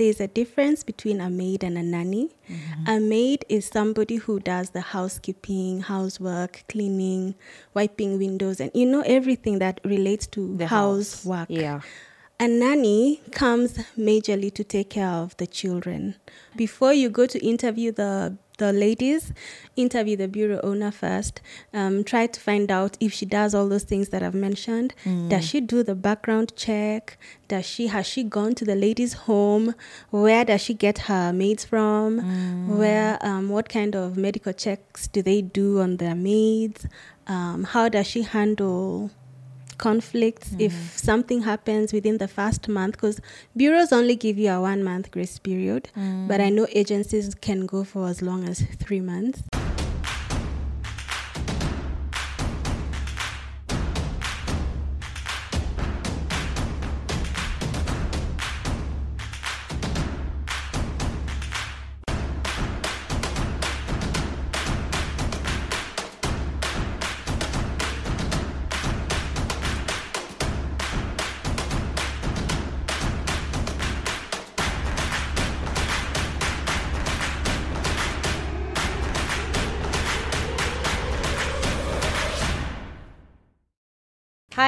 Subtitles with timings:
[0.00, 2.30] there's a difference between a maid and a nanny.
[2.48, 2.88] Mm-hmm.
[2.88, 7.34] A maid is somebody who does the housekeeping, housework, cleaning,
[7.74, 11.12] wiping windows, and you know everything that relates to The house.
[11.24, 11.48] housework.
[11.50, 11.80] Yeah.
[12.40, 16.14] A nanny comes majorly to take care of the children.
[16.56, 19.32] Before you go to interview the the ladies,
[19.76, 21.40] interview the bureau owner first.
[21.72, 24.94] Um, try to find out if she does all those things that I've mentioned.
[25.28, 27.18] Does she do the background check?
[27.48, 29.74] Does she has she gone to the ladies' home?
[30.10, 32.18] Where does she get her maids from?
[32.78, 36.86] Where um, what kind of medical checks do they do on their maids?
[37.26, 39.10] Um, how does she handle
[39.86, 40.60] conflicts hmm.
[40.60, 43.20] if something happens within the first month because
[43.56, 45.88] bureaus only give you a one month grace period
[46.28, 46.56] but i hmm.
[46.56, 49.42] know agencies can go for as long as three months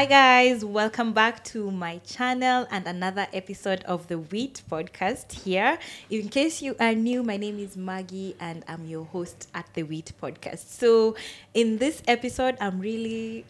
[0.02, 5.78] Hi guys, welcome back to my channel and another episode of the Wheat podcast here.
[6.10, 9.84] In case you are new, my name is Maggie and I'm your host at the
[9.84, 10.66] Wheat podcast.
[10.70, 11.14] So,
[11.54, 13.44] in this episode, I'm really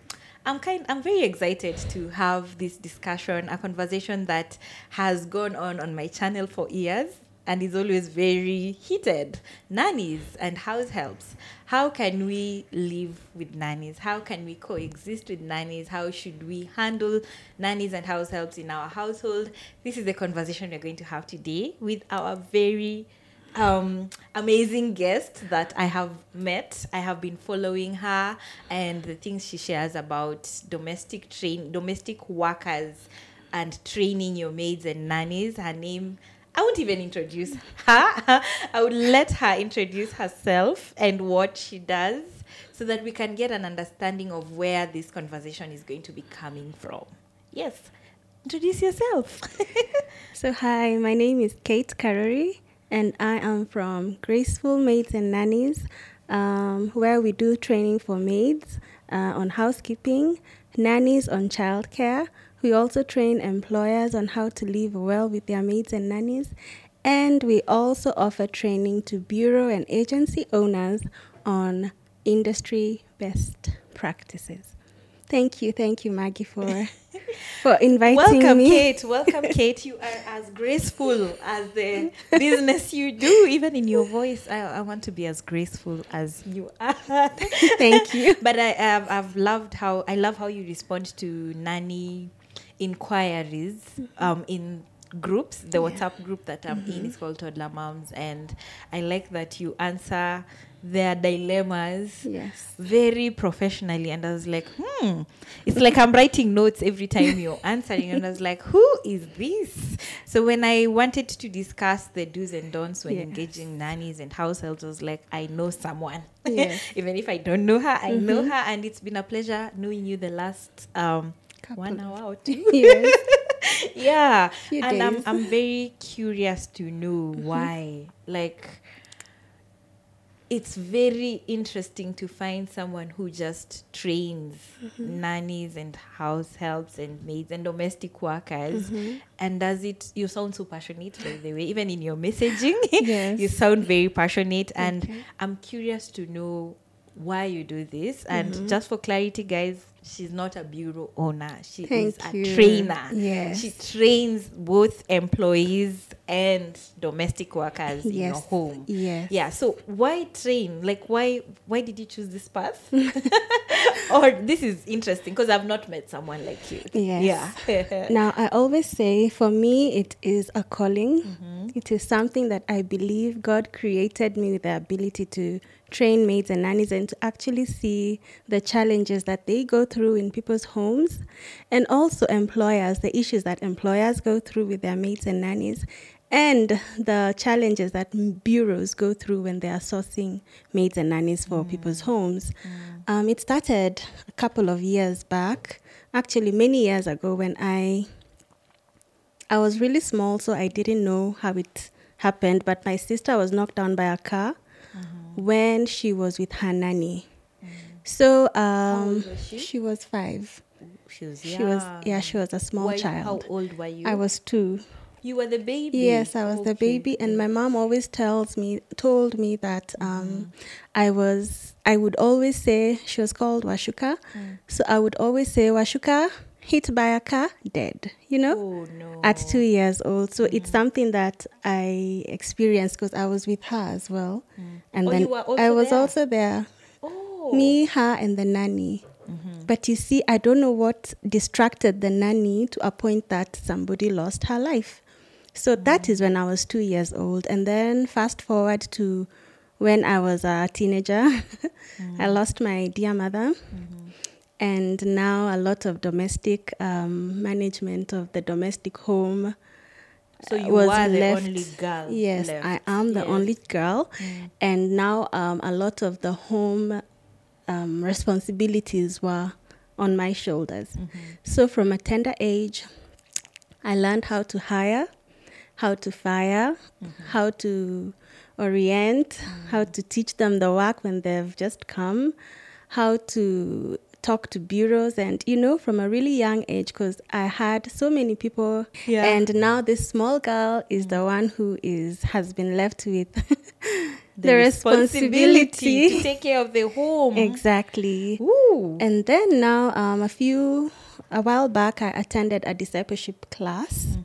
[0.44, 4.58] I'm kind I'm very excited to have this discussion, a conversation that
[4.90, 9.40] has gone on on my channel for years and is always very heated.
[9.68, 11.36] Nannies and house helps.
[11.66, 13.98] How can we live with nannies?
[13.98, 15.88] How can we coexist with nannies?
[15.88, 17.20] How should we handle
[17.58, 19.50] nannies and house helps in our household?
[19.82, 23.06] This is the conversation we're going to have today with our very
[23.54, 26.86] um, amazing guest that I have met.
[26.92, 28.36] I have been following her
[28.70, 33.08] and the things she shares about domestic train domestic workers
[33.52, 35.56] and training your maids and nannies.
[35.56, 36.18] Her name
[36.54, 37.62] I won't even introduce her.
[38.74, 42.22] I would let her introduce herself and what she does
[42.72, 46.22] so that we can get an understanding of where this conversation is going to be
[46.22, 47.04] coming from.
[47.52, 47.90] Yes.
[48.44, 49.40] Introduce yourself.
[50.34, 52.58] so hi my name is kate karori
[52.90, 55.86] and i am from graceful maids and nannies
[56.28, 58.80] um, where we do training for maids
[59.12, 60.40] uh, on housekeeping
[60.76, 62.26] nannies on childcare
[62.62, 66.54] we also train employers on how to live well with their maids and nannies.
[67.04, 71.02] And we also offer training to bureau and agency owners
[71.44, 71.90] on
[72.24, 74.76] industry best practices.
[75.26, 76.88] Thank you, thank you, Maggie, for
[77.62, 78.68] for inviting Welcome, me.
[78.68, 79.02] Kate.
[79.18, 79.84] Welcome, Kate.
[79.84, 83.46] You are as graceful as the business you do.
[83.48, 86.94] Even in your voice, I, I want to be as graceful as you are.
[87.78, 88.36] Thank you.
[88.42, 92.30] But I, I've, I've loved how I love how you respond to nanny
[92.82, 94.84] inquiries um, in
[95.20, 95.58] groups.
[95.58, 98.54] The WhatsApp group that I'm in is called Toddler Moms, and
[98.92, 100.44] I like that you answer
[100.84, 102.74] their dilemmas Yes.
[102.76, 105.22] very professionally and i was like hmm
[105.64, 109.28] it's like i'm writing notes every time you're answering and i was like who is
[109.38, 113.26] this so when i wanted to discuss the do's and don'ts when Yes.
[113.28, 116.80] engaging nannies and house helps i was like i know someone Yes.
[116.96, 120.04] even if i don't know her i know her and it's been a pleasure knowing
[120.04, 121.32] you the last um
[121.62, 123.16] Couple one hour or two Yes.
[123.94, 125.22] yeah Few and I'm.
[125.26, 127.44] I'm very curious to know mm-hmm.
[127.44, 128.68] why like
[130.50, 135.20] it's very interesting to find someone who just trains mm-hmm.
[135.20, 139.16] nannies and house helps and maids and domestic workers mm-hmm.
[139.38, 143.40] and does it you sound so passionate by the way even in your messaging Yes.
[143.40, 145.24] you sound very passionate and Okay.
[145.40, 146.76] i'm curious to know
[147.14, 151.84] why you do this and just for clarity guys she's not a bureau owner she
[151.84, 152.54] is Thank a you.
[152.56, 153.60] trainer Yes.
[153.60, 159.30] she trains both employees and domestic workers in your home Yes.
[159.30, 162.88] yeah so why train like why why did you choose this path
[164.10, 167.54] or this is interesting because i've not met someone like you Yes.
[167.66, 171.22] yeah Now, I always say for me, it is a calling.
[171.22, 171.68] Mm-hmm.
[171.74, 175.60] It is something that I believe God created me with the ability to
[175.92, 180.30] train maids and nannies and to actually see the challenges that they go through in
[180.30, 181.20] people's homes
[181.70, 185.86] and also employers, the issues that employers go through with their maids and nannies.
[186.30, 190.40] And the challenges that bureaus go through when they are sourcing
[190.72, 192.52] maids and nannies for people's homes.
[193.06, 195.82] Um, it started a couple of years back,
[196.14, 198.06] actually, many years ago, when I
[199.50, 202.64] I was really small, so I didn't know how it happened.
[202.64, 204.54] But my sister was knocked down by a car.
[205.36, 207.26] When she was with her nanny.
[208.04, 209.78] So um, was she?
[209.78, 210.62] was five.
[211.08, 213.44] She was She was yeah, she was a small Were you- child.
[213.44, 214.06] How old were you?
[214.08, 214.80] I was two.
[215.24, 215.98] You were the baby.
[215.98, 220.50] Yes, I was the baby, and my mom always tells me, told me that um,
[220.96, 224.58] I was, I would always say she was called Washuka, Mm.
[224.66, 226.28] so I would always say Washuka
[226.62, 228.12] hit by a car, dead.
[228.28, 229.20] You know, Oh no.
[229.22, 230.32] at two years old.
[230.32, 234.82] So it's something that I experienced because I was with her as well, mm.
[234.92, 235.98] and Oh, then you were also I was there?
[235.98, 236.66] also there.
[237.02, 237.52] Oh.
[237.52, 239.04] Me, her, and the nanny.
[239.30, 239.66] Mm-hmm.
[239.66, 244.10] But you see, I don't know what distracted the nanny to a point that somebody
[244.10, 245.00] lost her life.
[245.54, 247.46] So that is when I was two years old.
[247.48, 249.26] And then fast forward to
[249.78, 252.34] when I was a teenager, I mm.
[252.34, 253.52] lost my dear mother.
[253.54, 254.01] Mm-hmm.
[254.62, 259.54] And now a lot of domestic um, management of the domestic home
[260.48, 261.46] So you was were the left.
[261.46, 262.06] only girl.
[262.10, 262.66] Yes, left.
[262.72, 263.28] I am the Yes.
[263.36, 264.00] only girl,
[264.60, 267.02] and now um, a lot of the home
[267.74, 269.52] um, responsibilities were
[269.98, 270.88] on my shoulders.
[270.96, 271.18] Mm-hmm.
[271.54, 272.84] So from a tender age,
[273.84, 275.06] I learned how to hire,
[275.82, 277.22] how to fire, Mm-hmm.
[277.34, 277.72] how to
[278.58, 279.40] orient,
[279.72, 282.32] how to teach them the work when they've just come,
[282.98, 287.44] how to talk to bureaus and you know from a really young age because i
[287.46, 289.24] had so many people Yeah.
[289.24, 293.28] and now this small girl is the one who is has been left with
[294.38, 297.36] the, responsibility to take care of the home.
[297.36, 298.96] exactly Ooh.
[299.00, 300.90] and then now, um, a few,
[301.30, 304.16] a while back, I attended a discipleship class.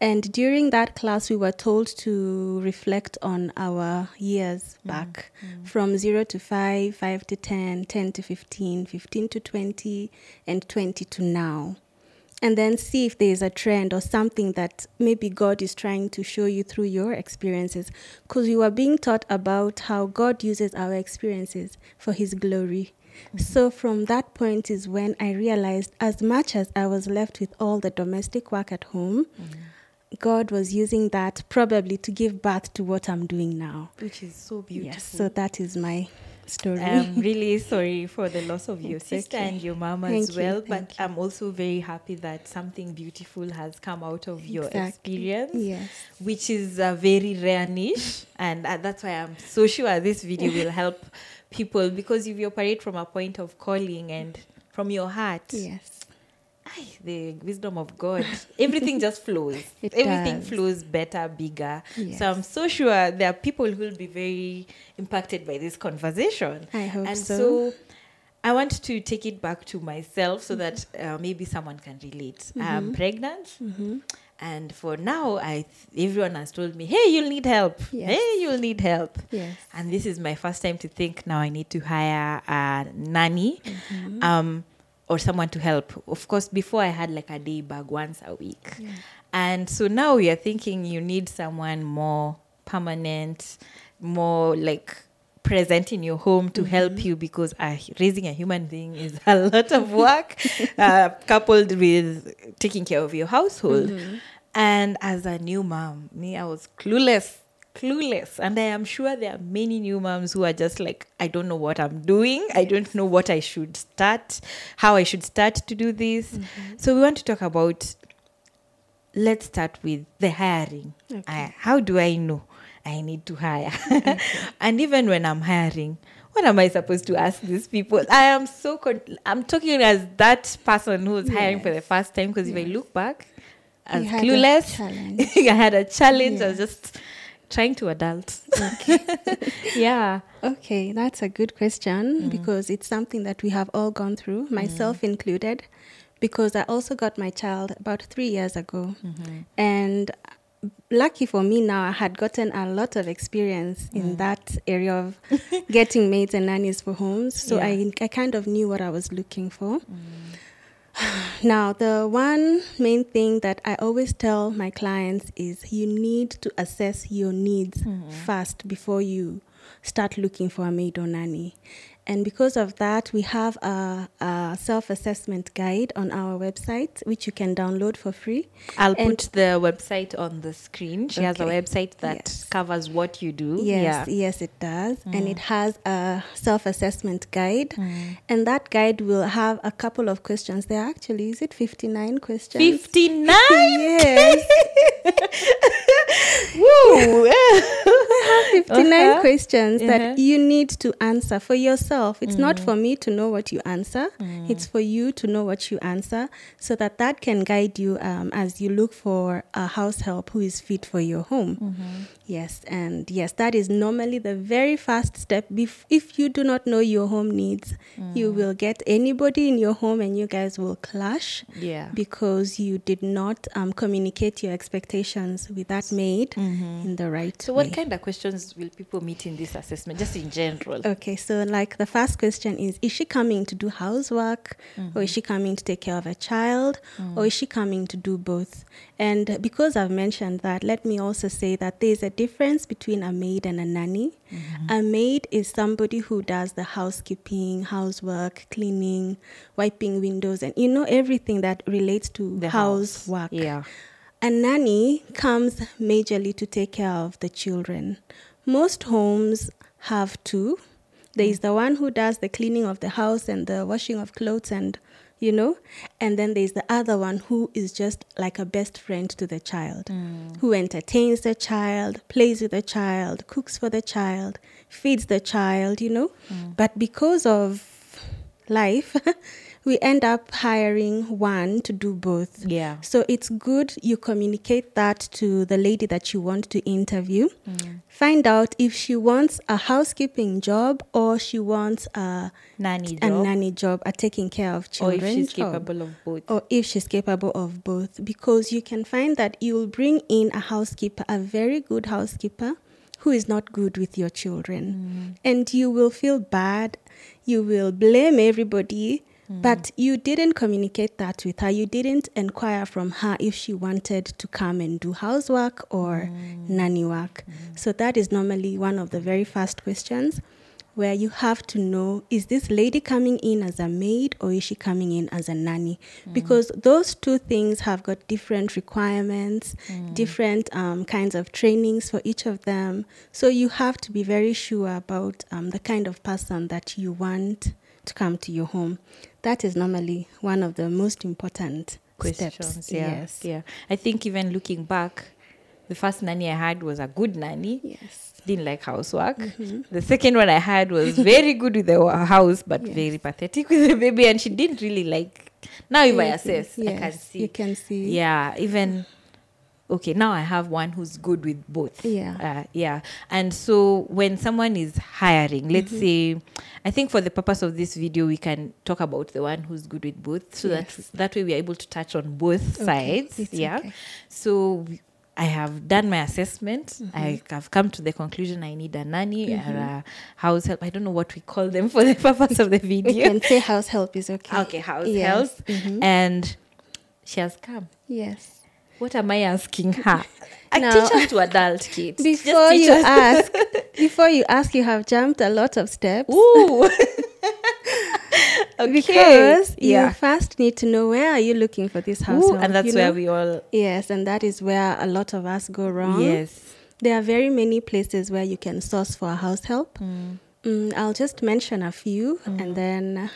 [0.00, 4.88] And during that class, we were told to reflect on our years mm.
[4.88, 5.66] back mm.
[5.66, 10.10] from 0 to 5, 5 to 10, 10 to 15, 15 to 20,
[10.46, 11.76] and 20 to now.
[12.40, 16.10] And then see if there is a trend or something that maybe God is trying
[16.10, 17.90] to show you through your experiences.
[18.22, 22.92] Because you are being taught about how God uses our experiences for His glory.
[23.26, 23.38] Mm-hmm.
[23.38, 27.52] So from that point is when I realized as much as I was left with
[27.58, 29.60] all the domestic work at home, mm-hmm.
[30.18, 33.90] God was using that probably to give birth to what I'm doing now.
[34.00, 34.92] Which is so beautiful.
[34.94, 36.08] Yes, so that is my
[36.46, 36.80] story.
[36.80, 39.48] I'm really sorry for the loss of your sister okay.
[39.50, 42.94] and your mom as Thank you, well, thank but I'm also very happy that something
[42.94, 44.88] beautiful has come out of your Exactly.
[44.88, 45.54] experience.
[45.54, 45.88] yes.
[46.18, 50.50] which is a very rare niche and uh, that's why i'm so sure this video
[50.50, 51.04] will help
[51.50, 54.38] people because if you operate from a point of calling and
[54.70, 55.97] from your heart Yes.
[57.04, 58.24] The wisdom of god
[58.58, 60.48] everything just flows It everything does.
[60.48, 62.18] flows better bigger Yes.
[62.18, 64.66] so i'm so sure there are people who will be very
[64.96, 67.36] impacted by this conversation I hope and so.
[67.38, 67.74] so
[68.44, 72.38] I want to take it back to myself so that uh, maybe someone can relate.
[72.38, 72.62] Mm-hmm.
[72.62, 73.58] I'm pregnant,
[74.40, 75.66] and for now, I
[75.96, 77.80] everyone has told me, "Hey, you'll need help.
[77.90, 78.10] Yes.
[78.10, 79.56] Hey, you'll need help." Yes.
[79.74, 83.60] And this is my first time to think now I need to hire a nanny,
[83.64, 84.22] Mm-hmm.
[84.22, 84.64] um,
[85.08, 86.02] or someone to help.
[86.06, 88.76] Of course, before I had like a day bag once a week,
[89.32, 93.58] and so now we are thinking you need someone more permanent,
[94.00, 94.96] more like
[95.42, 99.34] present in your home to help you because uh, raising a human being is a
[99.48, 100.36] lot of work
[100.76, 103.90] uh, coupled with taking care of your household.
[104.54, 107.36] And as a new mom me i was clueless
[107.80, 108.38] clueless.
[108.38, 111.48] And i am sure there are many new moms who are just like i don't
[111.48, 112.46] know what i'm doing.
[112.54, 114.40] I don't know what i should start
[114.76, 116.38] how i should start to do this.
[116.76, 117.94] So we want to talk about
[119.14, 120.94] let's start with the hiring.
[121.10, 121.22] Okay.
[121.26, 122.42] I- how do i know
[122.86, 123.72] i need to hire?
[124.60, 125.98] And even when i'm hiring
[126.32, 128.00] what am i supposed to ask these people?
[128.10, 132.28] I am so con- i'm talking as that person who's hiring for the first time
[132.28, 133.26] because if i look back
[133.86, 134.78] as clueless
[135.50, 136.40] i had a challenge.
[136.40, 136.96] I was just
[137.50, 138.40] trying to adult
[139.76, 142.28] yeah Okay, that's a good question mm-hmm.
[142.28, 144.54] because it's something that we have all gone through, mm-hmm.
[144.54, 145.64] myself included,
[146.20, 148.94] because I also got my child about three years ago.
[149.04, 149.38] Mm-hmm.
[149.56, 150.10] And
[150.90, 154.18] lucky for me now, I had gotten a lot of experience in mm.
[154.18, 155.18] that area of
[155.70, 157.40] getting maids and nannies for homes.
[157.40, 157.66] So Yeah.
[157.66, 159.78] I, I kind of knew what I was looking for.
[159.78, 160.27] Mm.
[161.42, 166.52] Now, the one main thing that I always tell my clients is you need to
[166.58, 168.10] assess your needs mm-hmm.
[168.10, 169.40] first before you
[169.82, 171.54] start looking for a maid or nanny.
[172.08, 177.26] And because of that, we have a, a self assessment guide on our website, which
[177.26, 178.48] you can download for free.
[178.78, 181.08] I'll And- put the website on the screen.
[181.10, 182.44] She has a website that Yes.
[182.56, 183.60] covers what you do.
[183.62, 184.14] Yes, Yeah.
[184.24, 184.96] yes, it does.
[185.04, 187.74] And it has a self assessment guide.
[188.28, 190.66] And that guide will have a couple of questions.
[190.66, 192.62] There actually, is it 59 questions?
[192.64, 193.26] 59?
[193.28, 194.48] Yes.
[196.56, 197.30] Woo!
[198.52, 199.20] 59 Uh-huh.
[199.20, 199.90] questions Uh-huh.
[199.98, 201.97] that you need to answer for yourself.
[202.20, 202.64] It's not mm.
[202.64, 204.50] for me to know what you answer, mm.
[204.50, 206.28] it's for you to know what you answer
[206.58, 210.40] so that that can guide you um, as you look for a house help who
[210.40, 211.56] is fit for your home.
[211.56, 212.04] Mm-hmm.
[212.28, 215.46] Yes, and yes, that is normally the very first step.
[215.50, 217.72] Bef- if you do not know your home needs,
[218.14, 218.34] you mm.
[218.34, 221.88] will get anybody in your home and you guys will clash yeah.
[221.94, 226.82] because you did not um, communicate your expectations with that maid mm-hmm.
[226.84, 227.32] in the right way.
[227.40, 227.64] So, way.
[227.64, 230.82] what kind of questions will people meet in this assessment, just in general?
[230.84, 234.90] Okay, so like the first question is Is she coming to do housework or is
[234.90, 235.04] mm-hmm.
[235.06, 236.78] she coming to take care of a child
[237.16, 237.26] or mm.
[237.26, 238.66] is she coming to do both?
[238.98, 243.12] And because I've mentioned that, let me also say that there's a difference between a
[243.12, 244.08] maid and a nanny.
[244.32, 244.72] Mm-hmm.
[244.76, 249.16] A maid is somebody who does the housekeeping, housework, cleaning,
[249.56, 253.06] wiping windows, and you know everything that relates to The house.
[253.06, 253.30] housework.
[253.32, 253.62] Yeah.
[254.20, 255.60] A nanny comes
[255.90, 257.98] majorly to take care of the children.
[258.44, 259.50] Most homes
[259.92, 260.58] have two.
[261.14, 261.30] There mm.
[261.30, 264.50] is the one who does the cleaning of the house and the washing of clothes
[264.50, 264.76] and
[265.20, 265.58] you know,
[266.00, 269.40] and then there's the other one who is just like a best friend to the
[269.40, 270.36] child, mm.
[270.38, 275.80] who entertains the child, plays with the child, cooks for the child, feeds the child,
[275.80, 276.10] you know.
[276.28, 276.56] Mm.
[276.56, 278.00] But because of
[278.48, 278.96] life,
[279.68, 282.44] we end up hiring one to do both.
[282.46, 282.78] Yeah.
[282.80, 287.28] So it's good you communicate that to the lady that you want to interview.
[287.48, 287.82] Mm.
[287.86, 293.02] Find out if she wants a housekeeping job or she wants a, Nanny job.
[293.02, 295.02] a nanny job, a taking care of children.
[295.02, 295.52] or if she's job.
[295.52, 296.22] capable of both.
[296.28, 298.02] Or if she's capable of both.
[298.02, 302.54] Because you can find that you'll bring in a housekeeper, a very good housekeeper,
[303.00, 305.14] who is not good with your children.
[305.14, 305.18] Mm.
[305.24, 306.78] And you will feel bad.
[307.26, 309.02] You will blame everybody.
[309.30, 309.42] Mm.
[309.42, 311.50] But you didn't communicate that with her.
[311.50, 316.48] You didn't inquire from her if she wanted to come and do housework or mm.
[316.48, 317.24] nanny work.
[317.28, 317.58] Mm.
[317.58, 320.20] So that is normally one of the very first questions
[320.78, 324.44] where you have to know is this lady coming in as a maid or is
[324.44, 325.76] she coming in as a nanny?
[326.12, 329.56] Because those two things have got different requirements,
[329.92, 332.86] different um, kinds of trainings for each of them.
[333.10, 336.92] So you have to be very sure about um, the kind of person that you
[336.92, 337.54] want
[337.88, 338.78] to come to your home.
[339.22, 342.34] That is normally one of the most important questions.
[342.34, 342.72] steps.
[342.72, 343.00] Yeah.
[343.00, 343.20] Yes.
[343.24, 343.42] Yeah.
[343.68, 345.04] I think even looking back,
[345.68, 347.60] the first nanny I had was a good nanny.
[347.62, 348.12] Yes.
[348.26, 349.18] Didn't like housework.
[349.18, 349.62] Mm-hmm.
[349.74, 352.74] The second one I had was very good with the house, but Yes.
[352.74, 355.32] very pathetic with the baby, and she didn't really like.
[355.70, 357.18] Now, if I assess, I can see.
[357.20, 357.90] You can see.
[357.96, 358.84] Yeah, even
[359.70, 359.94] okay.
[359.94, 361.84] Now I have one who's good with both.
[361.84, 362.16] Yeah.
[362.20, 362.80] uh, yeah.
[363.10, 365.80] And so when someone is hiring, let's Mm-hmm.
[365.80, 366.20] say,
[366.64, 369.66] I think for the purpose of this video, we can talk about the one who's
[369.66, 370.76] good with both, so Yes.
[370.76, 373.18] that that way we are able to touch on both Okay, sides.
[373.18, 373.58] it's yeah.
[373.58, 373.72] okay.
[374.08, 374.66] So.
[375.20, 376.66] I have done my assessment.
[376.80, 376.96] Mm-hmm.
[376.96, 379.84] I have come to the conclusion I need a nanny or a
[380.14, 380.62] house help.
[380.62, 383.08] I don't know what we call them for the purpose of the We video.
[383.08, 384.38] can say house help is okay.
[384.42, 385.08] Okay, house Yes.
[385.08, 385.30] help.
[385.48, 385.82] Mhm.
[385.82, 386.36] And
[387.04, 387.68] she has come.
[387.88, 388.37] Yes.
[388.78, 390.04] What am I asking her?
[390.52, 392.02] I now, teacher to adult kids.
[392.02, 393.32] Before you ask,
[393.76, 396.12] before you ask, you have jumped a lot of steps.
[396.12, 396.64] Ooh.
[398.58, 398.72] okay.
[398.72, 402.54] Because you first need to know where are you looking for this house Ooh, and
[402.54, 402.94] that's where know?
[402.94, 403.42] we all.
[403.52, 406.00] Yes, and that is where a lot of us go wrong.
[406.00, 406.54] Yes.
[406.80, 409.78] There are very many places where you can source for a house help.
[409.78, 412.40] Mm, mm I'll just mention a few mm.
[412.40, 413.10] and then,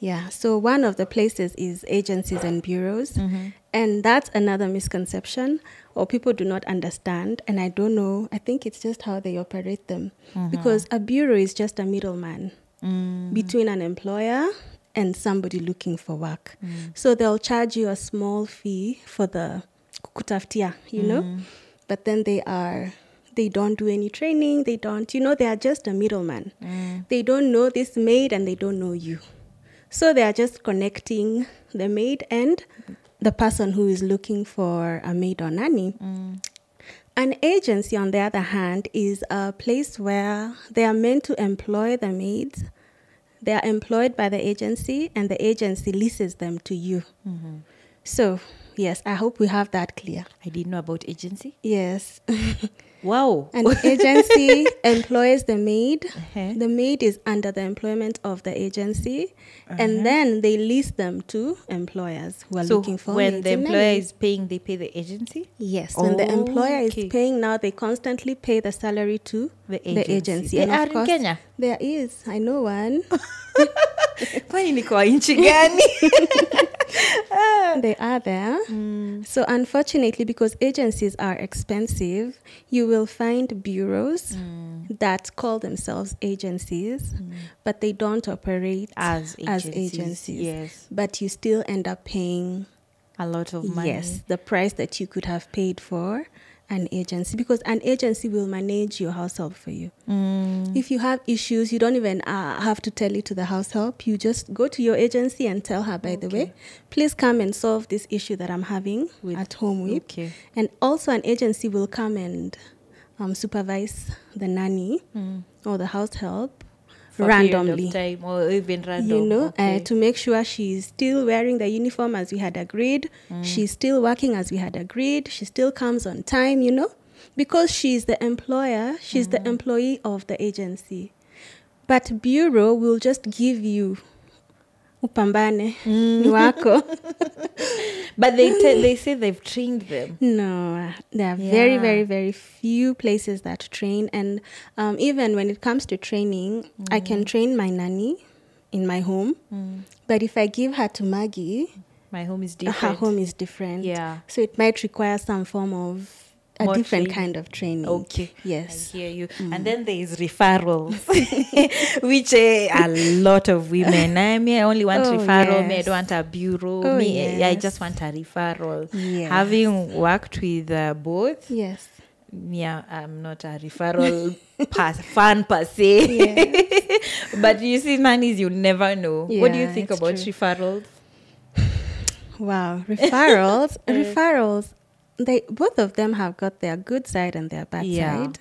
[0.00, 0.28] yeah.
[0.28, 3.12] So, one of the places is agencies and bureaus.
[3.12, 3.48] Mm-hmm.
[3.72, 5.60] And that's another misconception,
[5.94, 7.42] or people do not understand.
[7.46, 10.12] And I don't know, I think it's just how they operate them.
[10.34, 10.48] Mm-hmm.
[10.48, 13.34] Because a bureau is just a middleman mm.
[13.34, 14.48] between an employer
[14.94, 16.56] and somebody looking for work.
[16.64, 16.96] Mm.
[16.96, 19.62] So, they'll charge you a small fee for the
[20.02, 21.22] kutaftia, you know?
[21.22, 21.40] Mm.
[21.88, 22.92] But then they are
[23.38, 26.50] they don't do any training they don't you know they are just a middleman
[27.08, 29.20] they don't know this maid and they don't know you
[29.90, 32.64] so they are just connecting the maid and
[33.20, 35.94] the person who is looking for a maid or nanny.
[36.02, 36.44] Mm.
[37.16, 41.96] An agency on the other hand is a place where they are meant to employ
[41.96, 42.64] the maids.
[43.42, 47.02] They are employed by the agency and the agency leases them to you.
[47.26, 47.58] Mm-hmm.
[48.04, 48.38] So
[48.78, 50.24] yes i hope we have that clear.
[50.46, 51.56] I didn't know about agency.
[51.62, 52.20] yes
[53.02, 53.48] Wow.
[53.54, 56.06] An agency employs the maid.
[56.06, 56.52] Uh-huh.
[56.56, 59.34] The maid is under the employment of the agency,
[59.70, 59.76] Uh-huh.
[59.82, 63.92] and then they lease them to employers who are so looking for when the employer
[63.98, 65.48] is paying, they pay the agency.
[65.58, 67.02] Yes, when the employer Okay.
[67.02, 70.12] is paying now, they constantly pay the salary to The the agency.
[70.16, 70.56] agency.
[70.56, 71.38] They And are in Kenya?
[71.58, 72.24] There is.
[72.26, 73.02] I know one.
[74.48, 75.82] Kwani ni kwa nchi gani?
[77.80, 78.58] they are there.
[78.66, 79.26] Mm.
[79.26, 82.38] So, unfortunately, because agencies are expensive,
[82.70, 84.98] you will find bureaus Mm.
[84.98, 87.14] that call themselves agencies,
[87.64, 90.40] but they don't operate As as agencies, agencies.
[90.42, 90.86] yes.
[90.90, 92.66] But you still end up paying,
[93.18, 93.88] A lot of money.
[93.88, 96.26] yes, the price that you could have paid for
[96.70, 99.90] an agency because an agency will manage your house help for you.
[100.08, 100.76] Mm.
[100.76, 103.70] If you have issues, you don't even uh, have to tell it to the house
[103.72, 104.06] help.
[104.06, 106.52] You just go to your agency and tell her, by the way,
[106.90, 110.02] please come and solve this issue that I'm having With- at home with.
[110.04, 110.32] Okay.
[110.54, 112.56] And also, an agency will come and
[113.18, 115.44] um, supervise the nanny Mm.
[115.64, 116.64] or the house help
[117.26, 117.90] randomly.
[117.90, 119.16] time or even random.
[119.18, 119.76] You know, okay.
[119.76, 123.10] uh, to make sure she's still wearing the uniform as we had agreed.
[123.30, 123.44] Mm.
[123.44, 125.28] She's still working as we had agreed.
[125.28, 126.90] She still comes on time, you know,
[127.36, 129.30] because she's the employer, she's Mm.
[129.32, 131.12] the employee of the agency.
[131.86, 133.96] But bureau will just give you
[135.02, 136.20] upambane Mm.
[136.22, 136.82] ni wako.
[138.18, 138.50] but they
[138.82, 140.16] they say they've trained them.
[140.20, 141.80] No, there are very, Yeah.
[141.82, 144.08] very, very few places that train.
[144.12, 144.40] And
[144.76, 148.16] um, even when it comes to training, I can train my nanny
[148.72, 149.36] in my home.
[149.52, 149.80] Mm.
[150.06, 151.68] But if I give her to Maggie,
[152.10, 152.78] My home is different.
[152.78, 153.84] her home is different.
[153.84, 154.18] Yeah.
[154.26, 156.17] So it might require some form of
[156.60, 157.14] a More different training.
[157.14, 157.86] kind of training.
[157.88, 158.30] Okay.
[158.44, 158.90] Yes.
[158.94, 159.28] I hear you.
[159.40, 160.96] And then there is referrals,
[162.02, 162.88] which eh, a
[163.22, 164.16] lot of women.
[164.18, 165.66] I mean, I only want Oh, referral.
[165.68, 166.82] Me, I don't want a bureau.
[166.84, 168.88] Oh, me, eh, I just want a referral.
[168.92, 169.30] Yes.
[169.30, 171.88] Having worked with uh, both, Yes.
[172.50, 174.36] yeah, I'm not a referral
[175.14, 176.98] fan per se.
[177.40, 179.26] but you see, nannies, you never know.
[179.26, 180.32] what do you think about true.
[180.32, 180.84] referrals?
[182.38, 182.84] Wow.
[182.88, 183.76] Referrals.
[183.86, 184.68] referrals.
[185.18, 188.16] They both of them have got their good side and their bad Yeah.
[188.26, 188.38] side.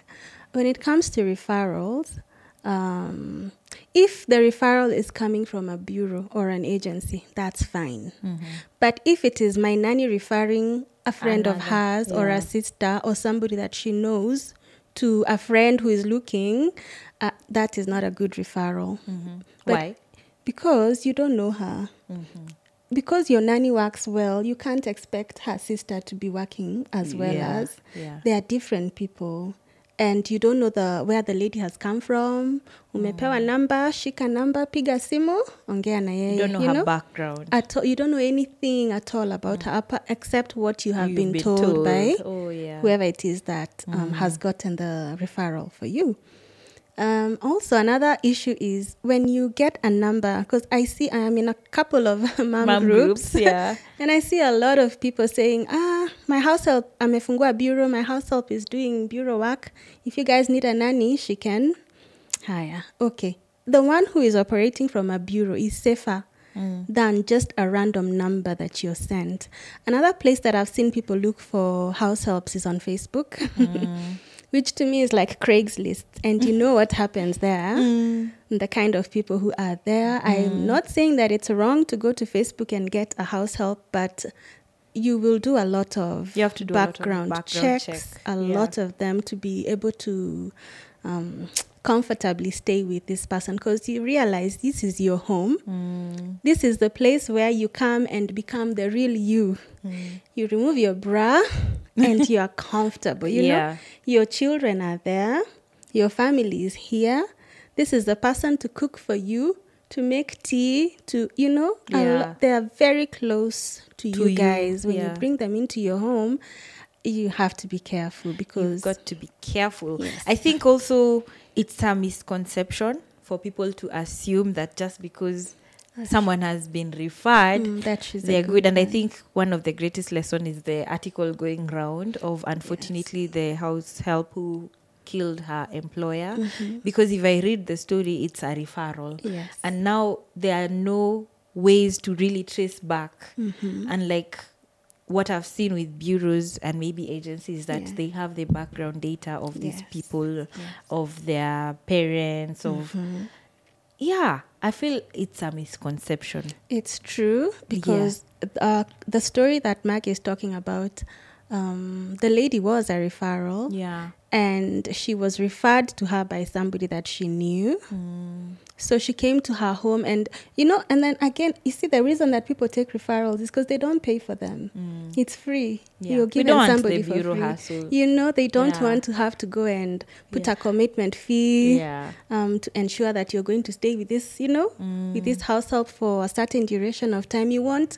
[0.54, 2.20] When it comes to referrals,
[2.64, 3.52] um,
[3.94, 8.12] if the referral is coming from a bureau or an agency, that's fine.
[8.24, 8.44] Mm-hmm.
[8.80, 12.38] But if it is my nanny referring a friend of Another, hers or yeah.
[12.38, 14.54] a sister or somebody that she knows
[14.96, 16.72] to a friend who is looking,
[17.22, 19.00] uh, that is not a good referral.
[19.66, 19.96] But- Why?
[20.46, 21.90] Because you don't know her.
[22.92, 27.34] Because your nanny works well, you can't expect her sister to be working as well
[27.34, 27.78] Yeah, as.
[27.94, 28.22] yeah.
[28.24, 29.56] They are different people.
[30.00, 32.62] And you don't know the where the lady has come from.
[32.94, 36.34] Umepewa number, shika number, piga simu, ongea na yeye.
[36.34, 36.86] You don't know you her know?
[36.86, 37.50] background.
[37.52, 41.34] At all, you don't know anything at all about her except what you have You've
[41.34, 42.80] been, told, by Oh, yeah.
[42.82, 46.16] whoever it is that um, has gotten the referral for you.
[46.98, 51.38] Um, also, another issue is when you get a number, because I see I am
[51.38, 53.76] in a couple of mom, Mom groups, groups, yeah.
[54.00, 58.02] and I see a lot of people saying, ah, my house help, amefungua bureau, my
[58.02, 59.72] house help is doing bureau work.
[60.06, 61.76] If you guys need a nanny, she can
[62.46, 62.86] hire.
[63.00, 63.38] Okay.
[63.66, 66.24] The one who is operating from a bureau is safer
[66.90, 69.48] than just a random number that you're sent.
[69.86, 73.38] Another place that I've seen people look for house helps is on Facebook,
[74.52, 76.06] which to me is like Craigslist.
[76.24, 77.76] And you know what happens there?
[78.50, 80.22] The kind of people who are there.
[80.24, 83.86] I'm not saying that it's wrong to go to Facebook and get a house help,
[83.92, 84.26] but
[84.94, 87.82] you will do a lot of You have to do a lot of background, background
[87.82, 88.22] checks, check.
[88.26, 88.58] a Yeah.
[88.60, 90.52] lot of them to be able to
[91.04, 91.50] um,
[91.84, 95.58] comfortably stay with this person because you realize this is your home.
[95.70, 96.40] Mm.
[96.44, 99.58] This is the place where you come and become the real you.
[99.86, 100.22] Mm.
[100.36, 101.42] You remove your bra
[101.98, 103.28] and you are comfortable.
[103.28, 103.72] You Yeah.
[103.74, 105.42] know, your children are there,
[105.94, 107.26] your family is here.
[107.76, 109.58] This is the person to cook for you,
[109.90, 112.36] to make tea, to, you know, Yeah.
[112.40, 114.86] they are very close to, To you you, guys.
[114.86, 115.14] When yeah.
[115.14, 116.40] you bring them into your home,
[117.04, 118.72] you have to be careful because.
[118.86, 119.98] You've got to be careful.
[120.04, 120.24] Yes.
[120.28, 121.24] I think also
[121.56, 125.56] it's a misconception for people to assume that just because
[126.06, 128.66] someone has been referred, Mm, that she's they're good good.
[128.68, 133.28] And I think one of the greatest lesson is the article going round of unfortunately
[133.28, 134.70] the house help who
[135.06, 136.36] killed her employer.
[136.38, 136.80] Mm-hmm.
[136.80, 139.20] Because if I read the story, it's a referral.
[139.24, 139.50] Yes.
[139.64, 143.30] And now there are no ways to really trace back.
[143.40, 143.88] Mm-hmm.
[143.90, 144.38] And like
[145.08, 147.94] what I've seen with bureaus and maybe agencies that Yeah.
[147.96, 149.84] they have the background data of these Yes.
[149.90, 150.48] people,
[150.92, 153.24] of their parents, of Mm-hmm.
[153.98, 154.42] Yeah.
[154.62, 156.46] I feel it's a misconception.
[156.70, 158.24] It's true because
[158.60, 161.04] uh, the story that Mag is talking about,
[161.50, 164.10] um, the lady was a referral, Yeah.
[164.32, 167.80] and she was referred to her by somebody that she knew.
[167.94, 168.56] Mm.
[168.80, 172.04] So she came to her home, and you know, and then again, you see, the
[172.04, 174.70] reason that people take referrals is because they don't pay for them.
[175.18, 175.82] It's free.
[175.84, 176.06] Mm.
[176.06, 176.16] Yeah.
[176.18, 177.40] You're giving somebody for free.
[177.40, 177.88] hassle.
[177.92, 178.84] You know, they don't Yeah.
[178.84, 180.54] want to have to go and put Yeah.
[180.54, 182.12] a commitment fee Yeah.
[182.30, 184.72] um, to ensure that you're going to stay with this, you know,
[185.14, 187.50] with this house help for a certain duration of time.
[187.50, 187.98] You want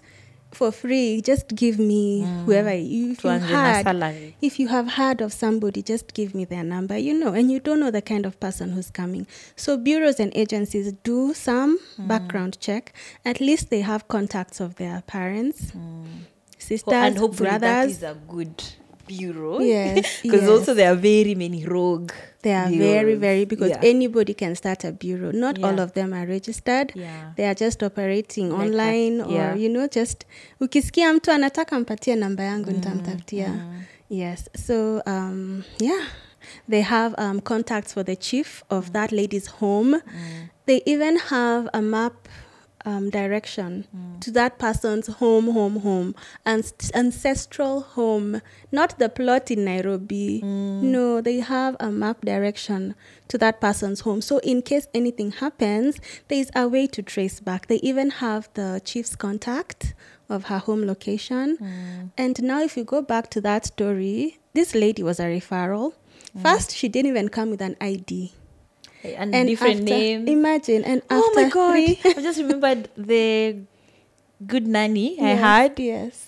[0.51, 2.45] for free, just give me mm.
[2.45, 4.35] whoever you, if you had, salary.
[4.41, 7.59] if you have heard of somebody, just give me their number, you know, and you
[7.59, 9.27] don't know the kind of person who's coming.
[9.55, 12.07] So bureaus and agencies do some mm.
[12.07, 12.93] background check.
[13.23, 16.05] At least they have contacts of their parents, mm.
[16.57, 17.97] sisters, and hopefully that brothers.
[17.97, 18.63] is a good
[19.05, 19.59] bureau.
[19.59, 20.49] Yes, Because yes.
[20.49, 22.11] also there are very many rogue.
[22.41, 23.19] They are very, bureaus.
[23.19, 23.85] very because Yeah.
[23.89, 25.31] anybody can start a bureau.
[25.31, 26.91] Not all of them are registered.
[26.95, 27.33] Yeah.
[27.35, 29.55] They are just operating Like online or yeah.
[29.57, 30.25] you know just
[30.59, 33.65] ukisikia mtu anataka mpatie namba yangu nitamtafutia.
[34.09, 34.49] Yes.
[34.67, 36.05] So um yeah.
[36.69, 40.01] They have um, contacts for the chief of that lady's home.
[40.65, 42.13] They even have a map
[42.89, 44.19] um, direction mm.
[44.21, 46.63] to that person's home, home, home, and
[46.95, 50.41] ancestral home, not the plot in Nairobi.
[50.43, 50.81] Mm.
[50.81, 52.95] No, they have a map direction
[53.27, 54.21] to that person's home.
[54.21, 57.67] So, in case anything happens, there is a way to trace back.
[57.67, 59.93] They even have the chief's contact
[60.27, 61.57] of her home location.
[61.57, 62.11] Mm.
[62.17, 65.93] And now, if you go back to that story, this lady was a referral.
[66.41, 68.33] First, she didn't even come with an ID.
[69.03, 70.27] And, And different after- names.
[70.29, 71.71] Imagine, and after oh my god!
[71.71, 73.63] three- I just remembered the
[74.45, 75.79] good nanny I had.
[75.79, 76.27] Yes.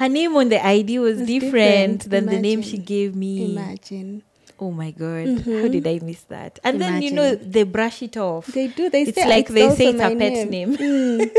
[0.00, 2.10] Her name on the ID was It's different, different.
[2.10, 3.52] than the name she gave me.
[3.52, 4.22] Imagine.
[4.58, 5.44] Oh my god!
[5.44, 5.72] How Mhm.
[5.72, 6.58] did I miss that?
[6.64, 8.46] And then you know they brush it off.
[8.48, 8.88] They do.
[8.88, 10.76] They It's say like they say it's her pet name.
[10.76, 11.30] Mm.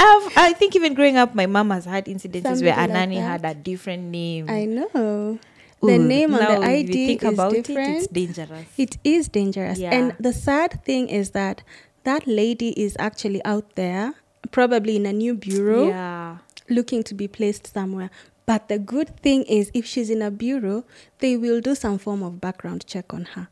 [0.00, 3.12] I, I think even growing up, my mom has had incidences Somebody where a like
[3.12, 4.48] had a different name.
[4.48, 5.38] I know.
[5.82, 7.96] The name on the ID think is about it, different.
[7.96, 8.66] it's dangerous.
[8.76, 9.78] It is dangerous.
[9.78, 9.94] Yeah.
[9.94, 11.62] And the sad thing is that
[12.04, 14.14] that lady is actually out there,
[14.50, 16.38] probably in a new bureau, yeah.
[16.68, 18.10] looking to be placed somewhere.
[18.46, 20.84] But the good thing is, if she's in a bureau,
[21.18, 23.48] they will do some form of background check on her.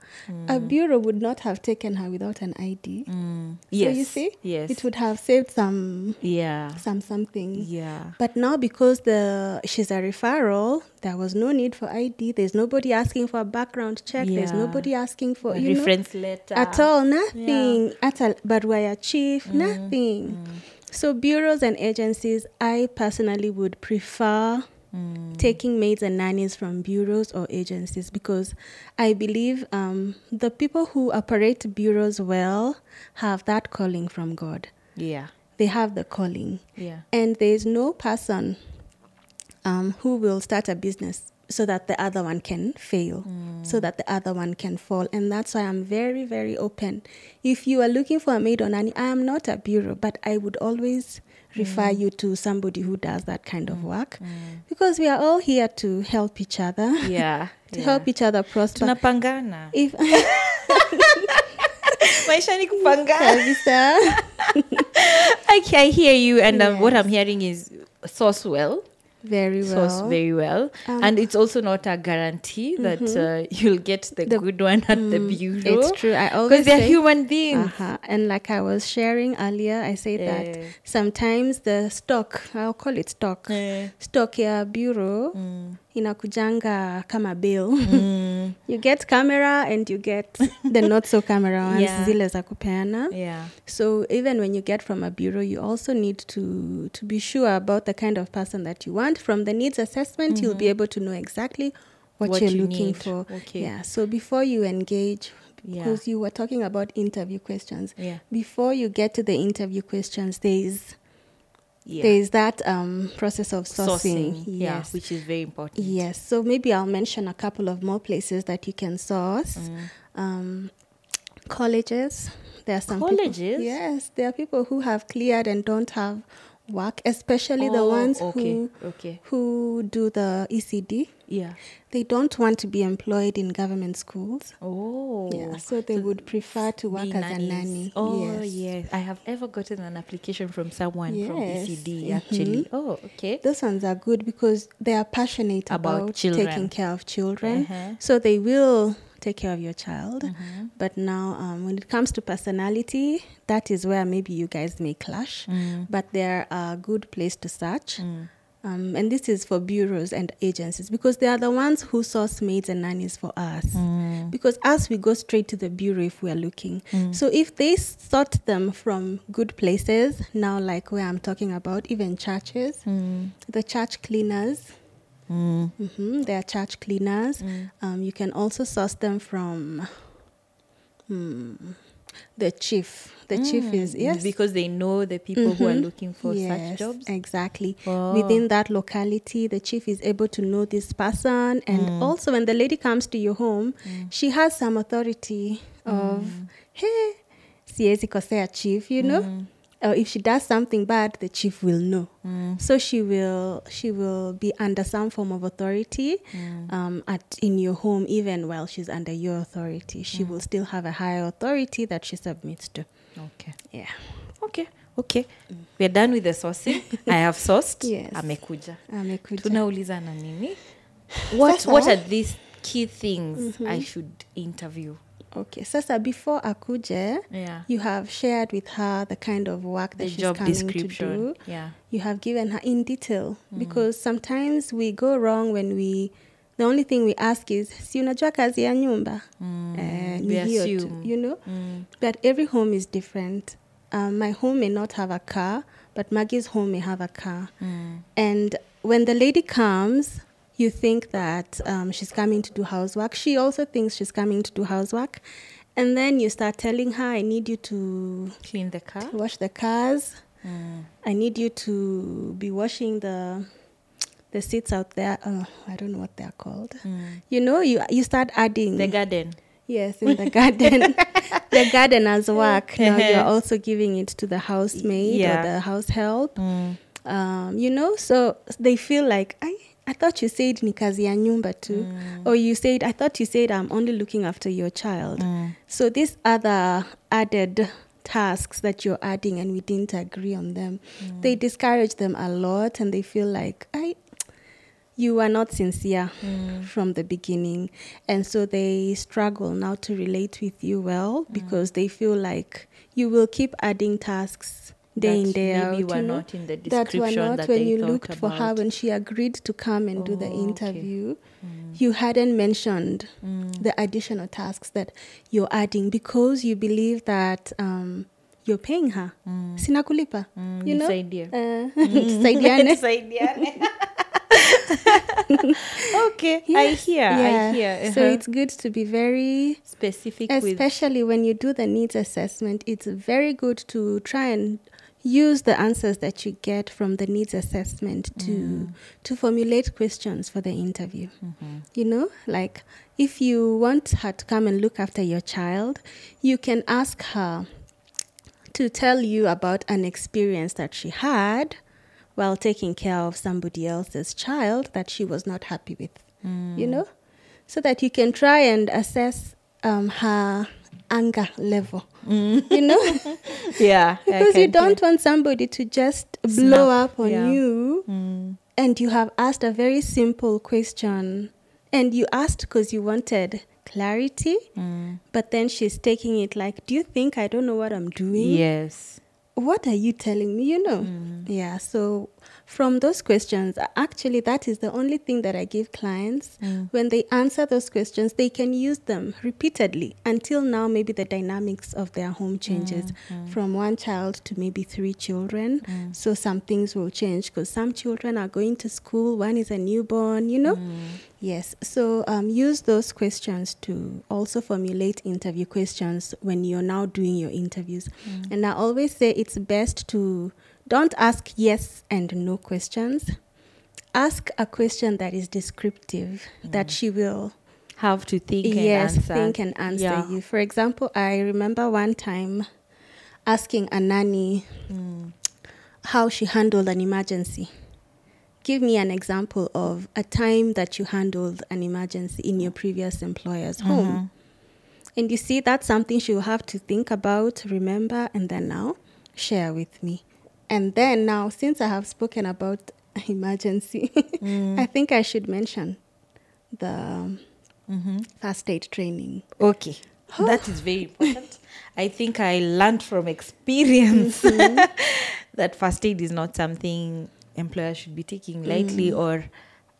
[0.48, 3.04] A bureau would not have taken her without an ID.
[3.06, 3.58] Mm.
[3.70, 4.70] So you see, Yes.
[4.70, 6.74] it would have saved some yeah.
[6.76, 7.54] some something.
[7.68, 8.12] Yeah.
[8.18, 12.32] But now because the she's a referral, there was no need for ID.
[12.32, 14.26] There's nobody asking for a background check.
[14.26, 16.54] There's nobody asking for A you know, reference letter.
[16.54, 17.04] at all.
[17.04, 18.34] Nothing at all.
[18.44, 19.46] But we're a chief.
[19.46, 19.54] Mm.
[19.54, 20.48] Nothing.
[20.90, 25.36] So bureaus and agencies, I personally would prefer Mm.
[25.36, 28.54] taking maids and nannies from bureaus or agencies because
[28.98, 32.78] I believe um, the people who operate bureaus well
[33.14, 34.68] have that calling from God.
[34.96, 35.26] Yeah.
[35.58, 36.60] They have the calling.
[36.74, 37.00] Yeah.
[37.12, 38.56] And there is no person
[39.62, 43.24] um, who will start a business so that the other one can fail,
[43.62, 45.06] so that the other one can fall.
[45.12, 47.02] And that's why I'm very, very open.
[47.42, 50.18] If you are looking for a maid or nanny, I am not a bureau, but
[50.24, 51.22] I would always
[51.58, 51.98] refer mm.
[51.98, 53.82] you to somebody who does that kind of mm.
[53.82, 54.18] work.
[54.20, 54.58] Mm.
[54.68, 57.48] Because we are all here to help each other, Yeah.
[57.72, 57.84] to yeah.
[57.84, 58.86] help each other prosper.
[58.86, 59.70] tunapangana.
[59.72, 59.92] If
[62.28, 63.54] maisha ni kupangana.
[65.56, 67.70] Okay, I hear you and um, what I'm hearing is
[68.06, 68.82] source well
[69.28, 69.74] very well.
[69.76, 74.24] source very well Um, and it's also not a guarantee that uh, you'll get the,
[74.24, 76.14] The- good one at the bureau it's true.
[76.24, 77.98] I always because they're say- human beings Uh-huh.
[78.12, 80.32] And like I was sharing earlier, I say Yeah.
[80.32, 80.48] that
[80.84, 83.88] sometimes the stock, I'll call it stock, Eh.
[83.98, 85.76] stock ya bureau Mm.
[85.98, 87.70] Inakujanga kama bill.
[87.70, 88.52] Mm.
[88.68, 90.38] you get camera and you get
[90.72, 92.04] the not so camera ones, Yeah.
[92.06, 93.08] zile za kupeana.
[93.12, 97.18] yeah So even when you get from a bureau, you also need to to be
[97.20, 99.18] sure about the kind of person that you want.
[99.18, 101.72] From the needs assessment, you'll be able to know exactly
[102.18, 102.96] what, What you're you looking need.
[102.96, 103.26] for.
[103.30, 103.62] Okay.
[103.62, 103.82] Yeah.
[103.82, 105.32] So before you engage,
[105.64, 105.84] Yeah.
[105.84, 110.38] because you were talking about interview questions, yeah before you get to the interview questions,
[110.38, 110.80] there is
[111.90, 114.32] yeah there is that um, process of sourcing.
[114.34, 114.92] sourcing yeah Yes.
[114.92, 116.14] which is very important Yes.
[116.30, 119.56] So maybe I'll mention a couple of more places that you can source.
[119.56, 119.78] Mm.
[120.14, 120.70] Um,
[121.48, 122.30] colleges.
[122.66, 123.38] There are some Colleges?
[123.38, 126.20] People, yes, there are people who have cleared and don't have
[126.68, 131.08] work, especially the Oh, ones okay who okay who do the ECD.
[131.28, 131.52] Yeah
[131.90, 134.52] They don't want to be employed in government schools.
[134.60, 137.92] oh Yeah, so they would prefer to work as a nanny.
[137.96, 138.52] Oh yes.
[138.52, 138.88] yes.
[138.92, 141.68] I have ever gotten an application from someone from Yes.
[141.68, 142.68] ECD actually.
[142.72, 143.40] Oh, okay.
[143.42, 147.62] Those ones are good because they are passionate About about, taking care of children.
[147.62, 147.94] Uh-huh.
[147.98, 150.22] So they will take care of your child.
[150.24, 150.66] Mm-hmm.
[150.76, 154.94] But now, um, when it comes to personality, that is where maybe you guys may
[154.94, 155.46] clash.
[155.46, 155.86] Mm.
[155.90, 158.00] But they're a good place to search.
[158.64, 162.42] Um, and this is for bureaus and agencies because they are the ones who source
[162.42, 163.64] maids and nannies for us.
[163.66, 164.30] Mm.
[164.32, 166.82] Because us, we go straight to the bureau if we are looking.
[167.12, 172.16] So if they sort them from good places, now like where I'm talking about, even
[172.16, 173.30] churches, Mm.
[173.48, 174.72] the church cleaners,
[175.30, 175.70] Mm.
[175.96, 177.42] hmm they are church cleaners.
[177.82, 179.86] Um, you can also source them from
[181.06, 181.54] hmm,
[182.36, 183.14] the chief.
[183.28, 184.00] The chief is Mm.
[184.00, 185.82] yes because they know the people who are Mhm.
[185.82, 187.08] looking for Yes, such jobs.
[187.08, 187.76] Exactly.
[187.86, 188.14] Oh.
[188.14, 191.62] Within that locality, the chief is able to know this person.
[191.66, 192.02] And Mm.
[192.02, 193.74] also, when the lady comes to your home,
[194.10, 196.48] she has some authority of, Mm.
[196.72, 197.12] hey,
[197.66, 199.22] siezi kosea chief, you know?
[199.80, 202.08] Or if she does something bad, the chief will know.
[202.26, 202.60] Mm.
[202.60, 206.72] So she will she will be under some form of authority Mm.
[206.72, 210.02] um, at in your home, even while she's under your authority.
[210.02, 210.28] She Mm.
[210.30, 212.84] will still have a higher authority that she submits to.
[213.18, 213.54] Okay.
[213.72, 213.86] Yeah.
[214.42, 214.66] Okay.
[214.98, 215.26] Okay.
[215.78, 216.82] We're done with the sourcing.
[217.06, 217.84] I have sourced.
[217.88, 218.12] Yes.
[218.14, 218.76] Amekuja.
[218.92, 219.42] Amekuja.
[219.42, 220.56] Tunauliza na nini?
[221.36, 223.66] What what are these key things Mhm.
[223.68, 224.96] I should interview?
[225.40, 227.62] Okay, Sasa, before Akuje, Yeah.
[227.68, 231.08] you have shared with her the kind of work that The she's job coming description.
[231.08, 231.34] to do.
[231.46, 231.70] Yeah.
[231.90, 236.10] You have given her in detail because sometimes we go wrong when we
[236.56, 239.20] the only thing we ask is si unajua kazi ya nyumba
[240.20, 241.84] ni we hiyo tu, you know Mm.
[242.00, 243.56] but every home is different
[243.92, 245.62] um, my home may not have a car
[245.94, 247.98] but Maggie's home may have a car Mm.
[248.16, 250.20] and when the lady comes,
[250.58, 253.14] you think that um, she's coming to do housework.
[253.14, 255.20] She also thinks she's coming to do housework.
[255.76, 259.08] And then you start telling her, I need you to Clean the car.
[259.12, 260.16] wash the cars.
[260.44, 260.84] Mm.
[261.06, 263.46] I need you to be washing the
[264.32, 265.18] the seats out there.
[265.24, 266.72] Oh, I don't know what they're called.
[266.84, 267.22] Mm.
[267.30, 269.34] You know, you you start adding The garden.
[269.68, 270.94] Yes, in the garden.
[271.50, 272.78] the gardener's work.
[272.78, 275.40] Now you're also giving it to the housemaid Yeah.
[275.40, 276.76] or the house help Mm.
[277.04, 279.54] um, you know so they feel like I,
[279.88, 281.86] I thought you said ni kazi ya nyumba too
[282.26, 285.20] or you said i thought you said i'm only looking after your child.
[285.20, 285.56] Mm.
[285.66, 287.68] so these other added
[288.04, 290.78] tasks that you're adding and we didn't agree on them
[291.22, 293.94] they discourage them a lot and they feel like i
[294.96, 296.64] you are not sincere Mm.
[296.64, 297.70] from the beginning.
[298.08, 303.08] And so they struggle now to relate with you well because they feel like you
[303.08, 306.16] will keep adding tasks day in That day maybe out were you know?
[306.16, 308.58] not in the that were not that when you looked for her about.
[308.58, 310.42] when she agreed to come and do the Oh, okay.
[310.48, 311.80] interview Mm.
[311.80, 313.62] you hadn't mentioned Mm.
[313.62, 314.92] the additional tasks that
[315.30, 318.06] you're adding because you believe that um,
[318.44, 319.58] you're paying her Mm.
[319.58, 321.24] sina kulipa Mm, you know nisaidie.
[321.32, 322.70] uh, tusaidiane.
[322.74, 323.50] Tusaidiane.
[326.08, 327.10] okay, I Yes, hear.
[327.10, 327.92] I hear.
[327.92, 328.12] so Uh-huh.
[328.14, 332.86] it's good to be very specific with especially when you do the needs assessment it's
[332.86, 334.58] very good to try and
[335.02, 338.72] use the answers that you get from the needs assessment to Mm.
[339.04, 341.62] to formulate questions for the interview Mhm.
[341.74, 342.62] you know like
[342.98, 345.80] if you want her to come and look after your child
[346.20, 347.46] you can ask her
[348.54, 351.56] to tell you about an experience that she had
[352.16, 355.90] while taking care of somebody else's child that she was not happy with
[356.24, 356.70] you Mm.
[356.70, 356.88] know,
[357.46, 360.46] so that you can try and assess um, her
[360.90, 362.78] anger level, you know,
[363.60, 367.28] yeah, because you don't want somebody to just blow up on yeah.
[367.30, 368.36] you Mm.
[368.56, 371.30] and you have asked a very simple question
[371.72, 374.98] and you asked because you wanted clarity, Mm.
[375.12, 378.30] but then she's taking it like, Do you think I don't know what I'm doing?
[378.32, 379.00] Yes.
[379.34, 380.44] What are you telling me?
[380.44, 380.78] You know?
[380.80, 381.24] Mm.
[381.28, 382.08] Yeah, so
[382.48, 386.38] from those questions, actually, that is the only thing that I give clients.
[386.42, 386.72] Mm.
[386.72, 390.66] When they answer those questions, they can use them repeatedly until now.
[390.66, 393.28] Maybe the dynamics of their home changes Mm.
[393.28, 395.60] from one child to maybe three children.
[395.60, 395.94] Mm.
[395.94, 399.58] So some things will change because some children are going to school, one is a
[399.58, 400.56] newborn, you know?
[400.56, 400.78] Mm.
[401.20, 407.16] Yes, so um, use those questions to also formulate interview questions when you're now doing
[407.16, 407.90] your interviews.
[408.08, 408.32] Mm.
[408.32, 410.32] And I always say it's best to
[410.68, 413.10] don't ask yes and no questions.
[413.94, 417.32] Ask a question that is descriptive, that she will
[417.76, 419.14] Have to think and yes answer.
[419.14, 420.10] think and answer Yeah.
[420.10, 420.20] you.
[420.20, 422.46] For example, I remember one time
[423.26, 425.12] asking a nanny Mm.
[425.84, 427.48] how she handled an emergency.
[428.44, 433.02] Give me an example of a time that you handled an emergency in your previous
[433.02, 433.88] employer's home.
[433.88, 434.10] Mhm.
[434.96, 438.76] And you see, that's something she will have to think about, remember, and then now
[439.14, 440.02] share with me.
[440.50, 442.70] And then now, since I have spoken about
[443.08, 443.90] emergency,
[444.22, 444.58] Mm.
[444.64, 445.76] I think I should mention
[446.58, 447.16] the
[447.70, 448.06] Mhm.
[448.20, 449.22] first aid training.
[449.40, 449.76] Okay.
[450.18, 451.38] That is very important.
[451.76, 454.56] I think I learned from experience Mm-hmm.
[455.34, 459.24] that first aid is not something employer should be taking lightly or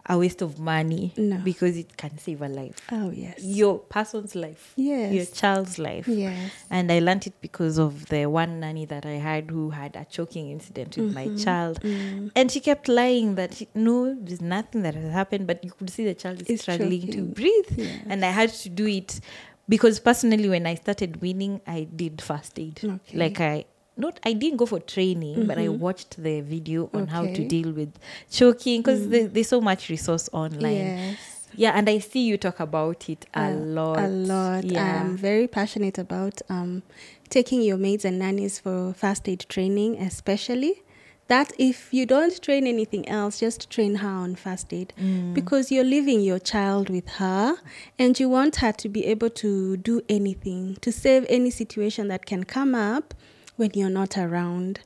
[0.09, 1.37] a waste of money No.
[1.44, 2.77] because it can save a life.
[2.90, 3.40] Oh yes.
[3.42, 5.12] Your person's life, Yes.
[5.12, 6.09] your child's life.
[6.09, 6.51] Yes.
[6.71, 10.05] And I learned it because of the one nanny that I had who had a
[10.07, 11.81] choking incident with my child.
[11.83, 12.31] Mm.
[12.35, 15.90] And she kept lying that she, no, there's nothing that has happened, but you could
[15.90, 17.88] see the child is It's struggling to breathe.
[18.09, 19.21] And I had to do it
[19.68, 22.81] because personally, when I started winning, I did first aid.
[22.83, 23.18] Okay.
[23.18, 23.66] Like I
[23.98, 25.78] not I didn't go for training, but I Mhm.
[25.80, 27.92] watched the video on how to deal with
[28.30, 30.76] choking because there, there's so much resource online.
[30.76, 31.16] Yes.
[31.56, 33.98] Yeah, and I see you talk about it a Uh, lot.
[33.98, 34.64] A lot.
[34.64, 35.00] Yeah.
[35.02, 36.82] I'm very passionate about um,
[37.30, 40.82] taking your maids and nannies for first aid training, especially.
[41.28, 45.34] That if you don't train anything else, just train her on first aid Mm.
[45.34, 47.56] because you're leaving your child with her
[47.98, 52.24] and you want her to be able to do anything, to save any situation that
[52.24, 53.12] can come up
[53.59, 54.81] when you're not around.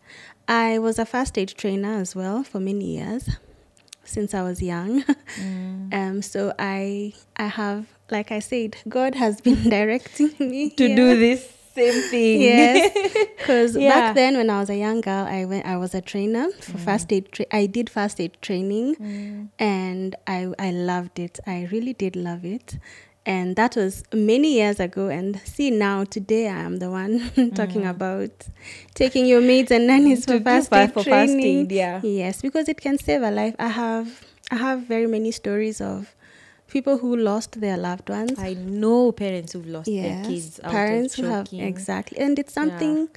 [0.48, 3.28] I was a first aid trainer as well for many years
[4.04, 5.04] since I was young.
[5.40, 5.94] Mm.
[5.94, 11.16] Um, so I I have, like I said, God has been directing me to do
[11.16, 11.40] this
[11.74, 12.42] same thing.
[12.42, 12.92] Yes,
[13.38, 13.88] because Yeah.
[13.88, 15.64] back then when I was a young girl, I went.
[15.64, 16.84] I was a trainer for Mm.
[16.88, 17.24] first aid.
[17.32, 18.96] Tra- I did first aid training,
[19.58, 21.40] and I I loved it.
[21.46, 22.76] I really did love it.
[23.24, 25.08] And that was many years ago.
[25.08, 28.30] And see now, today I am the one talking about
[28.94, 30.26] taking your maids and nannies Mm.
[30.32, 32.00] To for first fir- aid for first aid, yeah.
[32.02, 33.54] Yes, because it can save a life.
[33.58, 36.14] I have I have very many stories of
[36.68, 38.38] people who lost their loved ones.
[38.38, 43.08] I know parents who've lost their kids parents who have exactly, and it's something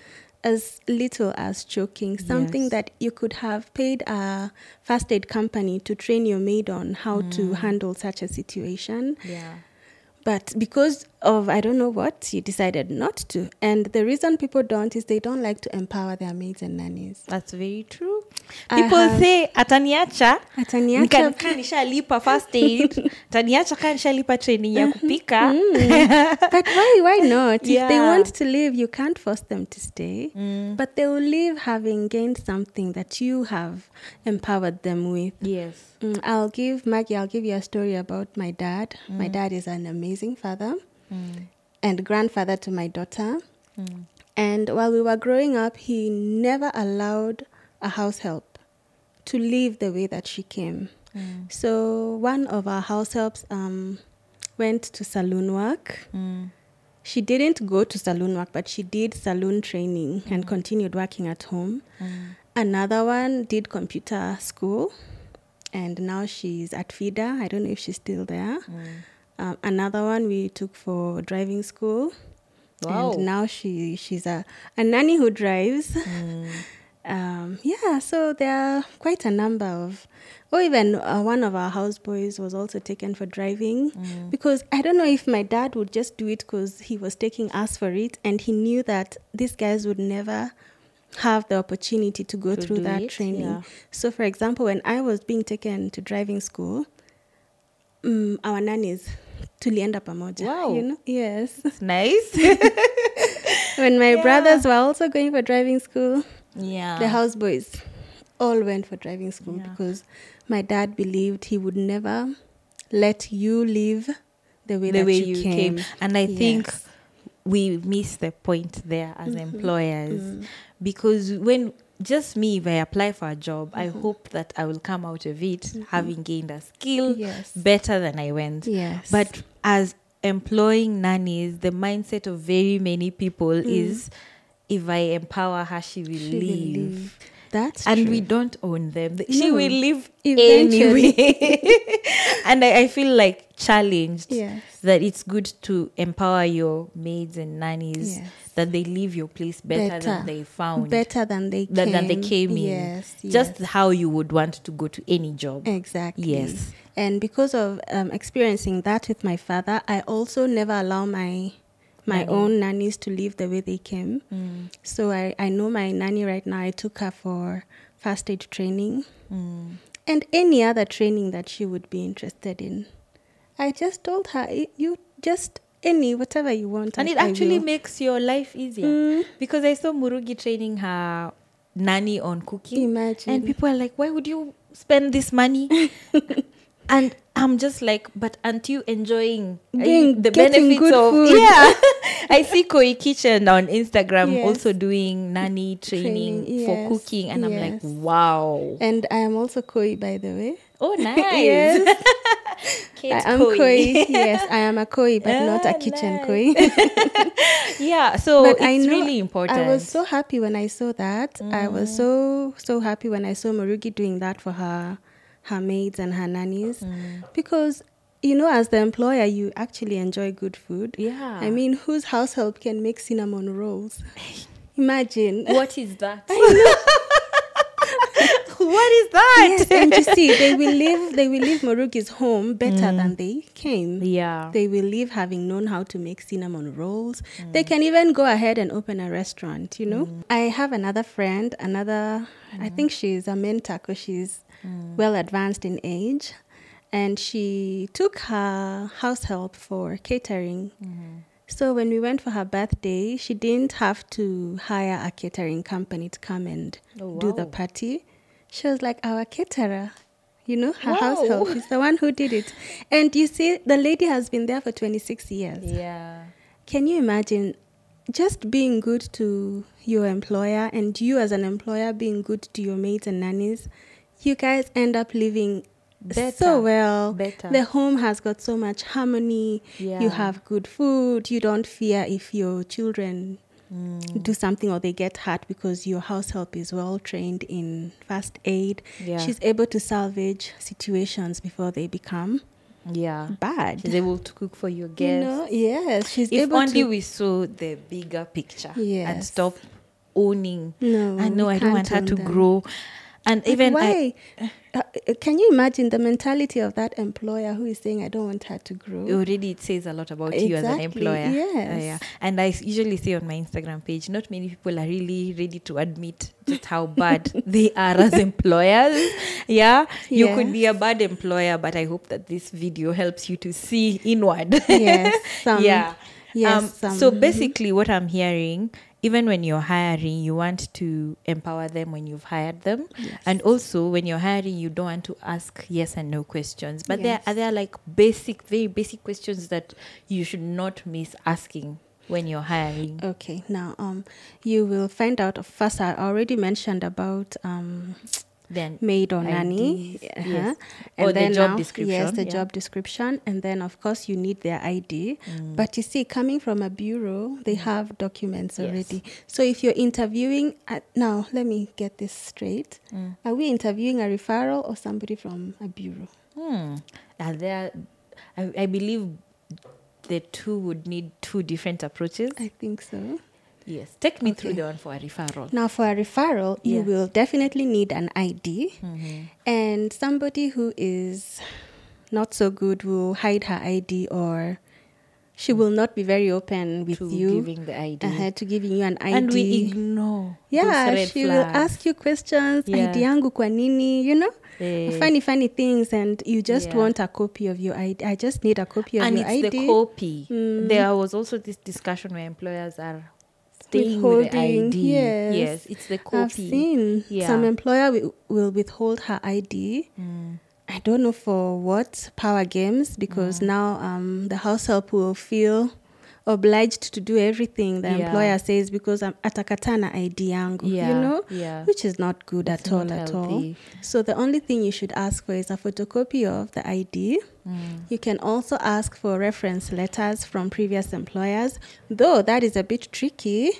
[0.44, 2.72] as little as choking, something Yes.
[2.72, 4.52] that you could have paid a
[4.84, 7.56] first aid company to train your maid on how to Mm.
[7.56, 9.18] handle such a situation.
[9.28, 9.56] Yeah.
[10.26, 13.50] But because of I don't know what, you decided not to.
[13.62, 17.24] And the reason people don't is they don't like to empower their maids and nannies.
[17.28, 18.24] That's very true.
[18.70, 22.92] People have- say ataniacha Ataniacha- nika- kaa nishalipa first aid
[23.32, 25.42] taniacha kaa nishalipa training ya kupika
[26.52, 27.62] but why why not?
[27.64, 30.32] If they want to leave, you can't force them to stay.
[30.36, 30.76] Mm.
[30.78, 33.90] But they will leave having gained something that you have
[34.26, 35.34] empowered them with.
[35.42, 38.96] yes Mm, I'll give Maggie, I'll give you a story about my dad.
[39.10, 40.76] My dad is an amazing father
[41.12, 41.48] Mm.
[41.84, 43.39] and grandfather to my daughter.
[43.80, 44.06] Mm.
[44.36, 47.46] And while we were growing up, he never allowed
[47.82, 48.58] a house help
[49.26, 50.89] to leave the way that she came.
[51.15, 51.52] Mm.
[51.52, 54.00] So one of our house helps um,
[54.58, 56.08] went to saloon work.
[56.13, 56.52] Mm.
[57.04, 61.44] She didn't go to saloon work, but she did saloon training and continued working at
[61.44, 61.84] home.
[62.00, 62.36] Mm.
[62.56, 64.91] Another one did computer school,
[65.72, 67.38] and now she's at FIDA.
[67.41, 68.60] I don't know if she's still there.
[69.38, 72.13] Um, another one we took for driving school,
[72.84, 73.12] Wow.
[73.13, 74.45] and now she she's a,
[74.78, 75.91] a nanny who drives.
[75.91, 76.50] Mm.
[77.08, 80.08] Um, yeah, so there are quite a number of,
[80.52, 84.32] or even uh, one of our houseboys was also taken for driving Mm.
[84.32, 87.52] because I don't know if my dad would just do it because he was taking
[87.52, 90.52] us for it and he knew that these guys would never
[91.17, 93.41] have the opportunity to go To through that it, training.
[93.41, 93.62] yeah.
[93.91, 96.88] So, for example, when I was being taken to driving school,
[98.04, 99.10] um, our nannies
[99.60, 100.45] tulienda pamoja.
[100.47, 100.75] Wow.
[100.75, 100.97] You know?
[101.05, 101.51] Yes.
[101.81, 102.34] Nice
[103.77, 104.21] when my Yeah.
[104.21, 106.23] brothers were also going for driving school,
[106.55, 107.81] yeah the houseboys
[108.39, 109.67] all went for driving school Yeah.
[109.69, 110.03] because
[110.49, 112.34] my dad believed he would never
[112.91, 114.10] let you live
[114.67, 115.75] the way the that way you, you came.
[115.77, 115.86] came.
[116.01, 116.73] And I think
[117.45, 119.55] we miss the point there as Mm-hmm.
[119.55, 120.45] employers Mm.
[120.81, 124.01] because when just me if i apply for a job i Mm-hmm.
[124.01, 127.51] hope that i will come out of it having gained a skill Yes.
[127.55, 129.10] better than i went Yes.
[129.12, 134.10] but as employing nannies the mindset of very many people is
[134.67, 136.29] if i empower her she will Mm.
[136.29, 137.19] She will leave leave.
[137.56, 138.12] That's and true.
[138.12, 139.18] we don't own them.
[139.30, 139.56] She No.
[139.56, 141.13] will leave Eventually.
[141.18, 141.60] anyway.
[142.46, 144.62] and I, I feel like challenged Yes.
[144.84, 148.28] that it's good to empower your maids and nannies Yes.
[148.56, 150.06] that they leave your place better, Better.
[150.06, 151.94] than they found, better than they than, came.
[151.94, 152.58] than they came in.
[152.58, 153.15] Yes.
[153.38, 155.68] Just how you would want to go to any job.
[155.68, 156.34] Exactly.
[156.36, 156.72] Yes.
[156.98, 161.52] And because of um, experiencing that with my father, I also never allow my
[162.06, 162.30] my Nanny.
[162.30, 164.22] own nannies to leave the way they came.
[164.32, 166.60] Mm, So I, I know my nanny right now.
[166.60, 167.65] I took her for
[167.98, 169.72] first aid training mm.
[170.08, 172.86] and any other training that she would be interested in.
[173.58, 176.98] I just told her, you just any whatever you want.
[176.98, 178.86] And I- it actually makes your life easier.
[178.88, 179.26] Mm.
[179.39, 181.32] Because I saw Murugi training her
[181.76, 182.84] nanny on cooking.
[182.84, 183.34] Imagine.
[183.34, 185.69] And people are like, why would you spend this money?
[186.90, 191.38] and I'm just like, but aren't you enjoying Being- you- the getting benefits of food.
[191.38, 191.73] yeah?
[192.29, 194.48] I see Koi Kitchen on Instagram Yes.
[194.48, 199.62] also doing nanny training, Training, for cooking, and I'm like, wow, And I am also
[199.62, 200.58] koi, by the way.
[200.81, 201.83] oh nice, Yes.
[203.06, 203.58] I am Koi.
[203.58, 203.75] koi.
[204.10, 206.25] yes, I am a koi, but not Ah, a kitchen nice.
[206.25, 206.56] koi.
[207.79, 209.60] yeah, so but it's really important.
[209.60, 211.40] I was so happy when I saw that.
[211.52, 211.98] I was Mm.
[211.98, 214.98] so so happy when I saw Murugi doing that for her
[215.46, 217.23] her maids and her nannies Mm.
[217.33, 217.83] because
[218.21, 220.96] you know as the employer you actually enjoy good food.
[220.98, 221.39] yeah.
[221.41, 224.02] I mean, whose house help can make cinnamon rolls?
[224.77, 225.46] Imagine.
[225.48, 226.27] what is that?
[228.58, 229.46] what is that?
[229.60, 231.15] yes, and you see, they will leave.
[231.15, 233.17] They will leave Murugi's home better than mm.
[233.17, 234.02] they came.
[234.04, 234.50] yeah.
[234.54, 237.21] They will leave having known how to make cinnamon rolls.
[237.37, 237.54] Mm.
[237.54, 240.06] They can even go ahead and open a restaurant, you know.
[240.08, 240.23] Mm.
[240.29, 242.27] I have another friend, another,
[242.60, 244.96] I think she's a mentor because she's Mm.
[244.98, 246.34] well advanced in age.
[246.92, 250.72] And she took her house help for catering.
[250.82, 251.18] Mm-hmm.
[251.48, 256.10] So when we went for her birthday, she didn't have to hire a catering company
[256.10, 258.06] to come and Oh, do the party.
[258.50, 259.92] She was like our caterer.
[260.46, 262.54] You know, her house help is the one who did it.
[262.92, 265.63] And you see, the lady has been there for 26 years.
[265.63, 266.26] Yeah.
[266.66, 267.56] Can you imagine
[268.12, 272.76] just being good to your employer and you as an employer being good to your
[272.76, 273.68] mates and nannies?
[274.26, 275.63] You guys end up living
[276.02, 276.36] Better.
[276.36, 277.13] so well.
[277.13, 277.50] Better.
[277.50, 279.62] The home has got so much harmony.
[279.78, 280.00] Yeah.
[280.02, 281.30] You have good food.
[281.30, 283.38] You don't fear if your children
[283.73, 284.21] Mm.
[284.21, 288.38] do something or they get hurt because your house help is well trained in first
[288.46, 288.84] aid.
[289.04, 289.17] Yeah.
[289.17, 292.42] She's able to salvage situations before they become
[292.94, 293.30] Yeah.
[293.40, 293.82] bad.
[293.82, 295.26] She's able to cook for your you guests.
[295.26, 296.90] know, yes, she's if able only to.
[296.90, 299.58] we saw the bigger picture and stop
[300.15, 300.76] owning.
[300.80, 302.23] No, I know I don't want her to them.
[302.26, 302.63] grow.
[303.26, 304.13] And But even why?
[304.40, 304.82] Uh, uh,
[305.21, 308.58] can you imagine the mentality of that employer who is saying, "I don't want her
[308.60, 309.08] to grow"?
[309.10, 311.26] already it says a lot about you as an Exactly, employer.
[311.28, 311.84] Uh, yes.
[311.84, 311.98] yeah.
[312.21, 315.78] And I usually see on my Instagram page, not many people are really ready to
[315.78, 319.12] admit just how bad they are as employers.
[319.48, 319.86] Yeah.
[320.10, 323.54] You could be a bad employer, but I hope that this video helps you to
[323.54, 324.54] see inward.
[324.67, 325.94] yes, some, yeah.
[326.34, 328.69] yes, um, some, so basically, what I'm hearing,
[329.06, 333.21] even when you're hiring, you want to empower them when you've hired them, Yes.
[333.25, 336.81] and also when you're hiring, you don't want to ask yes and no questions.
[336.87, 339.73] But there are there like basic, very basic questions that
[340.08, 341.77] you should not miss asking
[342.08, 342.99] when you're hiring.
[343.03, 344.06] Okay, now um,
[344.43, 345.45] you will find out.
[345.45, 347.95] First, I already mentioned about um,
[348.50, 350.29] Then maid or nanny, IDs, uh-huh.
[350.29, 350.58] yes.
[350.98, 352.31] and Or the then job now- description, Yes, the yeah.
[352.31, 355.17] job description, and then of course you need their ID.
[355.25, 355.56] Mm.
[355.56, 358.67] But you see, coming from a bureau, they have documents Yes.
[358.69, 359.04] already.
[359.27, 363.17] So if you're interviewing, at, now let me get this straight: Mm.
[363.25, 366.08] Are we interviewing a referral or somebody from a bureau?
[366.35, 366.75] Hmm.
[367.19, 367.71] Are there?
[368.37, 369.10] I, I believe
[370.08, 372.29] the two would need two different approaches.
[372.37, 373.19] I think so.
[373.66, 373.90] Yes.
[374.00, 375.52] Take me through the one for a referral.
[375.52, 379.26] Now, for a referral, you will definitely need an ID, Mhm.
[379.46, 381.40] and somebody who is
[382.12, 384.60] not so good will hide her ID or
[385.36, 388.06] she will not be very open with to you giving the ID.
[388.08, 389.13] uh, to giving you an ID.
[389.18, 390.38] And we ignore.
[390.50, 392.63] yeah, she will ask you questions.
[392.68, 392.90] Yeah.
[392.92, 394.02] ID yangu kwa nini?
[394.08, 396.78] You know, Eh, funny, funny things, and you just Yeah.
[396.78, 398.06] want a copy of your ID.
[398.06, 400.28] I just need a copy of and your it's the copy.
[400.30, 400.68] Mm.
[400.70, 403.04] There was also this discussion where employers are
[403.70, 404.78] staying with the Withholding, ID.
[405.42, 405.66] yes.
[405.66, 406.18] it's the copy.
[406.18, 407.28] I've seen Yeah.
[407.28, 409.90] some employer will, will withhold her ID.
[410.00, 410.40] Mm.
[410.68, 413.48] I don't know for what power games because Mm.
[413.56, 415.72] now um, the house help will feel
[416.28, 418.06] obliged to do everything the Yeah.
[418.08, 421.63] employer says because I'm atakatana ID yangu, Yeah, you know, yeah.
[421.65, 423.54] which is not good It's at all at all.
[423.82, 427.21] So the only thing you should ask for is a photocopy of the ID.
[427.48, 427.82] Mm.
[427.90, 431.60] You can also ask for reference letters from previous employers,
[431.90, 433.52] though that is a bit tricky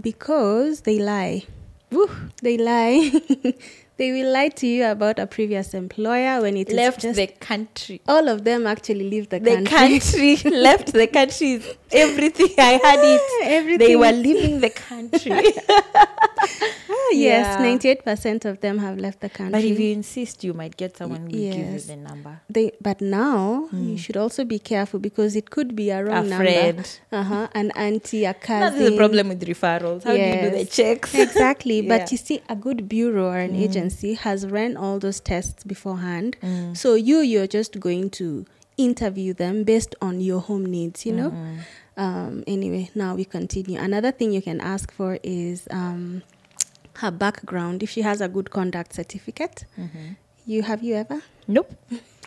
[0.00, 1.42] because they lie.
[1.90, 2.08] Woo,
[2.42, 3.12] they lie.
[3.98, 8.00] they will lie to you about a previous employer when it Left just the country.
[8.06, 9.98] all of them actually leave the, The country.
[10.38, 11.52] country left the country.
[11.54, 13.20] is Everything I had it.
[13.42, 13.86] Everything.
[13.88, 15.32] They were leaving the country.
[17.00, 19.52] Ah, yes, ninety-eight percent of them have left the country.
[19.52, 22.40] but if you insist, you might get someone who will give you the number.
[22.50, 26.28] they, but now you should also be careful because it could be a wrong A
[26.28, 26.82] number.
[27.12, 28.78] Uh-huh, an auntie, a cousin.
[28.78, 30.04] That's the problem with referrals.
[30.04, 31.14] How do you do the checks?
[31.26, 31.80] exactly.
[31.80, 31.88] Yeah.
[31.98, 33.62] But you see, a good bureau or an Mm.
[33.62, 36.36] agency has ran all those tests beforehand.
[36.42, 36.76] Mm.
[36.76, 38.44] So you, you're just going to
[38.76, 41.30] interview them based on your home needs, you know?
[41.30, 41.58] Mhm.
[41.96, 43.76] Um, anyway, now we continue.
[43.78, 46.22] Another thing you can ask for is um,
[47.02, 47.82] her background.
[47.82, 50.16] If she has a good conduct certificate, Mhm.
[50.46, 51.22] you have you ever?
[51.46, 51.72] Nope.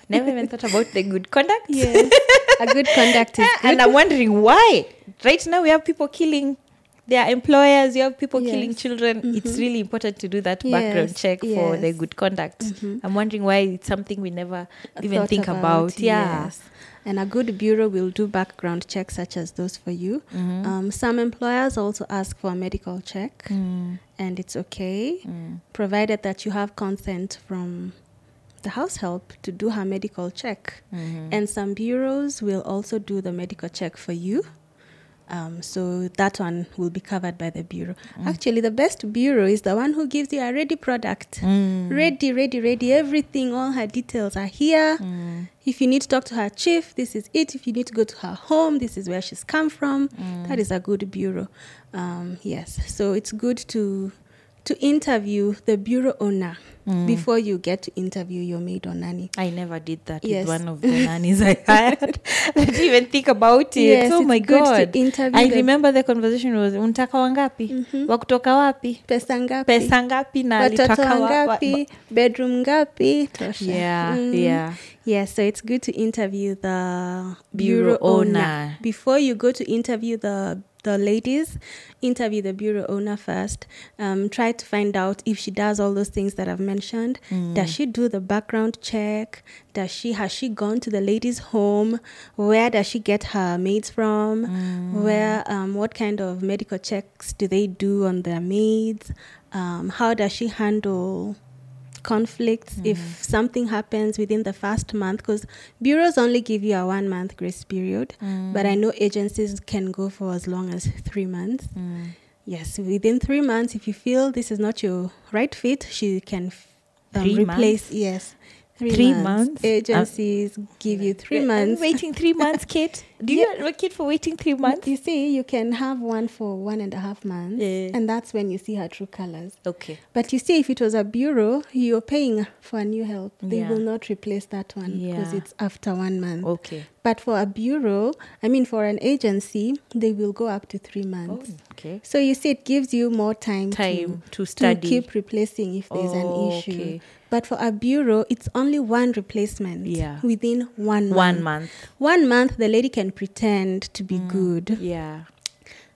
[0.10, 1.66] Never even thought about the good conduct.
[1.70, 2.12] yes.
[2.60, 3.70] A good conduct is good.
[3.72, 4.86] and I'm wondering why.
[5.24, 6.58] Right now, we have people killing
[7.12, 8.82] their employers, you have people killing Yes.
[8.84, 9.22] children.
[9.38, 11.98] It's really important to do that background Yes, check for the yes.
[12.02, 12.60] good conduct.
[13.04, 14.68] I'm wondering why it's something we never
[15.04, 16.00] even think about.
[16.00, 16.46] Yeah.
[16.46, 16.60] yes.
[17.06, 20.22] And a good bureau will do background checks such as those for you.
[20.36, 20.66] Mm-hmm.
[20.70, 23.98] Um, some employers also ask for a medical check, Mm.
[24.20, 25.02] and it's okay,
[25.74, 27.94] provided that you have consent from
[28.62, 30.84] the house help to do her medical check.
[30.94, 31.30] Mm-hmm.
[31.36, 34.44] And some bureaus will also do the medical check for you.
[35.32, 37.96] Um, so that one will be covered by the bureau.
[38.20, 38.28] Mm.
[38.28, 41.40] Actually, the best bureau is the one who gives you a ready product.
[41.42, 41.90] Mm.
[41.90, 42.92] Ready, ready, ready.
[42.92, 44.98] Everything, all her details are here.
[44.98, 45.48] Mm.
[45.66, 47.56] If you need to talk to her chief, this is it.
[47.56, 50.10] If you need to go to her home, this is where she's come from.
[50.10, 50.50] Mm.
[50.50, 51.48] That is a good bureau.
[51.94, 52.80] Um, yes.
[52.94, 54.12] So it's good to
[54.66, 56.58] to interview the bureau owner
[56.88, 57.06] Mm.
[57.06, 59.30] before you get to interview your maid or nanny.
[59.38, 60.48] I never did that Yes.
[60.50, 62.18] with one of the nannies I hired.
[62.58, 63.86] I didn't even think about it.
[63.86, 64.90] Yes, oh my god.
[64.96, 67.86] interview I remember the conversation was untaka wangapi?
[68.10, 68.98] Wa kutoka wapi?
[69.08, 69.66] Pesa ngapi?
[69.70, 71.60] Pesa ngapi na alitaka wa-
[72.10, 73.30] Bedroom ngapi?
[73.30, 73.66] Tosha.
[73.66, 74.34] Yeah, Mm.
[74.34, 74.74] yeah.
[75.06, 78.40] Yeah, so it's good to interview the Bureau bureau, owner.
[78.42, 78.78] owner.
[78.82, 81.58] before you go to interview the the ladies.
[82.02, 83.68] Interview the bureau owner first.
[84.00, 87.20] Um, try to find out if she does all those things that I've mentioned.
[87.54, 89.44] Does she do the background check?
[89.74, 92.00] Does she has she gone to the ladies' home?
[92.36, 94.46] Where does she get her maids from?
[95.04, 99.12] Where um, what kind of medical checks do they do on their maids?
[99.54, 101.36] Um, how does she handle
[102.04, 103.24] conflicts if mm.
[103.24, 105.46] something happens within the first month because
[105.82, 108.54] bureaus only give you a one month grace period mm.
[108.54, 111.68] but i know agencies can go for as long as three months.
[111.78, 112.10] Mm.
[112.46, 116.52] Yes within three months if you feel this is not your right fit she can
[117.14, 117.92] um, replace months?
[117.92, 118.36] yes
[118.82, 119.50] three, Three months.
[119.50, 119.64] months?
[119.64, 123.06] agencies uh, give you three months waiting three months, Kate.
[123.24, 124.88] Do you have a kid for waiting three months?
[124.88, 127.92] you see you can have one for one and a half months Yeah.
[127.96, 130.00] and that's when you see her true colors Okay.
[130.14, 133.34] But you see, if it was a bureau, you're paying for a new help.
[133.42, 133.70] They Yeah.
[133.70, 135.38] will not replace that one because Yeah.
[135.40, 136.46] it's after one month.
[136.46, 136.86] Okay.
[137.04, 141.04] But for a bureau, I mean, for an agency, they will go up to three
[141.18, 141.52] months.
[141.54, 142.00] Oh, okay.
[142.04, 144.82] So you see, it gives you more time, Time to to, study.
[144.82, 146.72] to keep replacing if there's Oh, an issue.
[146.82, 147.02] okay.
[147.32, 150.20] But for a bureau, it's only one replacement Yeah.
[150.22, 151.16] within one month.
[151.18, 151.72] One month.
[151.98, 154.78] One month, the lady can pretend to be good.
[154.80, 155.22] Yeah.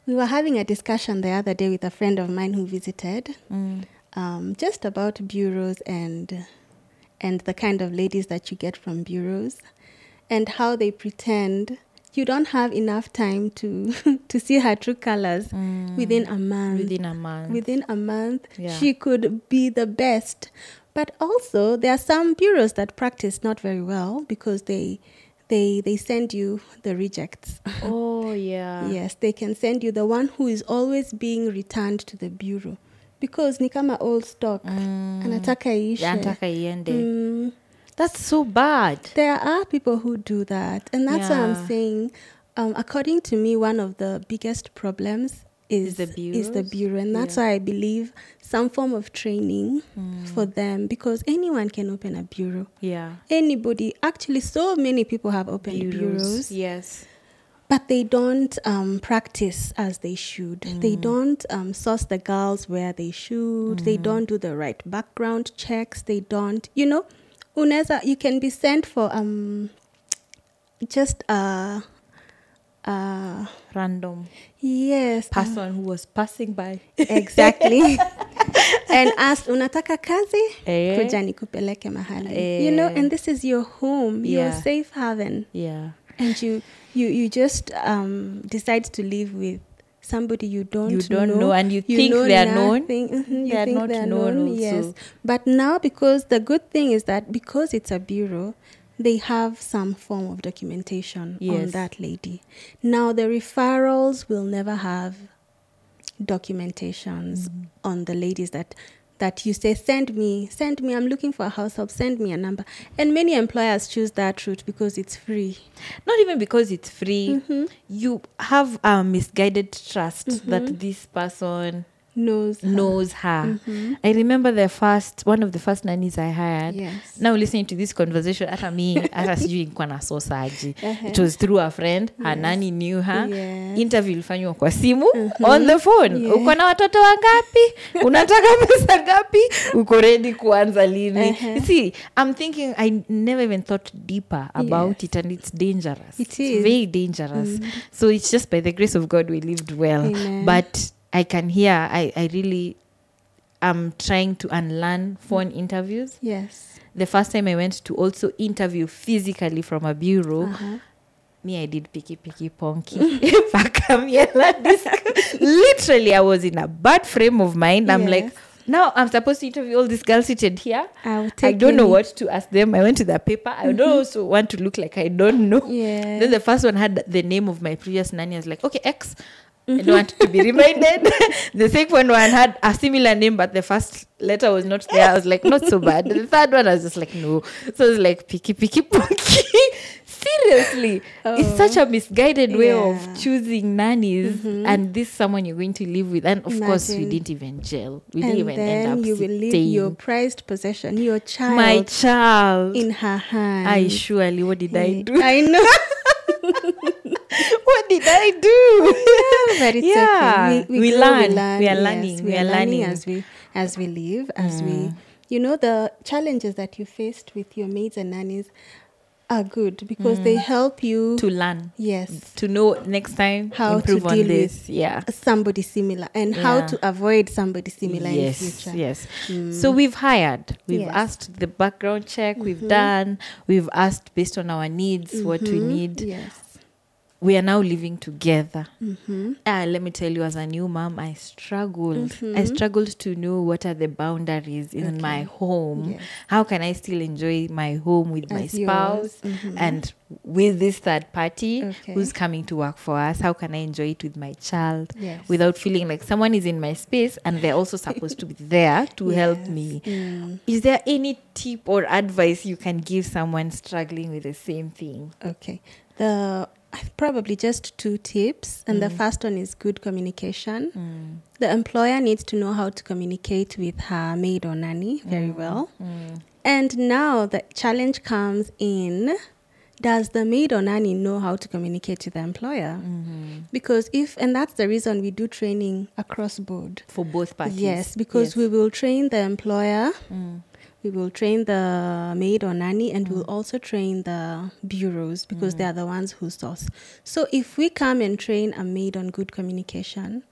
[0.08, 3.36] We were having a discussion the other day with a friend of mine who visited
[3.52, 3.84] Mm.
[4.16, 6.46] um, just about bureaus and
[7.22, 9.58] and the kind of ladies that you get from bureaus
[10.30, 11.78] and how they pretend
[12.14, 13.94] you don't have enough time to
[14.32, 15.46] to see her true colors
[15.98, 17.50] within a month Within a month.
[17.52, 18.78] within a month Yeah.
[18.78, 20.50] she could be the best
[20.96, 25.00] but also there are some bureaus that practice not very well because they
[25.50, 28.90] they they send you the rejects oh yeah.
[28.90, 32.78] Yes, they can send you the one who is always being returned to the bureau
[33.20, 36.02] because ni kama old stock anataka iishe.
[36.08, 36.92] Anataka iende.
[36.92, 37.52] Mm,
[37.96, 39.00] That's so bad.
[39.16, 41.46] there are people who do that, and that's why Yeah.
[41.46, 42.12] I'm saying,
[42.58, 47.00] um, according to me, one of the biggest problems is, Is the is the bureau,
[47.00, 47.44] and that's Yeah.
[47.44, 49.82] why I believe some form of training
[50.34, 52.68] for them because anyone can open a bureau.
[52.82, 53.16] Yeah.
[53.30, 57.06] Anybody, actually, so many people have opened bureaus Yes.
[57.68, 60.62] but they don't um, practice as they should.
[60.62, 60.82] Mm.
[60.82, 63.80] They don't um, source the girls where they should.
[63.80, 66.04] They don't do the right background checks.
[66.04, 67.06] They don't, you know,
[67.58, 69.72] uneza you can be sent for um
[70.88, 71.82] just uh
[72.88, 74.26] uh Random
[74.62, 76.80] yes person who was passing by.
[76.98, 77.82] exactly
[78.90, 80.98] and asked unataka kazi Eh.
[80.98, 82.98] kuja nikupeleke mahali you know Eh.
[83.00, 85.90] and this is your home your safe haven Yeah.
[86.18, 86.62] and you
[86.96, 89.60] you you just um decide to live with
[90.02, 92.82] somebody you don't You don't know and you think know they are known.
[92.82, 94.62] mhm, you They are think not they are known also.
[94.62, 94.86] yes
[95.26, 98.54] but now because the good thing is that because it's a bureau
[99.00, 102.42] they have some form of documentation on that lady
[102.82, 105.16] now the referrals will never have
[106.22, 107.64] documentations Mm-hmm.
[107.84, 108.74] on the ladies that
[109.18, 112.32] that you say send me send me i'm looking for a house help send me
[112.32, 112.66] a number
[112.98, 115.58] and many employers choose that route because it's free
[116.06, 117.42] Not even because it's free.
[117.42, 117.66] Mm-hmm.
[117.90, 121.86] You have a misguided trust that this person
[122.16, 122.70] knows her.
[122.70, 123.60] knows her.
[124.04, 126.76] I remember the first one of the first nannies I hired.
[126.76, 127.20] Yes.
[127.20, 130.76] Now listening to this conversation, hata me, hata sijui nilikuwa na sosaji.
[130.84, 131.08] Uh-huh.
[131.10, 132.12] It was through a friend.
[132.24, 133.28] Her nanny knew her.
[133.30, 133.80] Yes.
[133.80, 135.06] Interview ilifanywa kwa simu
[135.44, 136.22] on the phone.
[136.24, 136.34] Yes.
[136.34, 137.74] Uko na watoto wangapi?
[138.08, 139.40] Unataka pesa ngapi?
[139.74, 141.30] Uko ready kuanza lini?
[141.30, 141.56] Uh-huh.
[141.56, 146.20] You see, I'm thinking I never even thought deeper about it and it's dangerous.
[146.20, 147.60] It It's very dangerous.
[147.92, 150.06] So it's just by the grace of God we lived well.
[150.06, 150.46] Amen.
[150.46, 152.76] But I can hear I, I really
[153.62, 156.18] am trying to unlearn phone interviews.
[156.22, 156.80] Yes.
[156.94, 160.78] The first time I went to also interview physically from a bureau, Uh-huh.
[161.44, 163.00] me I did picky picky ponky.
[165.40, 167.92] Literally, I was in a bad frame of mind.
[167.92, 168.34] I'm like,
[168.68, 170.88] now I'm supposed to interview all these girls seated here.
[171.04, 172.74] I'll I don't know what to ask them.
[172.76, 173.54] I went to the paper.
[173.56, 175.62] I don't also want to look like I don't know.
[175.68, 176.20] Yeah.
[176.20, 178.36] Then the first one had the name of my previous nanny.
[178.36, 179.16] I was like, okay, X.
[179.68, 181.04] I don't want to be reminded.
[181.54, 185.10] the second one had a similar name, but the first letter was not there.
[185.10, 186.08] I was like, not so bad.
[186.08, 187.42] The third one, I was just like, no.
[187.76, 189.16] So it was like, picky, picky, punky.
[190.06, 191.02] Seriously.
[191.26, 191.58] It's oh.
[191.58, 194.36] such a misguided way of choosing nannies.
[194.36, 194.66] Mm-hmm.
[194.68, 196.26] And this someone you're going to live with.
[196.26, 198.04] And of course, we didn't even gel.
[198.14, 201.82] We didn't and even end up you will leave your prized possession, your child, My
[201.84, 202.76] child.
[202.76, 203.68] in her hand.
[203.68, 205.20] I surely, what did I do?
[205.22, 207.12] I know.
[207.64, 208.94] what did I do?
[209.60, 210.80] but it's Yeah, okay.
[210.80, 211.60] we grow, learn.
[211.60, 212.18] We are learning.
[212.24, 212.84] We, We are, learning, learning.
[212.84, 213.24] as we
[213.54, 214.96] as we live, as we Mm.
[215.30, 218.48] you know the challenges that you faced with your maids and nannies
[219.28, 221.18] are good because they help you Mm.
[221.18, 225.02] to learn, yes to know next time How to improve on deal with Yeah.
[225.10, 228.78] somebody similar and how to avoid somebody similar yes, in future.
[228.78, 229.08] yes.
[229.28, 229.52] Mm.
[229.62, 230.92] So we've hired, we've Yes.
[230.94, 232.68] asked the background check, we've Mm-hmm.
[232.68, 233.18] done,
[233.48, 235.68] we've asked based on our needs what we Mhm.
[235.76, 236.02] need.
[236.02, 236.30] Yes.
[237.22, 238.68] We are now living together.
[238.84, 239.34] Mm-hmm.
[239.48, 242.12] Ah, let me tell you, as a new mom, I struggled.
[242.12, 242.48] I Mhm.
[242.56, 245.92] struggled to know what are the boundaries in my home.
[245.92, 246.02] Yes.
[246.28, 248.66] How can I still enjoy my home with my As yours.
[248.68, 249.54] spouse Mhm.
[249.58, 249.94] and
[250.24, 251.94] with this third party Okay.
[251.94, 253.22] who's coming to work for us?
[253.22, 255.22] How can I enjoy it with my child Yes.
[255.30, 258.88] without feeling like someone is in my space and they're also supposed to be there
[258.98, 259.82] to help me?
[259.86, 260.40] Mm.
[260.46, 265.14] Is there any tip or advice you can give someone struggling with the same thing?
[265.26, 265.62] Okay.
[265.98, 266.50] The
[266.98, 268.90] probably just two tips, and Mm.
[268.90, 271.22] the first one is good communication.
[271.40, 275.36] The employer needs to know how to communicate with her maid or nanny very Mm.
[275.36, 275.70] well.
[276.44, 279.16] And now the challenge comes in
[279.82, 282.80] does the maid or nanny know how to communicate to the employer?
[282.82, 283.40] Mm-hmm.
[283.52, 286.84] Because if, and that's the reason we do training across board.
[286.88, 287.60] For both parties.
[287.60, 290.44] Yes, because we will train the employer, Mm.
[290.86, 293.12] We will train the maid or nanny, and Mm.
[293.12, 296.68] we'll also train the bureaus because they are the ones who source.
[297.04, 300.24] So if we come and train a maid on good communication,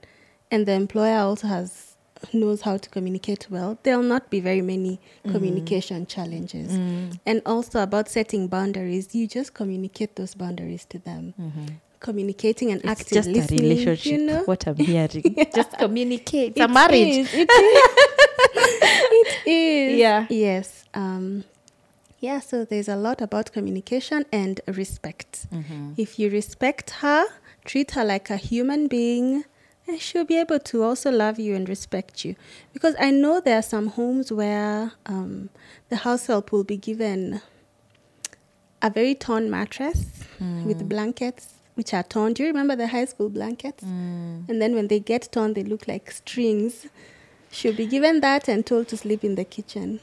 [0.52, 1.90] and the employer also has
[2.32, 5.32] knows how to communicate well, there'll not be very many Mm.
[5.32, 6.70] communication challenges.
[7.26, 11.34] And also about setting boundaries, you just communicate those boundaries to them.
[12.00, 12.90] Communicating and Mm-hmm.
[12.92, 14.12] It's active just listening, a relationship.
[14.20, 14.42] You know?
[14.44, 15.24] What I'm hearing.
[15.54, 16.52] Just communicate.
[16.56, 17.16] It's a marriage.
[17.22, 17.82] is, it is.
[18.56, 19.98] it is.
[19.98, 20.26] Yeah.
[20.30, 20.84] Yes.
[20.94, 21.44] Um,
[22.20, 25.46] yeah, so there's a lot about communication and respect.
[25.52, 25.92] Mm-hmm.
[25.96, 27.26] If you respect her,
[27.64, 29.44] treat her like a human being,
[29.86, 32.34] and she'll be able to also love you and respect you.
[32.72, 35.50] Because I know there are some homes where um,
[35.90, 37.42] the house help will be given
[38.80, 40.06] a very torn mattress
[40.40, 40.64] Mm.
[40.64, 42.32] with blankets which are torn.
[42.32, 43.84] Do you remember the high school blankets?
[43.84, 44.48] Mm.
[44.48, 46.86] And then when they get torn, they look like strings.
[47.54, 50.00] She'll be given that and told to sleep in the kitchen.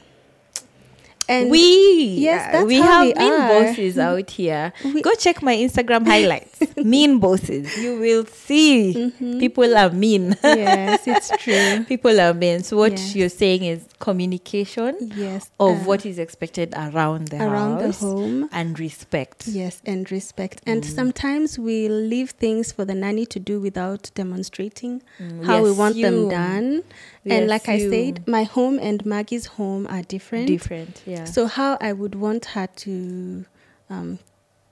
[1.28, 3.48] And we Yes, that's we how have we mean are.
[3.48, 4.72] bosses out here.
[4.84, 6.76] We- Go check my Instagram highlights.
[6.76, 7.76] mean bosses.
[7.78, 9.38] You will see Mm-hmm.
[9.38, 10.36] people are mean.
[10.42, 11.84] yes, it's true.
[11.84, 12.62] people are mean.
[12.62, 13.14] So what Yes.
[13.16, 15.50] you're saying is communication Yes.
[15.60, 18.48] of uh, what is expected around the around the home.
[18.52, 19.46] and respect.
[19.46, 20.60] Yes, and respect.
[20.66, 20.94] And Mm.
[20.94, 25.76] sometimes we leave things for the nanny to do without demonstrating Mm, how we we
[25.76, 26.82] want them done.
[27.24, 30.46] We and like I said, my home and Maggie's home are different.
[30.48, 31.02] Different.
[31.06, 31.11] Yeah.
[31.24, 33.44] So how I would want her to
[33.90, 34.18] um,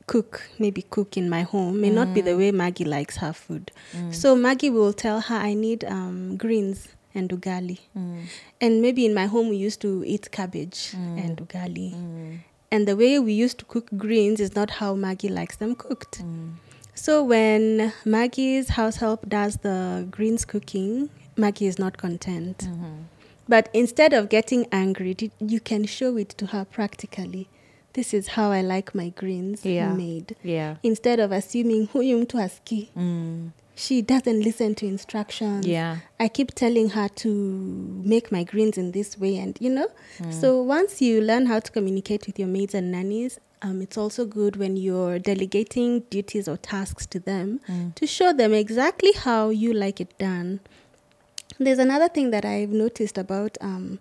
[0.07, 2.25] cook, maybe cook in my home, may not be Mm.
[2.25, 3.71] the way Maggie likes her food.
[4.11, 7.79] So Maggie will tell her I need um, greens and ugali.
[7.97, 8.23] Mm.
[8.61, 11.25] And maybe in my home we used to eat cabbage Mm.
[11.25, 11.95] and ugali.
[11.95, 12.39] Mm.
[12.73, 16.23] And the way we used to cook greens is not how Maggie likes them cooked.
[16.23, 16.55] Mm.
[16.95, 22.59] So when Maggie's house help does the greens cooking, Maggie is not content.
[22.59, 23.05] Mhm.
[23.51, 27.49] But instead of getting angry, you can show it to her practically.
[27.93, 29.93] This is how I like my greens Yeah.
[29.97, 30.37] made.
[30.45, 30.77] Yeah.
[30.83, 32.89] Instead of assuming huyu mtu hasikii.
[32.97, 33.51] Mm.
[33.77, 35.67] she doesn't listen to instructions.
[35.67, 35.97] Yeah.
[36.19, 37.29] I keep telling her to
[38.05, 39.87] make my greens in this way, and you know.
[40.19, 40.33] Mm.
[40.41, 44.27] So once you learn how to communicate with your maids and nannies, um, it's also
[44.27, 47.95] good when you're delegating duties or tasks to them Mm.
[47.95, 50.61] to show them exactly how you like it done.
[51.61, 53.59] There's another thing that I've noticed about.
[53.61, 53.99] Um,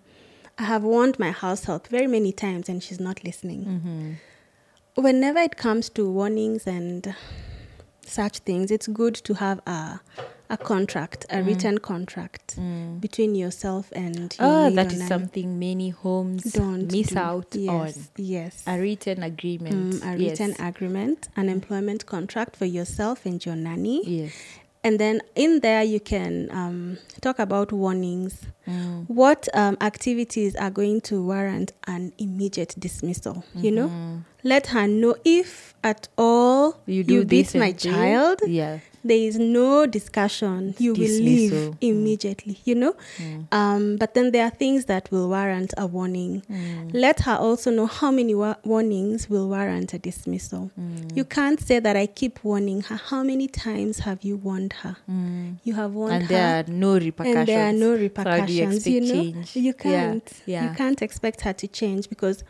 [0.58, 3.64] I have warned my house help very many times, and she's not listening.
[4.96, 5.02] Mm-hmm.
[5.02, 7.14] Whenever it comes to warnings and
[8.04, 10.00] such things, it's good to have a
[10.52, 11.46] a contract, a Mm.
[11.46, 13.00] written contract Mm.
[13.00, 17.18] between yourself and your Oh, maid that is something many homes Don't miss do.
[17.18, 17.92] out yes, on.
[18.16, 19.94] Yes, A written agreement.
[20.02, 20.58] Mm, a written yes.
[20.58, 24.32] agreement, an employment contract for yourself and your nanny, yes.
[24.82, 28.42] And then in there you can um, talk about warnings.
[28.66, 29.04] Mm.
[29.08, 33.44] What um, activities are going to warrant an immediate dismissal?
[33.54, 34.24] You know, Mhm.
[34.42, 38.40] Let her know if at all You do beat this my child.
[38.46, 38.78] Yeah.
[39.02, 40.74] There is no discussion.
[40.78, 40.98] You will
[41.30, 41.52] leave.
[41.52, 41.76] Mm.
[41.80, 42.58] immediately.
[42.66, 43.46] You know, Mm.
[43.50, 46.42] um, but then there are things that will warrant a warning.
[46.50, 46.90] Mm.
[46.92, 50.70] Let her also know how many wa- warnings will warrant a dismissal.
[50.78, 51.16] Mm.
[51.16, 52.96] You can't say that I keep warning her.
[52.96, 54.96] How many times have you warned her?
[55.10, 55.56] Mm.
[55.64, 56.36] You have warned And her.
[56.36, 57.36] And there are no repercussions.
[57.38, 58.86] and there are no So you repercussions.
[58.86, 59.56] you know, change?
[59.56, 60.30] you can't.
[60.44, 60.68] yeah.
[60.70, 62.44] You can't expect her to change because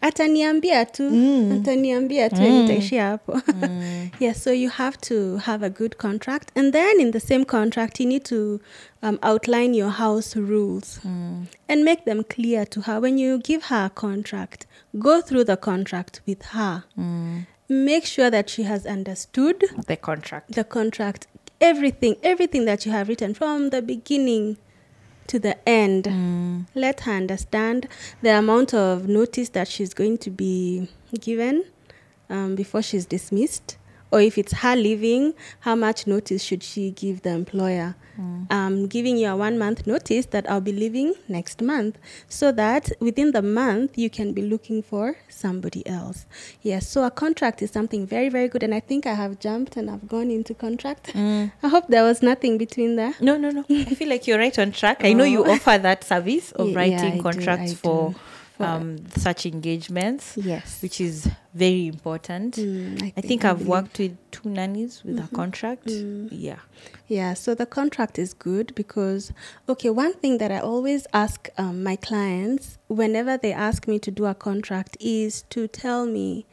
[0.00, 1.52] ataniambia tu, Mm.
[1.52, 2.62] ataniambia tu, Mm.
[2.62, 3.40] nitaishia hapo.
[3.62, 4.08] Mm.
[4.20, 8.00] Yes, so you have to have a good contract, and then in the same contract,
[8.00, 8.60] you need to
[9.02, 11.44] um, outline your house rules Mm.
[11.68, 13.00] and make them clear to her.
[13.00, 14.66] When you give her a contract,
[14.98, 16.82] go through the contract with her.
[16.96, 17.42] Mm.
[17.68, 20.52] Make sure that she has understood The contract.
[20.54, 21.26] the contract,
[21.60, 24.56] everything, everything that you have written from the beginning
[25.28, 26.04] to the end.
[26.04, 26.66] Mm.
[26.74, 27.88] Let her understand
[28.22, 30.88] the amount of notice that she's going to be
[31.20, 31.64] given
[32.28, 33.76] um, before she's dismissed.
[34.16, 37.96] Or if it's her leaving, how much notice should she give the employer?
[38.18, 38.46] Mm.
[38.50, 41.98] I'm giving you a one month notice that I'll be leaving next month
[42.30, 46.24] so that within the month you can be looking for somebody else.
[46.62, 48.62] Yes, so a contract is something very, very good.
[48.62, 51.12] And I think I have jumped and I've gone into contract.
[51.12, 51.52] Mm.
[51.62, 53.14] I hope there was nothing between there.
[53.20, 53.66] No, no, no.
[53.68, 55.04] I feel like you're right on track.
[55.04, 55.52] I know you Oh.
[55.52, 58.16] offer that service of Yeah, writing do, contracts I for, do.
[58.58, 60.80] Um, such engagements, Yes.
[60.82, 62.56] which is very important.
[62.56, 65.86] Mm, I think I've believe- worked with two nannies with a contract.
[65.88, 66.28] Mm.
[66.32, 66.60] Yeah.
[67.06, 69.32] Yeah, so the contract is good because,
[69.68, 74.10] okay, one thing that I always ask um, my clients whenever they ask me to
[74.10, 76.46] do a contract is to tell me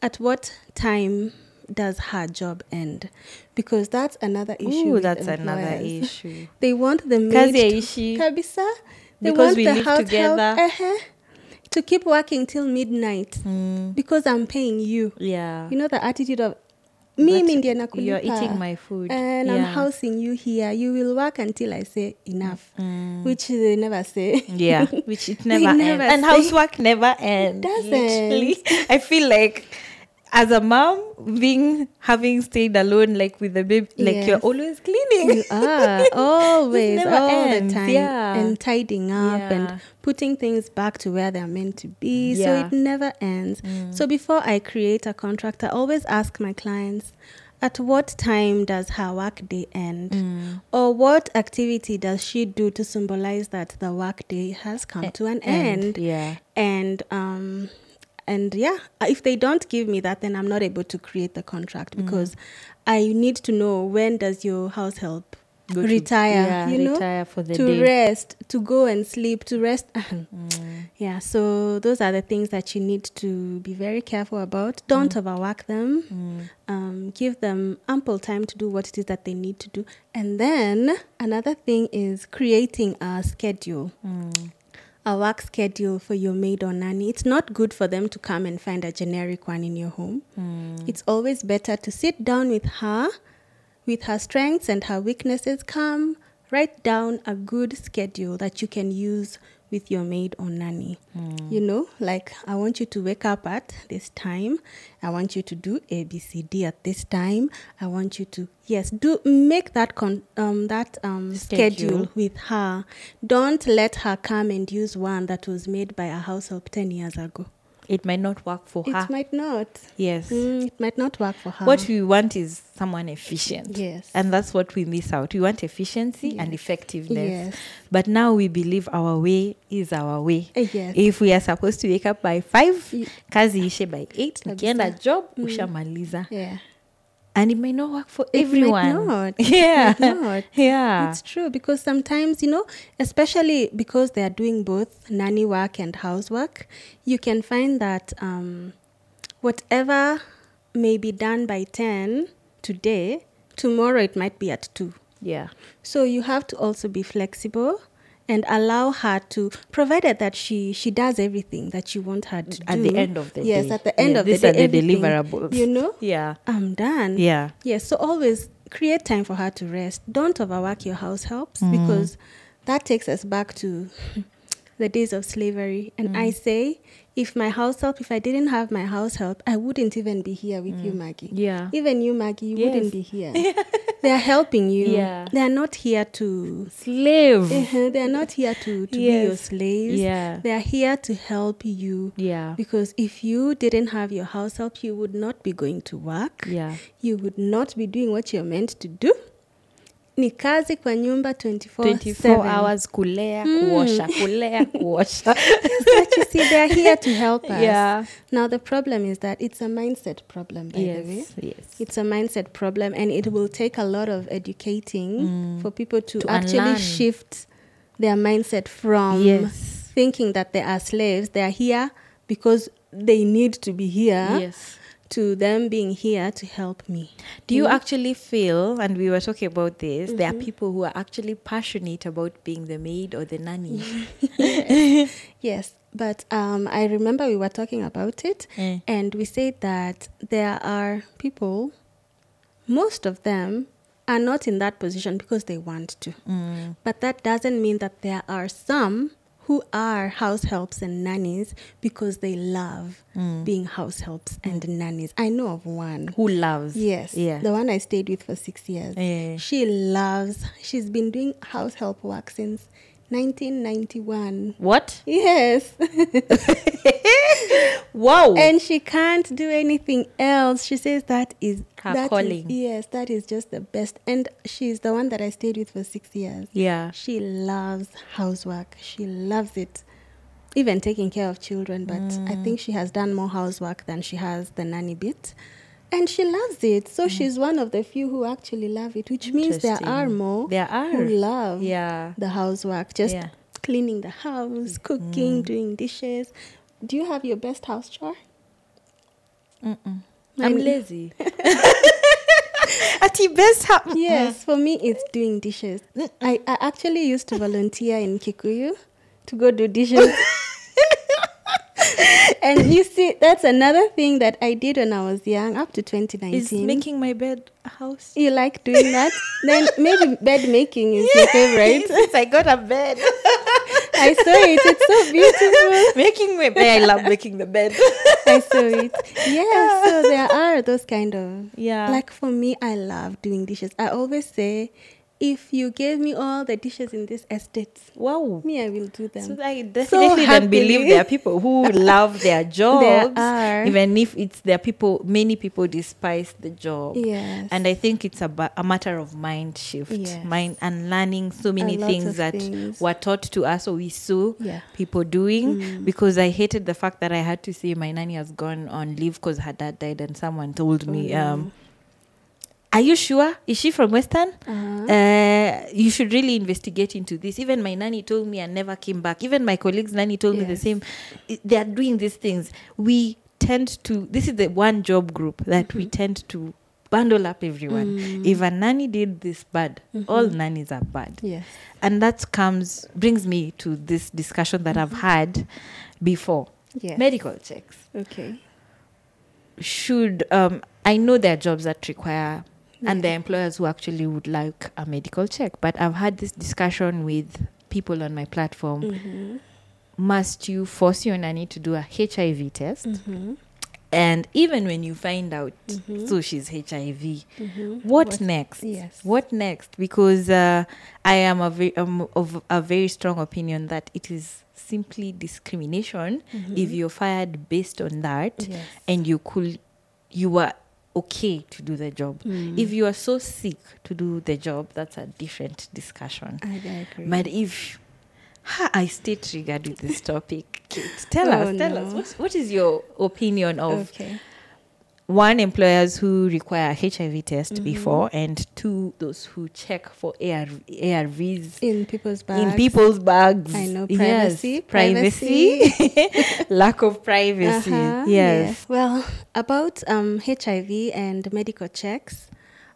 [0.00, 1.32] at what time
[1.72, 3.08] does her job end
[3.54, 4.94] because that's another issue.
[4.96, 6.46] Ooh, that's another issue.
[6.60, 8.70] They want the maid to, kabisa.
[9.22, 10.54] They Because want we the live together.
[10.56, 10.98] help, uh-huh,
[11.74, 13.94] to keep working till midnight Mm.
[13.94, 15.12] because I'm paying you.
[15.18, 15.68] Yeah.
[15.70, 16.54] You know the attitude of
[17.16, 19.12] mimi ndiye nakulipa You're eating my food.
[19.12, 20.72] and I'm housing you here.
[20.72, 23.24] You will work until I say enough, Mm.
[23.24, 24.42] which they never say.
[24.56, 26.14] Yeah, which it never, never ends.
[26.14, 27.60] And housework never ends.
[27.66, 27.90] doesn't.
[27.90, 28.56] literally.
[28.88, 29.62] I feel like
[30.34, 31.00] as a mom,
[31.38, 35.36] being having stayed alone, like with the baby, like you're always cleaning.
[35.38, 38.34] You are always all ends, the time yeah.
[38.34, 39.52] and tidying up Yeah.
[39.52, 42.34] and putting things back to where they're meant to be.
[42.34, 42.44] Yeah.
[42.44, 43.62] So it never ends.
[43.62, 43.94] Mm.
[43.94, 47.12] So before I create a contract, I always ask my clients,
[47.62, 50.10] at what time does her work day end?
[50.10, 50.60] Mm.
[50.72, 55.26] Or what activity does she do to symbolize that the work day has come to
[55.26, 55.96] an end?
[55.96, 56.36] Yeah.
[56.56, 57.70] and um
[58.26, 61.42] and yeah if they don't give me that then i'm not able to create the
[61.42, 61.46] Mm.
[61.46, 62.34] contract because
[62.86, 65.36] i need to know when does your house help
[65.72, 67.80] Go to- retire yeah, you know retire for the to day.
[67.80, 70.88] rest to go and sleep to rest Mm.
[70.98, 75.16] yeah so those are the things that you need to be very careful about don't
[75.16, 76.40] overwork them Mm.
[76.68, 79.84] um, give them ample time to do what it is that they need to do
[80.14, 84.52] and then another thing is creating a schedule Mm.
[85.06, 87.10] A work schedule for your maid or nanny.
[87.10, 90.22] It's not good for them to come and find a generic one in your home.
[90.38, 90.88] Mm.
[90.88, 93.08] It's always better to sit down with her,
[93.86, 95.62] with her strengths and her weaknesses.
[95.62, 96.16] Come,
[96.50, 99.38] write down a good schedule that you can use
[99.70, 100.98] with your maid or nanny.
[101.16, 101.50] Mm.
[101.50, 104.58] You know, like I want you to wake up at this time.
[105.02, 107.50] I want you to do A, B, C, D at this time.
[107.80, 111.88] I want you to yes, do make that con um that um schedule.
[111.88, 112.08] Schedule.
[112.14, 112.84] with her.
[113.26, 116.90] Don't let her come and use one that was made by a house help ten
[116.90, 117.46] years ago.
[117.88, 119.04] It might not work for her.
[119.04, 119.66] It might not.
[119.96, 120.30] yes.
[120.30, 121.66] Mm, it might not work for her.
[121.66, 123.76] What we want is someone efficient.
[123.76, 124.10] Yes.
[124.14, 125.34] And that's what we miss out.
[125.34, 127.30] We want efficiency and effectiveness.
[127.30, 127.54] Yes.
[127.92, 130.50] But now we believe our way is our way.
[130.56, 130.94] Uh, yes.
[130.96, 134.54] If we are supposed to wake up by five, Ye- kazi ishe by eight, Kabisa.
[134.56, 135.44] nikienda job, Mm.
[135.44, 136.26] ushamaliza.
[136.30, 136.58] yeah.
[137.34, 139.06] And it may not work for It might everyone.
[139.06, 139.34] not.
[139.38, 139.90] Yeah.
[139.92, 140.44] It might not.
[140.54, 141.10] Yeah.
[141.10, 142.64] It's true because sometimes, you know,
[143.00, 146.68] especially because they are doing both nanny work and housework,
[147.04, 148.72] you can find that um,
[149.40, 150.20] whatever
[150.74, 152.28] may be done by 10
[152.62, 153.24] today,
[153.56, 154.94] tomorrow it might be at 2.
[155.20, 155.48] yeah.
[155.82, 157.80] So you have to also be flexible
[158.28, 162.62] and allow her to, provided that she she does everything that you want her to
[162.66, 162.90] At do.
[162.90, 163.68] the end of the yes, day.
[163.68, 165.52] Yes, at the end Yeah, of these the are day, the everything, deliverables.
[165.54, 166.34] You know, Yeah.
[166.46, 167.18] I'm done.
[167.18, 167.50] Yeah.
[167.62, 170.00] Yes, so always create time for her to rest.
[170.10, 171.70] Don't overwork your house helps Mm.
[171.72, 172.16] because
[172.64, 173.90] that takes us back to
[174.78, 175.92] the days of slavery.
[175.98, 176.34] And I Mm.
[176.34, 176.80] say,
[177.16, 180.32] if my house help, if I didn't have my house help, I wouldn't even be
[180.34, 181.28] here with you, Maggie.
[181.28, 181.38] Mm.
[181.38, 181.68] Yeah.
[181.72, 182.74] Even you, Maggie, you Yes.
[182.74, 183.32] wouldn't be here.
[184.02, 184.86] they are helping you.
[184.86, 185.26] Yeah.
[185.32, 186.68] They are not here to.
[186.70, 187.52] Slave.
[187.52, 190.00] Uh-huh, They are not here to, to be your slaves.
[190.00, 190.40] Yeah.
[190.42, 192.12] They are here to help you.
[192.16, 192.54] Yeah.
[192.56, 196.44] Because if you didn't have your house help, you would not be going to work
[196.46, 196.76] Yeah.
[197.00, 199.12] you would not be doing what you're meant to do
[200.16, 203.70] ni kazi kwa nyumba 24, 24 hours kulea, hmm.
[203.70, 205.34] kuosha, kulea, kuosha.
[205.34, 208.04] but you see they're here to help us Yeah.
[208.32, 211.26] now the problem is that it's a mindset problem by the way yes.
[211.42, 211.54] Yes.
[211.80, 215.62] it's a mindset problem and it will take a lot of educating mm.
[215.62, 216.78] for people to, To actually unlearn.
[216.78, 217.46] shift
[218.00, 219.90] their mindset from Yes.
[219.94, 221.90] thinking that they are slaves they are here
[222.28, 224.78] because they need to be here Yes.
[225.10, 227.10] To them being here to help me
[227.46, 227.70] Do you know?
[227.70, 230.40] actually feel, and we were talking about this, there Mm-hmm.
[230.40, 233.82] are people who are actually passionate about being the maid or the nanny?
[235.40, 238.78] Yes, but um, I remember we were talking about it, Eh.
[238.88, 241.72] and we said that there are people,
[242.66, 243.66] most of them
[244.08, 246.12] are not in that position because they want to.
[246.28, 246.76] Mm.
[246.84, 249.10] But that doesn't mean that there are some
[249.46, 253.44] who are house helps and nannies because they love Mm.
[253.44, 255.12] being house helps and nannies.
[255.18, 256.08] I know of one.
[256.16, 256.76] Who loves?
[256.76, 257.38] Yes, Yeah.
[257.38, 258.96] the one I stayed with for six years.
[258.96, 259.36] Yeah.
[259.36, 262.66] She loves, she's been doing house help work since
[263.10, 264.54] 1991.
[264.58, 265.02] What?
[265.06, 265.74] Yes.
[267.92, 268.34] Wow.
[268.36, 270.64] and she can't do anything else.
[270.64, 272.46] She says that is Her that is- calling.
[272.50, 274.00] yes, that is just the best.
[274.06, 276.48] And she's the one that I stayed with for six years.
[276.52, 276.90] yeah.
[276.90, 278.76] She loves housework.
[278.80, 279.84] She loves it.
[280.56, 282.44] Even taking care of children, but I Mm.
[282.44, 285.34] think she has done more housework than she has the nanny bit.
[285.96, 286.88] And she loves it.
[286.88, 289.86] So she's one of the few who actually love it, which means there Mm.
[289.86, 290.90] Are more There are.
[290.90, 292.14] who love Yeah.
[292.18, 293.28] the housework, just Yeah.
[293.62, 296.32] cleaning the house, cooking, doing dishes.
[296.84, 298.16] Do you have your best house chore?
[299.64, 300.00] Mm-mm.
[300.40, 301.12] I'm lazy.
[303.00, 305.80] At the best ha- Yes, for me it's doing dishes.
[306.20, 308.72] I, I actually used to volunteer in Kikuyu
[309.26, 310.10] to go do dishes.
[312.44, 315.82] and you see, that's another thing that I did when I was young, up to
[315.82, 316.34] 2019.
[316.34, 318.12] Is making my bed a house.
[318.14, 319.12] you like doing that?
[319.44, 321.88] then maybe bed making is your favorite.
[321.88, 322.98] Since I got a bed.
[323.96, 324.60] I saw it.
[324.62, 325.96] It's so beautiful.
[326.02, 326.82] making my bed.
[326.82, 327.72] I love making the bed.
[328.26, 328.92] I saw it.
[329.26, 331.88] Yeah, so there are those kind of Yeah.
[331.88, 333.70] Like for me, I love doing dishes.
[333.78, 334.72] I always say,
[335.32, 338.42] if you gave me all the dishes in this estate, wow.
[338.44, 339.22] me, I will do them.
[339.36, 343.14] So I definitely then believe there are people who love their jobs.
[343.16, 343.64] are.
[343.64, 346.96] Even if it's there people, many people despise the job.
[346.96, 347.48] Yes.
[347.50, 350.24] And I think it's a, a matter of mind shift, Yes.
[350.24, 352.80] mind and learning so many things that things.
[352.80, 354.60] were taught to us or we saw Yeah.
[354.74, 355.84] people doing.
[355.84, 358.96] Because I hated the fact that I had to say my nanny has gone on
[358.96, 361.52] leave because her dad died, and someone told me, um,
[362.74, 363.34] "Are you sure?
[363.46, 364.30] Is she from Western?
[364.46, 364.92] Uh-huh.
[364.92, 367.38] Uh, you should really investigate into this.
[367.38, 369.22] Even my nanny told me and never came back.
[369.22, 370.82] Even my colleagues' nanny told me the same.
[371.44, 372.50] They are doing these things.
[372.76, 374.06] We tend to.
[374.10, 376.52] This is the one job group that we tend to
[376.90, 378.22] bundle up everyone.
[378.24, 381.44] If a nanny did this bad, all nannies are bad yes.
[381.82, 385.46] and that comes brings me to this discussion that I've had
[386.02, 386.48] before.
[386.74, 386.98] Yes.
[386.98, 388.38] Medical checks Okay.
[389.58, 392.44] should um, I know there are jobs that require
[392.86, 397.04] and are employers who actually would like a medical check, but I've had this discussion
[397.04, 398.82] with people on my platform.
[398.82, 399.36] Mm-hmm.
[399.96, 402.86] Must you force your nanny to do a HIV test?
[402.86, 403.34] Mm-hmm.
[403.92, 406.08] And even when you find out, Mhm.
[406.08, 407.88] so she's HIV, Mm-hmm.
[407.88, 408.64] what, next?
[408.64, 409.00] yes.
[409.04, 409.76] What next?
[409.76, 410.64] Because uh,
[411.04, 416.22] I am a ve- um, of a very strong opinion that it is simply discrimination
[416.56, 418.52] if you're fired based on that, Mm-hmm.
[418.52, 418.66] Yes.
[418.88, 419.60] and you could,
[420.10, 420.52] you were
[420.96, 422.22] okay to do the job.
[422.22, 422.58] Mm.
[422.58, 426.38] If you are so sick to do the job, that's a different discussion.
[426.42, 426.56] I
[426.92, 427.06] agree.
[427.06, 427.78] But if
[428.44, 432.34] ha, I stay triggered with this topic, Kate, tell Oh, us, tell us, what, what
[432.34, 434.18] is your opinion of okay.
[435.06, 437.64] One employers who require a HIV test Mm-hmm.
[437.64, 442.42] before, and two those who check for AR, ARVs In people's bags.
[442.42, 443.54] in people's bags.
[443.54, 445.72] I know, Yes, privacy, privacy,
[446.48, 447.70] lack of privacy.
[447.72, 448.64] Uh-huh, yes.
[448.68, 452.28] Well, about um, HIV and medical checks,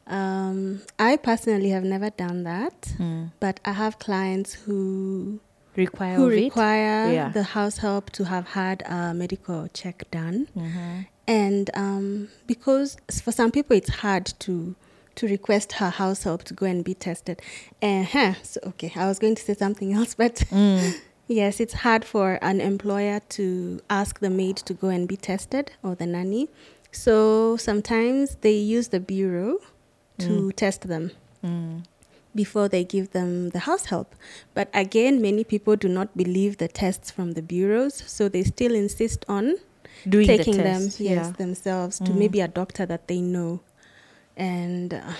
[0.06, 3.30] um, I personally have never done that, Mm.
[3.40, 5.40] but I have clients who
[5.78, 7.28] Require who require Yeah.
[7.32, 10.46] the house help to have had a medical check done.
[10.56, 11.06] Mhm.
[11.26, 14.74] And um, because for some people it's hard to
[15.14, 17.36] to request her house help to go and be tested.
[17.82, 18.34] Uh-huh.
[18.42, 20.94] So okay, I was going to say something else, but Mm.
[21.40, 23.44] yes, it's hard for an employer to
[23.90, 26.48] ask the maid to go and be tested or the nanny.
[26.92, 29.58] So sometimes they use the bureau
[30.18, 31.10] to test them
[31.44, 31.84] Mm.
[32.34, 34.14] Before they give them the house help.
[34.54, 38.74] But again, many people do not believe the tests from the bureaus, so they still
[38.74, 39.56] insist on
[40.08, 41.30] Doing the taking them yes yeah.
[41.32, 42.18] themselves to Mm.
[42.18, 43.60] maybe a doctor that they know
[44.36, 45.12] and uh,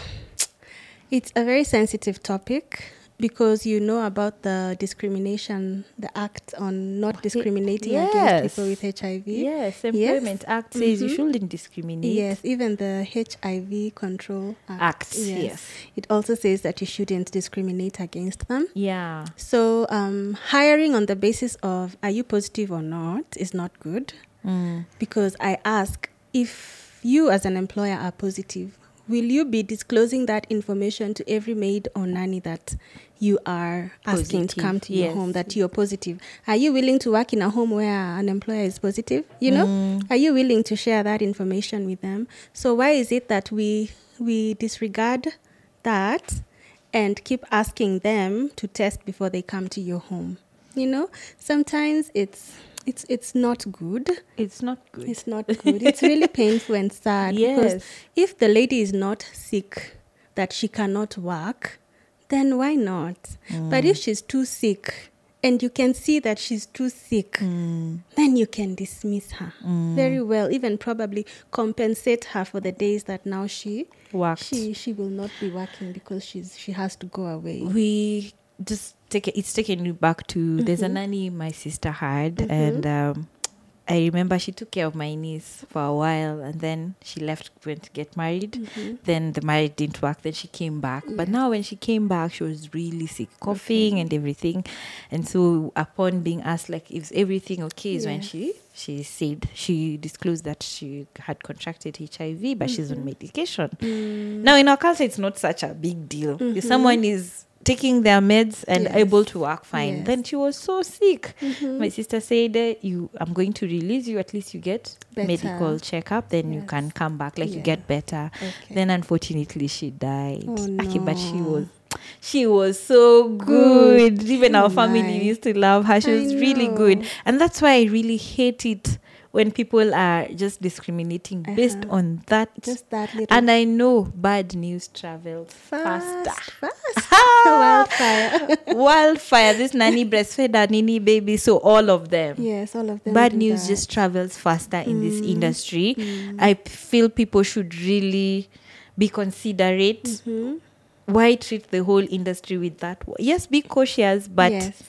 [1.11, 7.21] it's a very sensitive topic because you know about the discrimination the act on not
[7.23, 11.17] discriminating against people with hiv Yes, Employment Act says you Mhm.
[11.17, 12.13] shouldn't discriminate.
[12.15, 15.67] yes even the hiv control act, Act, yes.
[15.97, 19.27] it also says that you shouldn't discriminate against them Yeah.
[19.37, 24.13] so um, hiring on the basis of are you positive or not is not good
[24.45, 24.87] Mm.
[25.01, 28.78] because I ask if you as an employer are positive,
[29.09, 32.77] will you be disclosing that information to every maid or nanny that
[33.19, 36.19] you are asking to come to your home that you're positive?
[36.47, 37.89] Are you willing to work in a home where
[38.19, 39.25] an employer is positive?
[39.41, 40.11] You know, Mm.
[40.11, 42.29] are you willing to share that information with them?
[42.53, 43.91] So why is it that we
[44.21, 45.29] we disregard
[45.85, 46.43] that
[46.93, 50.39] and keep asking them to test before they come to your home?
[50.75, 52.53] You know, sometimes it's
[52.89, 54.07] it's it's not good.
[54.37, 55.09] It's not good.
[55.09, 55.83] It's not good.
[55.83, 57.85] It's really painful and sad because Yes.
[58.25, 59.97] if the lady is not sick
[60.35, 61.79] that she cannot work,
[62.29, 63.17] then why not?
[63.73, 64.85] But if she's too sick
[65.43, 68.01] and you can see that she's too sick, Mm.
[68.17, 69.53] then you can dismiss her
[69.95, 74.45] very well, even probably compensate her for the days that now she Worked.
[74.45, 77.61] she she will not be working because she's she has to go away.
[77.63, 78.33] we
[78.65, 80.95] just take it's taken me back to there's a mm-hmm.
[80.95, 82.51] nanny my sister had mm-hmm.
[82.51, 83.29] and um
[83.91, 87.51] I remember she took care of my niece for a while and then she left
[87.65, 88.53] went to get married.
[88.53, 88.97] Mm-hmm.
[89.05, 91.05] Then the marriage didn't work, then she came back.
[91.09, 94.67] But now when she came back she was really sick, coughing and everything.
[95.11, 99.97] And so upon being asked like is everything okay is when she she said she
[99.97, 103.71] disclosed that she had contracted HIV but she's on medication.
[103.81, 104.43] Mm.
[104.43, 106.37] Now, in our culture, it's not such a big deal.
[106.41, 108.97] If someone is taking their meds and Yes.
[109.05, 110.07] able to work fine, Yes.
[110.09, 111.23] then she was so sick.
[111.41, 111.79] Mm-hmm.
[111.83, 114.19] My sister said, "You, I'm going to release you.
[114.25, 114.83] At least you get
[115.15, 115.29] Better.
[115.33, 116.25] medical checkup.
[116.35, 117.39] Then you can come back.
[117.39, 118.75] Like you get better." Okay.
[118.77, 120.45] Then, unfortunately, she died.
[120.49, 121.67] Oh, Okay, but she was.
[122.21, 124.23] She was so good.
[124.37, 125.11] Even our family my.
[125.31, 126.01] used to love her.
[126.01, 126.99] She I was really good.
[127.25, 128.99] And that's why I really hate it
[129.39, 131.97] when people are just discriminating based Uh-huh.
[131.99, 136.69] on that Just that little and I know bad news travels fast, faster.
[136.93, 137.47] fast.
[137.47, 138.57] wildfire.
[138.75, 142.35] Wildfire, this nanny breastfed a nini baby, so all of them.
[142.39, 143.15] yes, all of them.
[143.15, 143.69] Bad news that.
[143.69, 145.29] just travels faster in this Mm.
[145.35, 145.95] industry.
[145.97, 146.37] Mm.
[146.41, 148.49] I feel people should really
[148.99, 150.03] be considerate.
[150.27, 150.59] Mhm.
[151.07, 152.99] Why treat the whole industry with that?
[153.19, 154.83] Yes, be cautious, but yes.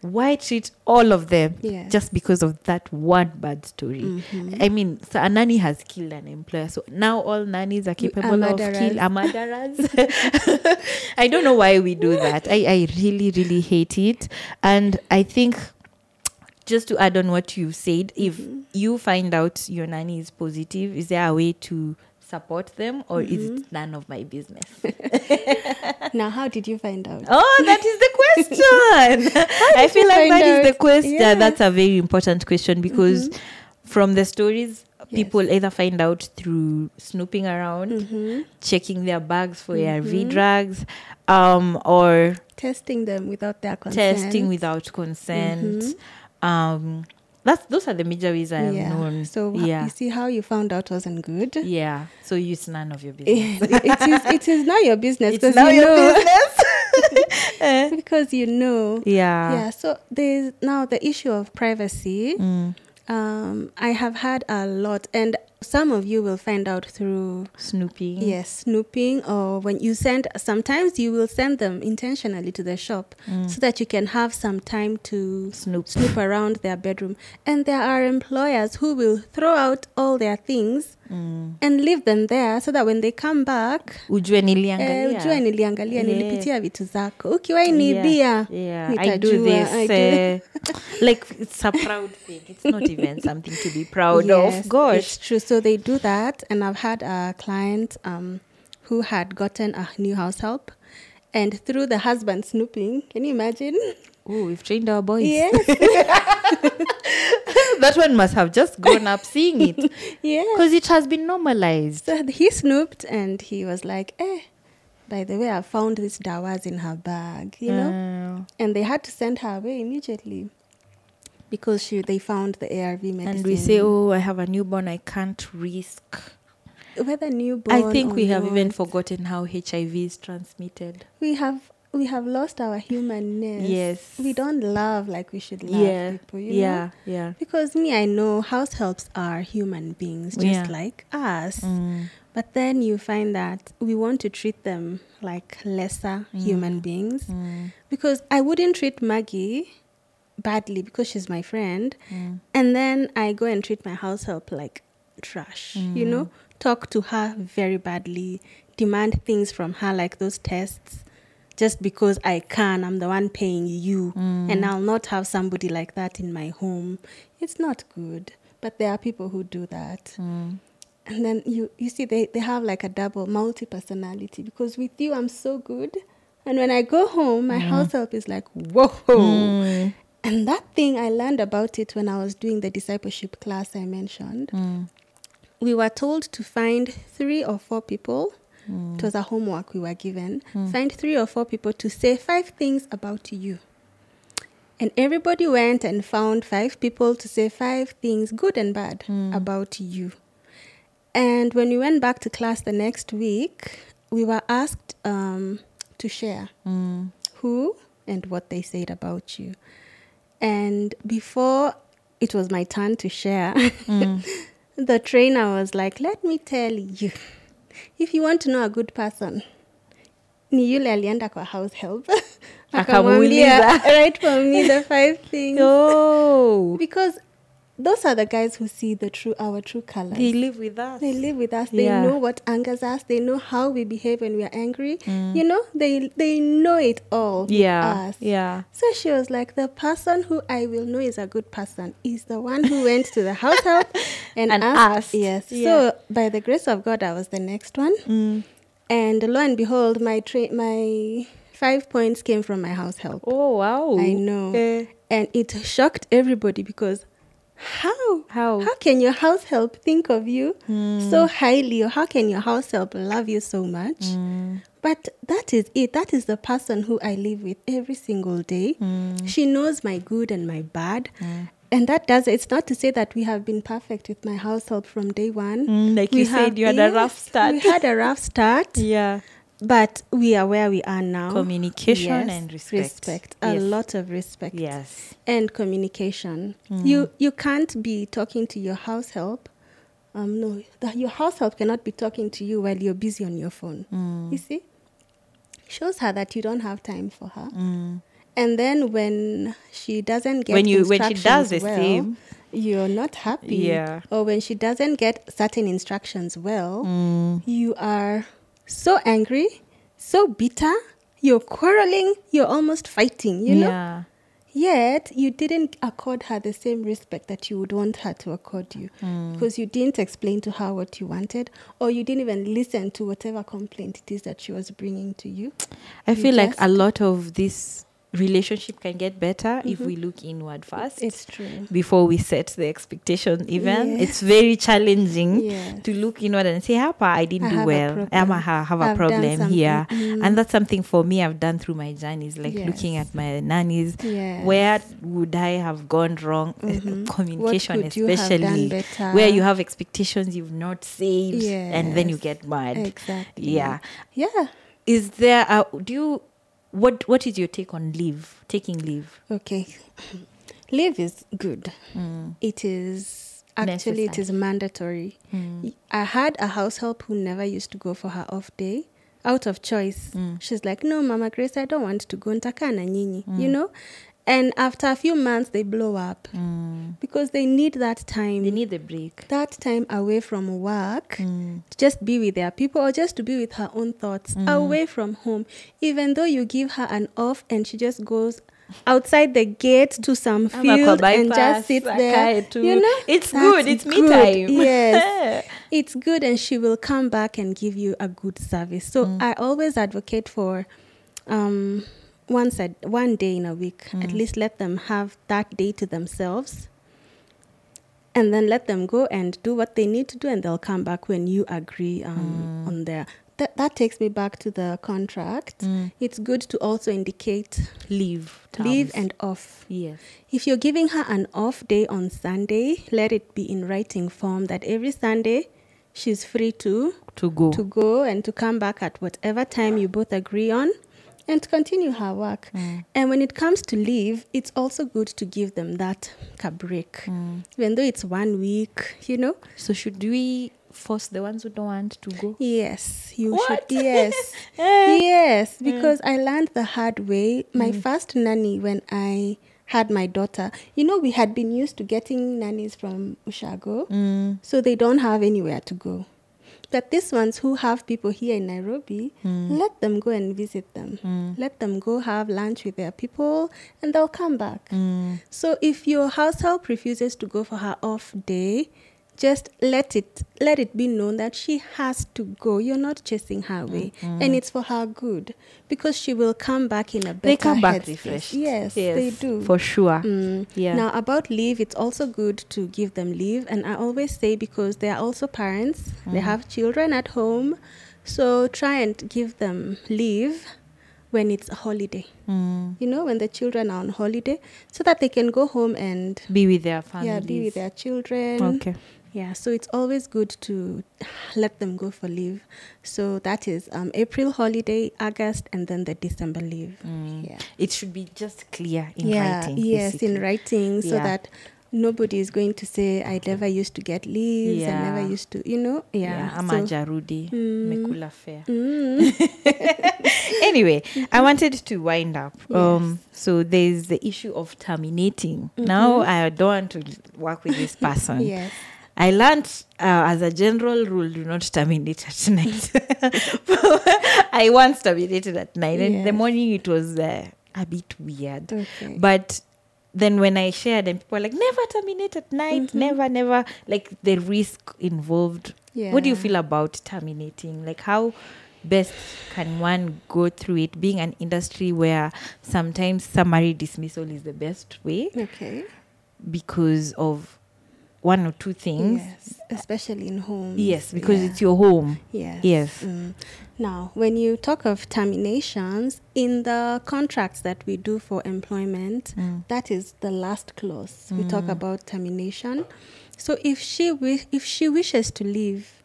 [0.00, 1.90] Why treat all of them Yes.
[1.90, 4.02] just because of that one bad story?
[4.02, 4.62] Mhm.
[4.62, 8.44] I mean, so a nanny has killed an employer, so now all nannies are capable
[8.44, 9.78] of kill murderers.
[11.18, 12.46] I don't know why we do that.
[12.48, 14.28] I, I really, really hate it,
[14.62, 15.56] and I think
[16.66, 18.60] just to add on what you said, if Mm-hmm.
[18.74, 21.96] you find out your nanny is positive, is there a way to
[22.28, 23.56] support them, or is Mm-hmm.
[23.56, 24.64] it none of my business?
[26.14, 27.24] now, how did you find out?
[27.28, 29.42] Oh, that is the question.
[29.76, 31.14] I feel like that is the question.
[31.14, 31.34] Yeah.
[31.34, 33.88] That's a very important question because Mm-hmm.
[33.88, 35.24] from the stories, Yes.
[35.24, 38.44] people either find out through snooping around, Mhm.
[38.60, 40.28] checking their bags for ARV Mhm.
[40.28, 40.84] drugs,
[41.28, 44.18] um, or Testing them without their consent.
[44.18, 45.82] testing without consent.
[46.42, 46.46] Mhm.
[46.46, 47.04] Um,
[47.48, 48.88] that's those are the major ways I have yeah.
[48.90, 49.24] known.
[49.24, 51.56] So yeah, you see how you found out wasn't good.
[51.56, 52.06] yeah.
[52.22, 53.62] So it's none of your business.
[53.62, 54.24] it is.
[54.26, 56.14] It is now your business it's now you your know.
[56.14, 56.60] business.
[57.96, 59.02] because you know.
[59.06, 59.52] yeah.
[59.52, 59.70] Yeah.
[59.70, 62.34] So there's now the issue of privacy.
[62.38, 62.74] Mm.
[63.08, 68.22] Um, I have had a lot, and some of you will find out through Snooping.
[68.22, 70.26] yes snooping or when you send.
[70.36, 73.48] Sometimes you will send them intentionally to the shop Mm.
[73.50, 75.88] so that you can have some time to Snoop.
[75.88, 77.16] snoop around their bedroom.
[77.46, 82.60] And there are employers who will throw out all their things and leave them there
[82.60, 86.06] so that when they come back ujue Eh, niliangalia ujue niliangalia Yeah.
[86.06, 88.94] nilipitia vitu zako ukiwai niibia yeah.
[88.98, 90.40] I do this I do- uh,
[91.00, 94.98] like it's a proud thing it's not even something to be proud Yes, of gosh
[94.98, 95.40] it's true.
[95.48, 98.40] So they do that, and I've had a client um,
[98.82, 100.70] who had gotten a new house help,
[101.32, 103.74] and through the husband snooping, can you imagine?
[104.30, 105.66] oh we've trained our boys Yes,
[107.80, 109.90] that one must have just grown up seeing it
[110.22, 110.46] yes.
[110.54, 114.40] because it has been normalized So he snooped, and he was like, "Eh,
[115.08, 118.82] by the way, I found this dawas in her bag, you know." Uh, And they
[118.82, 120.50] had to send her away immediately
[121.50, 123.28] because she they found the ARV medicine.
[123.28, 126.20] and we say oh i have a newborn i can't risk
[126.96, 127.76] whether newborn.
[127.76, 132.60] i think we have even forgotten how hiv is transmitted we have we have lost
[132.60, 133.66] our humanness.
[133.66, 134.14] Yes.
[134.18, 136.38] we don't love like we should love yeah people.
[136.38, 137.12] You yeah know?
[137.14, 140.66] yeah Because me, I know house helps are human beings just Yeah.
[140.68, 141.60] like us.
[141.60, 142.10] Mm.
[142.34, 147.24] But then you find that we want to treat them like lesser human beings.
[147.24, 147.72] Mm.
[147.88, 149.70] Because I wouldn't treat Maggie
[150.38, 151.96] badly because she's my friend.
[152.10, 152.40] Mm.
[152.54, 154.82] And then I go and treat my house help like
[155.22, 156.08] trash, you Mm.
[156.08, 156.28] know?
[156.58, 158.40] Talk to her very badly,
[158.76, 161.04] demand things from her like those tests.
[161.56, 164.48] Just because I can, I'm the one paying you, Mm.
[164.50, 166.98] and I'll not have somebody like that in my home.
[167.40, 168.32] It's not good.
[168.60, 170.14] But there are people who do that.
[170.18, 170.58] Mm.
[171.06, 174.90] And then you, you see, they, they have like a double multi personality because with
[175.00, 175.96] you, I'm so good.
[176.46, 179.92] And when I go home, my house help is like, whoa.
[180.28, 180.36] Mm.
[180.36, 183.84] And that thing, I learned about it when I was doing the discipleship class I
[183.84, 184.50] mentioned.
[184.52, 184.88] Mm.
[185.60, 188.32] We were told to find three or four people.
[188.70, 188.96] Mm.
[188.98, 190.42] It was a homework we were given.
[190.72, 193.58] Find three or four people to say five things about you.
[194.80, 199.04] And everybody went and found five people to say five things, good and bad,
[199.34, 200.12] about you.
[201.14, 205.58] And when we went back to class the next week, we were asked um,
[205.98, 207.10] to share Mm.
[207.40, 207.74] who
[208.06, 209.54] and what they said about you.
[210.40, 211.74] And before
[212.20, 214.26] it was my turn to share, mm.
[214.76, 217.12] the trainer was like, Let me tell you,
[217.98, 219.42] if you want to know a good person,
[220.50, 222.08] ni yule alienda kwa house help.
[222.72, 225.58] Akamwambia write for me the five things.
[225.62, 227.18] Oh, because
[227.78, 231.00] those are the guys who see the true our true colors they live with us.
[231.00, 231.70] they live with us.
[231.70, 232.02] They Yeah.
[232.02, 233.04] know what angers us.
[233.04, 234.96] They know how we behave when we are angry.
[234.98, 235.36] Mm.
[235.36, 237.46] You know, they they know it all.
[237.48, 238.16] Yeah, us.
[238.18, 238.62] yeah.
[238.72, 242.24] So she was like, the person who I will know is a good person is
[242.24, 243.86] the one who went to the house help
[244.36, 244.96] and, And asked.
[244.96, 245.14] asked.
[245.14, 245.52] Yes.
[245.52, 245.64] Yeah.
[245.68, 248.42] So by the grace of God, I was the next one, Mm.
[248.90, 253.22] and lo and behold, my tra- my five points came from my house help.
[253.26, 253.96] Oh wow!
[253.98, 254.52] I know.
[254.54, 257.06] Eh, And it shocked everybody because
[257.58, 258.24] how?
[258.28, 258.60] How?
[258.60, 261.10] How can your house help think of you Mm.
[261.10, 261.82] so highly?
[261.82, 264.00] Or how can your house help love you so much?
[264.00, 264.62] Mm.
[264.80, 265.92] But that is it.
[265.92, 268.76] That is the person who I live with every single day.
[268.80, 269.28] Mm.
[269.28, 271.10] She knows my good and my bad.
[271.20, 271.48] Mm.
[271.70, 274.68] And that does it's not to say that we have been perfect with my house
[274.70, 275.66] help from day one.
[275.66, 277.52] Mm, like We you said, you had a rough start.
[277.52, 278.76] We had a rough start.
[278.78, 279.20] yeah.
[279.60, 281.32] But we are where we are now.
[281.32, 282.82] Communication Yes, and respect.
[282.82, 283.36] Respect.
[283.42, 283.62] A Yes.
[283.62, 284.54] lot of respect.
[284.54, 285.14] Yes.
[285.26, 286.54] And communication.
[286.70, 286.86] Mm.
[286.86, 289.48] You you can't be talking to your house help.
[290.14, 293.36] Um no, the, your house help cannot be talking to you while you're busy on
[293.36, 293.84] your phone.
[293.92, 294.30] Mm.
[294.32, 294.62] You see?
[295.66, 297.48] Shows her that you don't have time for her.
[297.52, 298.00] Mm.
[298.36, 302.16] And then when she doesn't get When you- when she does the well, same.
[302.52, 303.56] you're not happy.
[303.56, 304.00] Yeah.
[304.10, 307.42] Or when she doesn't get certain instructions well, Mm.
[307.44, 308.24] you are
[308.68, 309.48] so angry,
[309.96, 310.72] so bitter,
[311.20, 313.68] you're quarreling, you're almost fighting, you know?
[313.70, 314.02] yeah.
[314.50, 318.74] Yet you didn't accord her the same respect that you would want her to accord
[318.74, 319.34] you Mm.
[319.34, 323.04] because you didn't explain to her what you wanted or you didn't even listen to
[323.06, 325.52] whatever complaint it is that she was bringing to you.
[326.06, 330.24] I You feel like a lot of this relationship can get better if we look
[330.24, 331.06] inward first Mm-hmm.
[331.06, 331.66] It's true.
[331.70, 335.82] before we set the expectation even it's very challenging Yes.
[335.82, 338.08] to look inward and say hapa i didn't I do have a well problem.
[338.12, 340.24] Ama, ha- have a problem here Mm.
[340.24, 342.66] and that's something for me i've done through my journeys like Yes.
[342.66, 344.44] looking at my nannies Yes.
[344.46, 347.06] where would i have gone wrong Uh, Mhm.
[347.16, 348.82] communication What could you especially
[349.12, 351.34] where you have expectations you've not said
[351.76, 353.50] and then you get mad Exactly.
[353.60, 353.78] yeah
[354.14, 354.48] Yeah.
[354.86, 356.22] is there a do you
[356.70, 359.66] what what is your take on leave taking leave Okay.
[360.70, 361.72] Leave is good.
[361.94, 362.36] Mm.
[362.42, 365.18] It is actually it is mandatory.
[365.32, 365.72] Mm.
[365.90, 368.84] I had a house help who never used to go for her off day
[369.24, 370.10] out of choice.
[370.14, 370.42] Mm.
[370.42, 373.40] She's like, "No, Mama Grace, I don't want to go ntakaa na nyinyi." Mm.
[373.40, 373.70] You know?
[374.28, 376.28] And after a few months, they blow up
[377.00, 378.44] because they need that time.
[378.44, 379.26] They need the break.
[379.28, 381.62] that time away from work Mm.
[381.70, 384.84] to just be with their people or just to be with her own thoughts away
[384.86, 385.46] from home
[385.80, 388.40] even though you give her an off and she just goes
[388.86, 393.86] outside the gate to some field and just sit there you know It's good, it's
[393.86, 394.48] me time.
[394.66, 399.06] yes it's good and she will come back and give you a good service so
[399.06, 399.22] Mm.
[399.22, 400.66] i always advocate for
[401.26, 401.84] um
[402.30, 404.04] once a one day in a week Mm.
[404.04, 406.68] at least let them have that day to themselves
[408.14, 410.82] and then let them go and do what they need to do and they'll come
[410.84, 412.66] back when you agree um, Mm.
[412.68, 413.06] on their
[413.36, 415.92] that, that takes me back to the contract Mm.
[416.00, 418.48] it's good to also indicate Leave.
[418.58, 419.98] leave and off yes.
[420.32, 424.46] if you're giving her an off day on sunday let it be in writing form
[424.46, 425.48] that every sunday
[425.92, 427.50] she's free to To go.
[427.52, 430.70] to go and to come back at whatever time you both agree on
[431.28, 432.50] and to continue her work.
[432.54, 432.84] Mm.
[432.94, 436.12] And when it comes to leave, it's also good to give them that
[436.56, 436.92] break.
[437.04, 437.44] Mm.
[437.58, 439.36] Even though it's one week, you know?
[439.56, 442.36] So should we force the ones who don't want to go?
[442.38, 443.46] Yes, you What?
[443.70, 443.82] should.
[443.84, 444.14] Yes.
[444.58, 444.98] Eh.
[445.02, 447.44] yes, because I learned the hard way.
[447.54, 447.82] My Mm.
[447.82, 449.36] first nanny, when I
[449.66, 453.86] had my daughter, you know, we had been used to getting nannies from Ushago.
[453.90, 454.38] Mm.
[454.42, 456.06] so they don't have anywhere to go.
[456.70, 460.98] But these ones who have people here in Nairobi, let them go and visit them.
[461.02, 461.38] Mm.
[461.38, 463.50] Let them go have lunch with their people
[463.80, 464.68] and they'll come back.
[464.68, 465.20] Mm.
[465.30, 468.68] So if your house help refuses to go for her off day,
[469.18, 472.58] just let it let it be known that she has to go.
[472.58, 475.34] You're not chasing her away, and it's for her good
[475.68, 477.32] because she will come back in a better.
[477.32, 477.88] They come back headspace.
[477.88, 478.32] refreshed.
[478.34, 480.00] Yes, they do For sure.
[480.04, 480.46] Mm.
[480.54, 480.74] Yeah.
[480.76, 483.44] Now, about leave, it's also good to give them leave.
[483.48, 486.30] And I always say because they are also parents, they Mm.
[486.30, 487.56] have children at home.
[488.04, 490.46] So try and give them leave
[491.10, 492.06] when it's a holiday.
[492.28, 492.76] Mm.
[492.78, 494.38] You know, when the children are on holiday,
[494.72, 497.08] so that they can go home and Be with their families.
[497.12, 498.42] yeah, be with their children.
[498.56, 498.74] Okay.
[499.12, 500.82] Yeah, so it's always good to
[501.36, 502.42] let them go for leave.
[502.82, 506.76] So that is um, April holiday, August, and then the December leave.
[506.86, 507.28] Mm.
[507.30, 507.38] Yeah.
[507.58, 509.58] It should be just clear in yeah, writing.
[509.58, 511.02] Yes, in writing, so Yeah.
[511.04, 511.28] that
[511.70, 514.64] nobody is going to say I never used to get leaves.
[514.64, 515.84] I never used to, you know.
[515.92, 516.30] Yeah.
[516.30, 516.38] Yeah.
[516.38, 517.30] Ama so- jarudi.
[517.30, 517.68] Mm.
[517.68, 518.44] Mekula fair.
[518.46, 519.12] Mm.
[520.42, 520.82] anyway,
[521.12, 522.34] I wanted to wind up.
[522.48, 522.56] Yes.
[522.56, 525.50] Um, so there's the issue of terminating.
[525.56, 526.82] Now I don't want to
[527.18, 528.20] work with this person.
[528.26, 528.50] yes.
[529.00, 529.46] I learned
[529.78, 532.72] uh, as a general rule, do not terminate at night.
[534.32, 535.78] I once terminated at night.
[535.78, 538.52] And in the morning, it was uh, a bit weird.
[538.52, 538.98] Okay.
[538.98, 539.40] But
[539.94, 543.44] then when I shared, and people were like, never terminate at night, never, never.
[543.68, 545.54] Like the risk involved.
[545.74, 547.64] What do you feel about terminating?
[547.64, 548.12] Like, how
[548.64, 548.92] best
[549.34, 552.10] can one go through it, being an industry where
[552.42, 555.64] sometimes summary dismissal is the best way okay.
[556.32, 557.37] because of
[558.02, 559.00] one or two things?
[559.02, 560.54] Yes, especially in home.
[560.56, 561.26] Yes, because Yeah.
[561.30, 561.98] it's your home.
[562.12, 562.44] Yes.
[562.44, 562.82] Yes.
[562.82, 563.14] Mm.
[563.58, 569.44] Now, when you talk of terminations, in the contracts that we do for employment, Mm.
[569.48, 571.10] that is the last clause.
[571.10, 572.64] We talk about termination.
[573.16, 575.77] So if she wi- if she wishes to leave,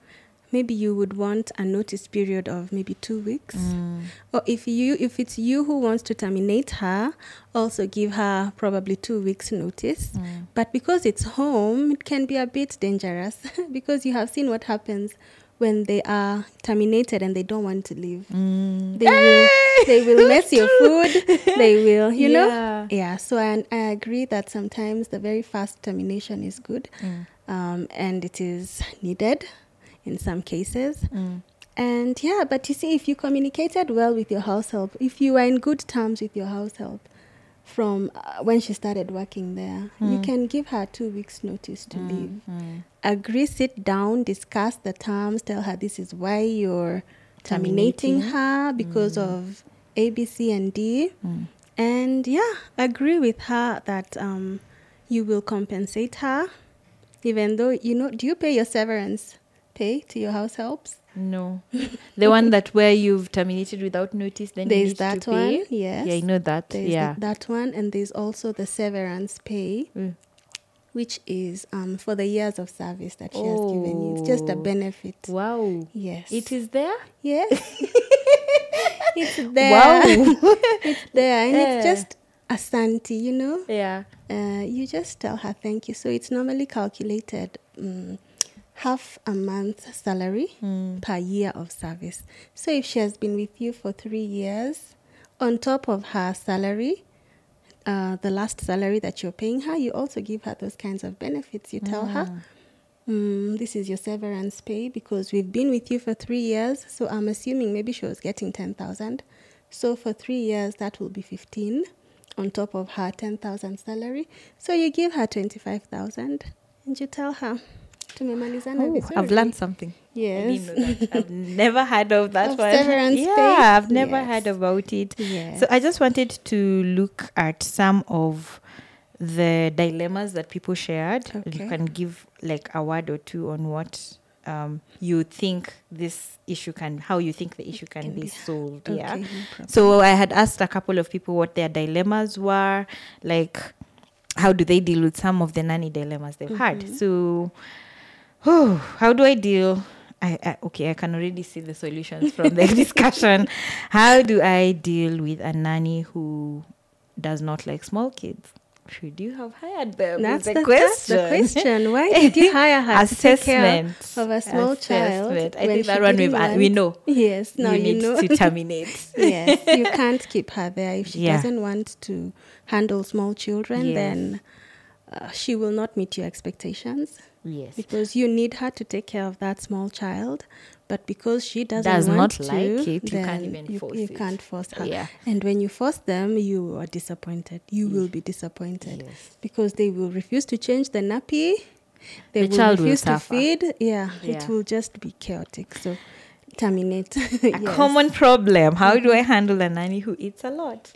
[0.54, 3.56] maybe you would want a notice period of maybe two weeks.
[3.56, 4.04] Mm.
[4.34, 7.14] Or if you if it's you who wants to terminate her,
[7.54, 10.12] also give her probably two weeks notice.
[10.12, 10.48] Mm.
[10.54, 13.38] But because it's home, it can be a bit dangerous
[13.72, 15.14] because you have seen what happens
[15.60, 18.26] when they are terminated and they don't want to leave.
[18.32, 19.00] Mm.
[19.00, 19.50] They will
[19.88, 21.12] they will mess your food.
[21.58, 22.48] They will, you know.
[22.48, 22.88] Yeah.
[22.90, 23.18] Yeah.
[23.18, 27.28] So I, I agree that sometimes the very fast termination is good, Mm.
[27.48, 29.46] um, and it is needed
[30.06, 30.98] in some cases.
[31.14, 31.42] Mm.
[31.76, 35.36] And yeah, but you see, if you communicated well with your house help, if you
[35.38, 37.02] are in good terms with your house help
[37.64, 40.24] from uh, when she started working there, you Mm.
[40.24, 42.42] can give her two weeks' notice to leave.
[42.50, 42.84] Mm.
[43.04, 47.04] Agree, sit down, discuss the terms, tell her this is why you're
[47.44, 48.22] terminating, Terminating.
[48.34, 49.64] her because of
[49.96, 51.12] A, B, C, and D.
[51.26, 51.48] Mm.
[51.78, 54.60] And yeah, agree with her that um,
[55.10, 56.48] you will compensate her,
[57.24, 59.40] even though, you know, do you pay your severance
[59.84, 60.98] pay to your house helps?
[61.16, 61.62] No,
[62.22, 66.08] the one that where you've terminated without notice, then you There's that one, yes.
[66.08, 66.70] Yeah, I know that.
[66.70, 67.14] There's yeah.
[67.14, 70.16] the- that one, and there's also the severance pay, Mm.
[71.00, 74.12] which is um, for the years of service that she has given you.
[74.18, 74.64] It's just a Oh.
[74.72, 75.20] benefit.
[75.28, 75.88] Wow.
[75.94, 76.32] Yes.
[76.32, 76.98] It is there.
[77.22, 77.50] Yes.
[79.16, 79.72] it's there.
[79.72, 80.02] Wow.
[80.90, 81.46] it's there.
[81.48, 81.74] And Yeah.
[81.76, 82.18] it's just
[82.50, 83.56] a santi, you know?
[83.68, 84.04] yeah.
[84.30, 85.94] Uh, you just tell her thank you.
[85.94, 88.18] So it's normally calculated um,
[88.76, 91.02] half a month's salary Mm.
[91.02, 92.24] per year of service.
[92.56, 94.96] So if she has been with you for three years,
[95.40, 97.04] on top of her salary,
[97.86, 101.20] uh, the last salary that you're paying her, you also give her those kinds of
[101.20, 101.74] benefits.
[101.74, 102.42] You tell her,
[103.08, 106.86] mm, this is your severance pay because we've been with you for three years.
[106.88, 109.22] So I'm assuming maybe she was getting 10,000.
[109.70, 111.84] So for three years, that will be 15
[112.38, 114.28] on top of her 10,000 salary.
[114.58, 116.46] So you give her 25,000
[116.86, 117.60] and you tell her,
[118.16, 119.90] tumemalizana Oh, vizuri." I've learned something.
[120.16, 120.62] I Yes.
[120.66, 121.16] didn't know that.
[121.16, 121.30] I've
[121.64, 122.72] never heard of that Of one.
[122.72, 123.56] severance yeah, pay?
[123.76, 124.28] I've never Yes.
[124.28, 125.16] heard about it.
[125.20, 125.60] Yes.
[125.60, 128.60] So I just wanted to look at some of
[129.20, 131.32] the dilemmas that people shared.
[131.46, 136.74] You can give like a word or two on what um, you think this issue
[136.74, 138.90] can, how you think the issue can, Can be, be- solved.
[138.90, 139.16] Okay, yeah.
[139.16, 139.26] no.
[139.68, 142.86] So I had asked a couple of people what their dilemmas were,
[143.24, 143.58] like
[144.36, 146.80] how do they deal with some of the nanny dilemmas they've had.
[146.80, 146.94] Mm-hmm.
[146.96, 147.52] So,
[148.46, 149.84] oh, how do I deal?
[150.22, 153.48] I, I okay, I can already see the solutions from the discussion.
[153.90, 156.64] How do I deal with a nanny who
[157.20, 158.54] does not like small kids?
[158.90, 160.22] Should you have hired them?
[160.22, 161.16] That's the, the, question.
[161.18, 161.92] That's the question.
[161.92, 165.32] Why did you hire her to Assessment of a small child?
[165.32, 166.98] I think that one uh, we know.
[167.06, 168.20] Yes, now you you, need know.
[168.20, 169.08] to terminate.
[169.18, 170.96] yes, you can't keep her there.
[170.96, 171.38] If she Yeah.
[171.38, 172.34] doesn't want to
[172.66, 173.96] handle small children, Yes.
[173.96, 174.42] then
[175.14, 177.76] uh, she will not meet your expectations yes.
[177.76, 180.46] because you need her to take care of that small child.
[180.90, 183.98] But because she doesn't Does want not to, like it, you can't even you, force
[183.98, 184.16] you it.
[184.16, 184.86] can't force her.
[184.86, 185.08] Yeah.
[185.26, 187.62] And when you force them, you are disappointed.
[187.72, 189.38] You will be disappointed Yes.
[189.42, 191.54] because they will refuse to change the nappy.
[192.34, 193.34] They The will child will refuse to suffer.
[193.34, 193.64] feed.
[193.80, 194.34] Yeah, Yeah.
[194.44, 195.74] it will just be chaotic.
[195.76, 195.98] So
[196.58, 197.16] terminate.
[197.44, 198.76] A common problem.
[198.76, 199.32] How do I Mm-hmm.
[199.32, 200.92] handle a nanny who eats a lot?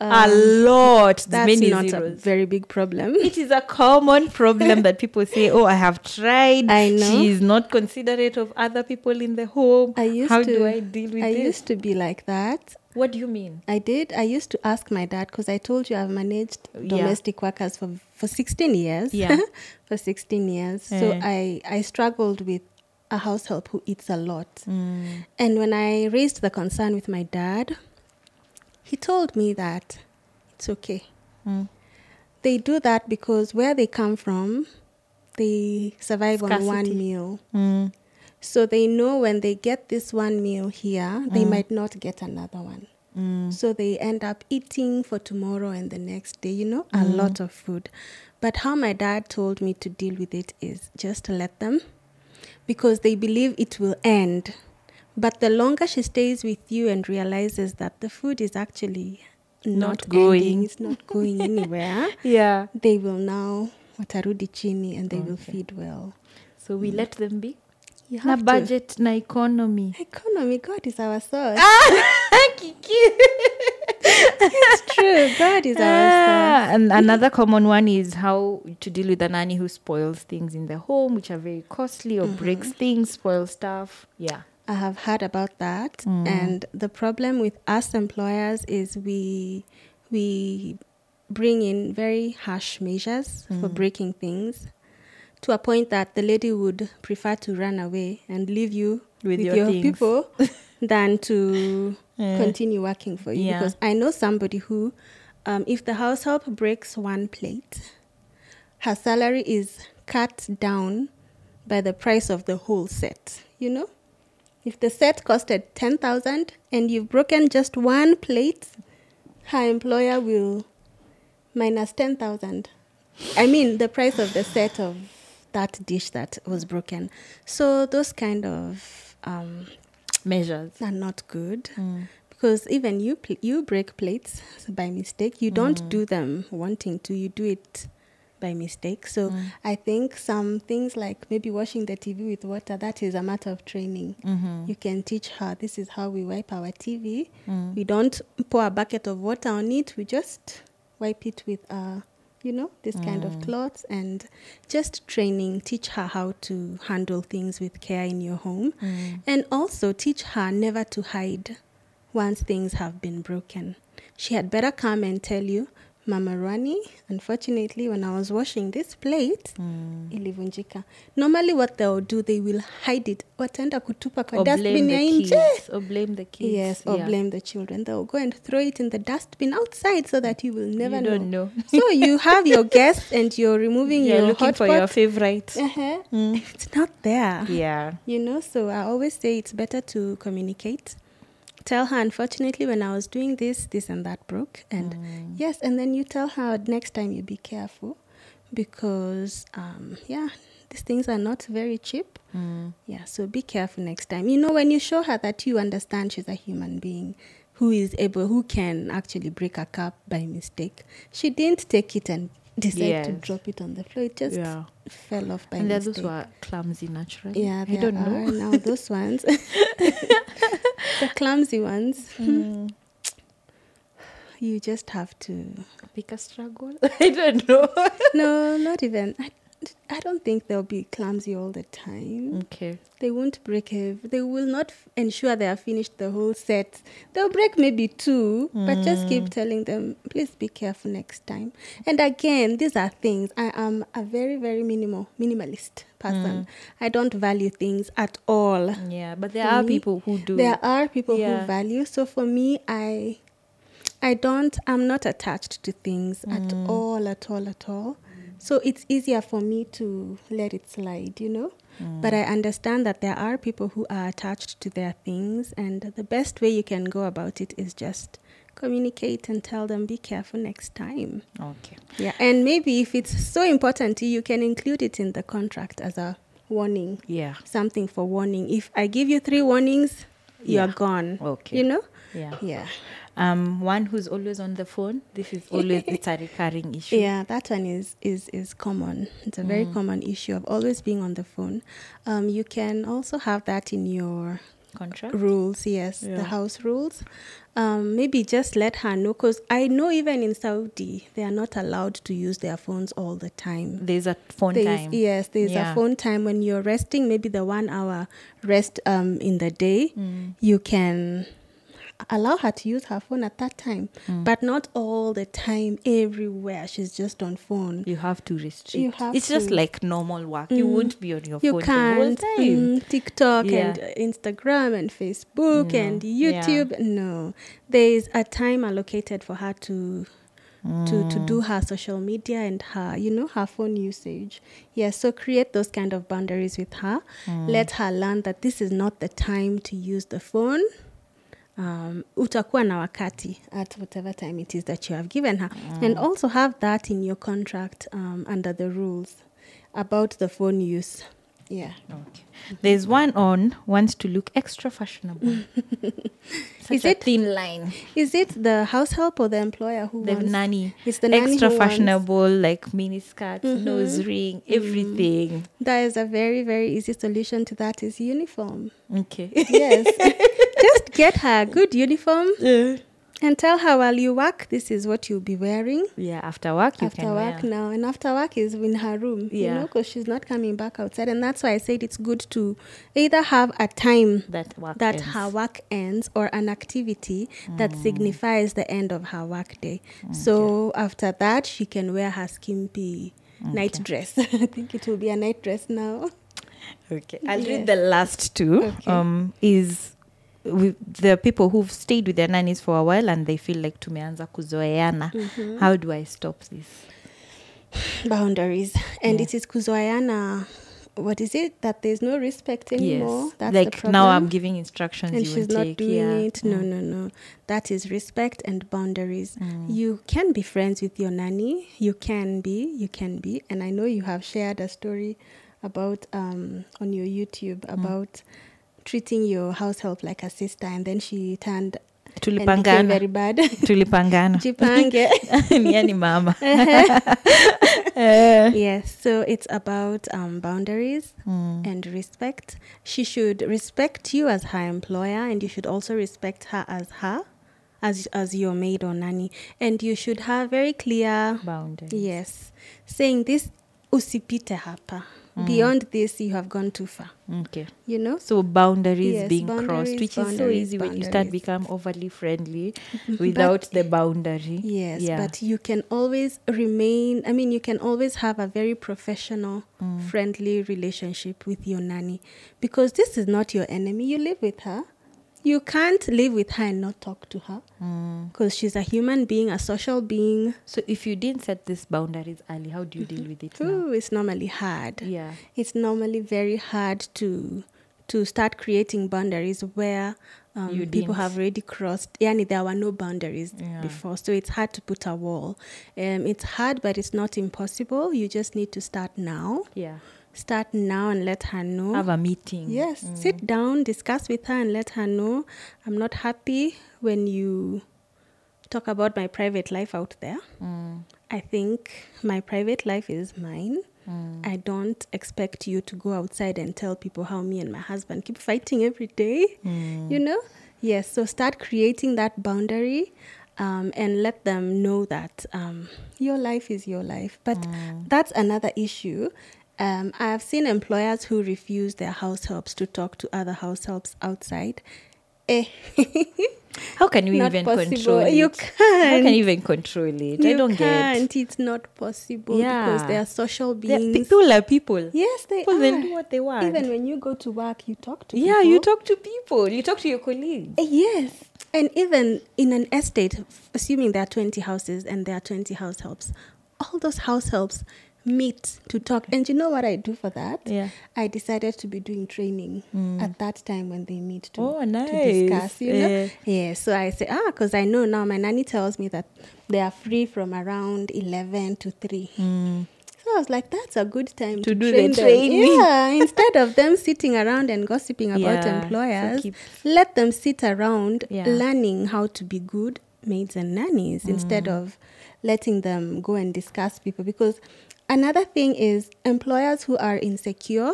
[0.00, 1.24] A Um, lot.
[1.28, 3.14] That's many not a very big problem.
[3.28, 6.70] it is a common problem that people say, "Oh, I have tried.
[6.70, 7.10] I know.
[7.10, 9.94] She is not considerate of other people in the home.
[9.96, 12.74] I used How to, do I deal with I this?" used to be like that.
[12.94, 13.54] what do you mean?
[13.66, 14.12] I did.
[14.12, 16.88] I used to ask my dad because I told you I've managed Yeah.
[16.96, 19.12] domestic workers for for 16 years.
[19.14, 19.38] Yeah.
[19.88, 20.82] for 16 years.
[20.82, 21.20] So Eh.
[21.36, 21.38] I
[21.78, 22.62] I struggled with
[23.10, 24.62] a house help who eats a lot.
[24.66, 25.24] Mm.
[25.38, 27.76] And when I raised the concern with my dad,
[28.84, 29.98] he told me that
[30.54, 31.04] it's okay.
[31.46, 31.68] Mm.
[32.42, 34.66] They do that because where they come from,
[35.36, 37.40] they survive on one meal.
[37.54, 37.92] Mm.
[38.40, 42.58] So they know when they get this one meal here, they might not get another
[42.58, 42.86] one.
[43.18, 43.52] Mm.
[43.52, 47.40] So they end up eating for tomorrow and the next day, you know, a lot
[47.40, 47.88] of food.
[48.42, 51.80] But how my dad told me to deal with it is just to let them
[52.66, 54.54] because they believe it will end.
[55.16, 59.20] But the longer she stays with you and realizes that the food is actually
[59.64, 60.42] not, Not going.
[60.42, 62.66] ending, it's not going anywhere, Yeah.
[62.74, 66.14] they will now watarudi chini and they will feed well.
[66.58, 66.96] So we mm.
[66.96, 67.56] let them be.
[68.10, 68.44] You Na to.
[68.44, 69.94] budget, na economy.
[69.98, 71.58] Economy, God is our source.
[71.58, 72.92] Ah, Kiki.
[74.04, 75.30] it's true.
[75.38, 79.56] God is our Ah, and another common one is how to deal with a nanny
[79.56, 82.78] who spoils things in the home, which are very costly or breaks mm-hmm.
[82.78, 84.06] things, spoils stuff.
[84.18, 84.42] Yeah.
[84.66, 86.26] I have heard about that, Mm.
[86.26, 89.64] and the problem with us employers is we
[90.10, 90.78] we
[91.30, 93.74] bring in very harsh measures for Mm.
[93.74, 94.68] breaking things
[95.40, 99.38] to a point that the lady would prefer to run away and leave you With
[99.40, 100.28] with, your your, people
[100.80, 102.36] than to Yeah.
[102.38, 103.44] continue working for you.
[103.46, 103.58] Yeah.
[103.58, 104.92] Because I know somebody who,
[105.46, 107.92] um, if the house help breaks one plate,
[108.78, 111.08] her salary is cut down
[111.66, 113.42] by the price of the whole set.
[113.58, 113.88] You know,
[114.64, 118.68] if the set costed ten thousand and you've broken just one plate,
[119.46, 120.64] her employer will
[121.54, 122.68] minus ten thousand.
[123.36, 124.96] I mean, the price of the set of
[125.52, 127.10] that dish that was broken.
[127.46, 129.66] So those kind of um,
[130.24, 130.72] Measures.
[130.80, 132.08] are not good Mm.
[132.30, 135.40] because even you pl- you break plates by mistake.
[135.40, 135.54] You Mm.
[135.54, 137.14] don't do them wanting to.
[137.14, 137.86] You do it
[138.40, 139.06] by mistake.
[139.06, 139.44] So Mm.
[139.64, 143.50] I think some things like maybe washing the TV with water that is a matter
[143.50, 144.16] of training.
[144.24, 144.68] Mhm.
[144.68, 147.30] You can teach her this is how we wipe our TV.
[147.46, 147.74] Mm.
[147.76, 148.20] We don't
[148.50, 149.96] pour a bucket of water on it.
[149.96, 150.62] We just
[150.98, 152.00] wipe it with uh
[152.42, 154.26] you know this kind of cloth and
[154.68, 159.22] just training teach her how to handle things with care in your home Mm.
[159.26, 161.56] and also teach her never to hide
[162.12, 163.76] once things have been broken.
[164.18, 165.68] She had better come and tell you,
[166.06, 166.76] Mama Rani,
[167.08, 170.08] unfortunately, when I was washing this plate, Mm.
[170.10, 170.82] ilivunjika.
[171.16, 173.24] Normally, what they'll do, they will hide it.
[173.38, 175.38] Wataenda kutupa kwa Or dustbin ya nje.
[175.72, 176.52] Or blame the kids.
[176.54, 177.08] Yes, or Yeah.
[177.08, 177.84] blame the children.
[177.84, 181.02] They'll go and throw it in the dustbin outside so that you will never you
[181.02, 181.18] know.
[181.18, 181.48] don't know.
[181.70, 184.76] so you have your guests and you're removing You're your looking hot for pot.
[184.78, 185.56] your favorite.
[185.56, 186.02] Uh-huh.
[186.12, 186.42] Mm.
[186.54, 187.46] It's not there.
[187.48, 187.92] Yeah.
[188.06, 190.96] You know, so I always say it's better to communicate,
[191.64, 194.64] tell her, unfortunately, when I was doing this, this and that broke.
[194.70, 195.34] And Mm.
[195.36, 197.96] yes, and then you tell her next time you be careful
[198.52, 200.28] because, um, yeah,
[200.70, 202.18] these things are not very cheap.
[202.34, 202.72] Mm.
[202.86, 204.28] Yeah, so be careful next time.
[204.28, 207.14] You know, when you show her that you understand she's a human being
[207.54, 212.08] who is able, who can actually break a cup by mistake, she didn't take it
[212.08, 214.04] and decide to drop it on the floor.
[214.06, 214.64] It just Yeah.
[214.88, 215.94] fell off by And mistake.
[215.94, 217.44] those were clumsy naturally.
[217.44, 218.30] Yeah, I don't are know.
[218.30, 219.22] now those ones.
[221.00, 222.08] the clumsy ones.
[222.18, 222.70] Mm.
[224.38, 225.54] You just have to.
[225.94, 226.76] Pick a struggle.
[227.00, 227.68] I don't know.
[228.14, 229.14] No, not even.
[229.18, 229.30] I,
[229.90, 232.38] I don't think they'll be clumsy all the time.
[232.44, 232.78] okay.
[233.00, 233.72] They won't break.
[233.72, 236.80] A, they will not f- ensure they have finished the whole set.
[237.12, 241.52] They'll break maybe two, but just keep telling them, please be careful next time.
[241.86, 243.30] And again, these are things.
[243.36, 246.46] I am a very, very minimal, minimalist person.
[246.80, 248.70] I don't value things at all.
[248.88, 250.36] Yeah, but there For are me, people who do.
[250.36, 251.40] There are people Yeah.
[251.40, 251.84] who value.
[251.84, 253.18] So for me, I,
[254.02, 254.56] I don't.
[254.66, 256.68] I'm not attached to things at Mm.
[256.70, 257.96] all, at all, at all.
[258.44, 261.52] So it's easier for me to let it slide, you know.
[261.82, 262.02] Mm.
[262.02, 266.04] But I understand that there are people who are attached to their things, and the
[266.04, 268.18] best way you can go about it is just
[268.54, 271.22] communicate and tell them, be careful next time.
[271.40, 271.76] Okay.
[271.96, 275.22] Yeah, and maybe if it's so important to you, you can include it in the
[275.22, 276.16] contract as a
[276.50, 277.34] warning Yeah.
[277.44, 278.50] something for warning.
[278.50, 280.04] If I give you three warnings,
[280.44, 280.64] you Yeah.
[280.66, 281.18] are gone.
[281.20, 281.56] Okay.
[281.56, 281.82] You know?
[282.12, 282.36] Yeah.
[282.42, 282.66] Yeah.
[283.16, 285.02] Um, one who's always on the phone.
[285.14, 286.96] This is always it's a recurring issue.
[286.96, 289.06] Yeah, that one is is is common.
[289.24, 291.62] It's a very common issue of always being on the phone.
[292.06, 294.40] Um, you can also have that in your
[294.74, 295.14] Contract.
[295.14, 295.64] rules.
[295.64, 296.16] Yes, Yeah.
[296.16, 297.04] the house rules.
[297.56, 301.56] Um, maybe just let her know because I know even in Saudi they are not
[301.56, 303.78] allowed to use their phones all the time.
[303.86, 304.92] There's a phone There's- time.
[304.92, 305.70] Yes, there's Yeah.
[305.70, 308.08] a phone time when you're resting, maybe the one hour
[308.42, 310.34] rest um, in the day, Mm.
[310.40, 311.26] you can
[312.10, 314.24] allow her to use her phone at that time, Mm.
[314.24, 316.66] but not all the time, everywhere.
[316.66, 317.84] She's just on phone.
[317.86, 318.74] You have to restrict.
[318.74, 320.50] You have it's just like normal work.
[320.50, 320.72] You Mm.
[320.72, 322.56] won't be on your You phone can't the whole time.
[322.80, 323.58] mm, TikTok Yeah.
[323.68, 326.42] and uh, Instagram and Facebook No, and yeah.
[326.44, 326.78] YouTube.
[326.80, 327.32] No,
[327.68, 330.06] there is a time allocated for her to
[330.86, 334.40] to, to do her social media and her you know her phone usage
[334.72, 337.02] yes so create those kind of boundaries with her
[337.46, 340.62] let her learn that this is not the time to use the phone
[341.58, 345.50] um, utakuwa na wakati at whatever time it is that you have given her
[345.82, 349.16] and also have that in your contract um, under the rules
[349.72, 351.04] about the phone use
[351.50, 352.24] yeah Okay.
[352.62, 355.28] There's one on wants to look extra fashionable.
[356.70, 357.72] Is it- thin line?
[357.94, 360.74] is it the house help or the employer who The wants nanny.
[360.86, 363.62] it's the nanny extra wants- fashionable, like mini skirts, Mhm.
[363.64, 365.42] nose ring, everything.
[365.60, 368.70] That is a very, very easy solution to that is uniform.
[368.96, 369.30] Okay.
[369.50, 369.86] Yes.
[370.60, 372.28] Just get her a good uniform
[373.22, 375.86] and tell her while you work, this is what you'll be wearing.
[375.96, 377.50] yeah, after work you after can work wear.
[377.50, 377.70] now.
[377.70, 381.08] And after work is in her room, you know, because she's not coming back outside.
[381.08, 382.56] And that's why I said it's good to
[382.94, 385.06] either have a time That work that ends.
[385.14, 387.82] her work ends or an activity that Mm.
[387.82, 389.80] signifies the end of her work day.
[390.12, 394.18] So after that, she can wear her skimpy night dress.
[394.18, 396.10] I think it will be a night dress now.
[396.90, 397.48] Okay, I'll Yes.
[397.48, 398.64] read the last two.
[398.64, 398.90] Okay.
[398.90, 399.93] Um, is
[400.44, 403.78] with the people who've stayed with their nannies for a while and they feel like
[403.80, 405.10] tumeanza kuzoeana.
[405.14, 405.58] Mm-hmm.
[405.58, 406.66] How do I stop this?
[408.06, 408.74] Boundaries.
[409.02, 409.24] And Yeah.
[409.24, 410.46] it is kuzoayana.
[410.96, 411.60] What is it?
[411.62, 413.24] That there's no respect anymore.
[413.24, 415.10] Yes, That's like now I'm giving instructions.
[415.12, 415.78] and you she's not take.
[415.78, 416.26] doing yeah.
[416.28, 416.44] it.
[416.44, 416.64] No, Mm.
[416.66, 417.10] no, no.
[417.48, 419.36] That is respect and boundaries.
[419.40, 419.74] Mm.
[419.74, 421.66] You can be friends with your nanny.
[421.78, 422.62] You can be.
[422.78, 423.42] You can be.
[423.50, 425.16] And I know you have shared a story
[425.64, 428.22] about um, on your YouTube Mm.
[428.84, 431.76] Treating your house help like a sister, and then she turned
[432.20, 432.86] Tulipangana.
[432.86, 433.36] very bad.
[433.66, 434.36] Tulipangana.
[434.40, 435.08] Jipange.
[435.50, 436.36] Niani mama.
[437.96, 438.48] Eh.
[438.54, 438.96] yes.
[439.00, 441.12] So it's about um, boundaries.
[441.26, 441.66] Mm.
[441.66, 442.56] and respect.
[442.84, 447.22] She should respect you as her employer, and you should also respect her as her,
[447.82, 449.30] as as your maid or nanny.
[449.60, 451.92] And you should have very clear, Boundaries.
[451.92, 452.52] yes,
[452.86, 453.50] saying this
[453.92, 455.04] usipite hapa.
[455.36, 457.10] Beyond this, you have gone too far.
[457.28, 457.66] Okay.
[457.86, 458.18] You know.
[458.18, 462.08] So boundaries Yes, being crossed, which is so boundaries, easy when you start become overly
[462.08, 462.72] friendly
[463.18, 464.60] without the boundary.
[464.62, 465.16] Yes, Yeah.
[465.16, 470.00] but you can always remain, I mean, you can always have a very professional, Mm.
[470.02, 472.20] friendly relationship with your nanny
[472.60, 474.04] because this is not your enemy.
[474.04, 474.84] You live with her.
[475.46, 478.32] You can't live with her and not talk to her Mm.
[478.32, 480.54] because she's a human being, a social being.
[480.64, 483.68] So if you didn't set these boundaries early, how do you deal with it now?
[483.68, 485.02] Ooh, it's normally hard.
[485.02, 485.32] Yeah.
[485.54, 487.62] It's normally very hard to
[488.06, 490.14] to start creating boundaries where
[490.56, 491.14] um, people didn't.
[491.14, 492.12] have already crossed.
[492.20, 493.80] Yani, there were no boundaries Yeah.
[493.80, 495.56] before, so it's hard to put a wall.
[495.96, 498.12] Um, it's hard, but it's not impossible.
[498.12, 499.64] You just need to start now.
[499.74, 499.98] Yeah.
[500.34, 501.94] Start now and let her know.
[501.94, 502.68] Have a meeting.
[502.70, 503.16] Yes, Mm.
[503.16, 505.46] sit down, discuss with her, and let her know
[505.86, 507.82] I'm not happy when you
[508.70, 510.38] talk about my private life out there.
[510.62, 511.04] Mm.
[511.30, 511.90] I think
[512.22, 513.78] my private life is mine.
[514.08, 514.46] Mm.
[514.46, 518.24] I don't expect you to go outside and tell people how me and my husband
[518.24, 519.46] keep fighting every day.
[519.64, 520.10] Mm.
[520.10, 520.40] You know?
[520.80, 523.12] Yes, so start creating that boundary
[523.58, 525.88] um, and let them know that um,
[526.18, 527.38] your life is your life.
[527.44, 528.08] But Mm.
[528.08, 529.30] that's another issue.
[529.78, 533.84] Um, I have seen employers who refuse their house helps to talk to other house
[533.86, 534.82] helps outside.
[535.48, 535.64] Eh,
[536.96, 537.90] How can you not even possible.
[537.96, 538.34] control it?
[538.34, 538.70] You can't.
[538.78, 540.44] How can you even control it?
[540.44, 541.36] I don't can't.
[541.36, 544.16] It's not possible because they are social beings.
[544.16, 545.10] People are people.
[545.12, 546.02] yes, they People are.
[546.02, 546.64] do what they want.
[546.64, 548.48] Even when you go to work, you talk to people.
[548.48, 548.70] yeah, people.
[548.72, 549.68] you talk to people.
[549.68, 550.74] You talk to your colleagues.
[550.78, 551.44] Eh, Yes.
[551.72, 553.40] And even in an estate,
[553.74, 556.32] assuming there are 20 houses and there are 20 house helps,
[556.80, 557.84] all those house helps
[558.24, 559.26] meet to talk.
[559.32, 560.60] And you know what I do for that?
[560.64, 560.88] Yeah.
[561.16, 562.82] I decided to be doing training
[563.20, 565.10] at that time when they meet to, Oh, to nice.
[565.10, 566.08] discuss, you know?
[566.08, 566.28] Eh.
[566.44, 569.26] Yeah, so I say, ah, because I know now my nanny tells me that
[569.68, 572.30] they are free from around 11 to 3.
[572.38, 572.86] Mm.
[573.24, 575.24] So I was like, that's a good time To to, do the train them.
[575.24, 575.62] training.
[575.78, 580.30] Yeah, instead of them sitting around and gossiping about Yeah, so employers, keep- let them
[580.32, 581.44] sit around Yeah.
[581.46, 584.82] learning how to be good maids and nannies instead Mm.
[584.82, 584.98] of
[585.42, 587.24] letting them go and discuss people.
[587.24, 587.60] Because
[588.08, 590.92] another thing is employers who are insecure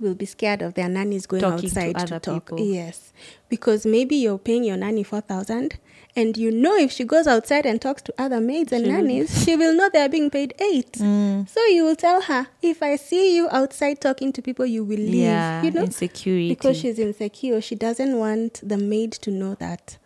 [0.00, 2.46] will be scared of their nannies going Talking outside to, other talk.
[2.46, 2.60] people.
[2.60, 3.12] Yes,
[3.48, 5.78] because maybe you're paying your nanny four thousand,
[6.16, 8.96] and you know if she goes outside and talks to other maids and She will-
[9.02, 10.92] nannies, she will know they're being paid eight.
[10.94, 11.48] Mm.
[11.48, 14.96] So you will tell her, if I see you outside talking to people, you will
[14.98, 15.14] leave.
[15.14, 16.48] Yeah, you know, insecurity.
[16.48, 19.98] because she's insecure, she doesn't want the maid to know that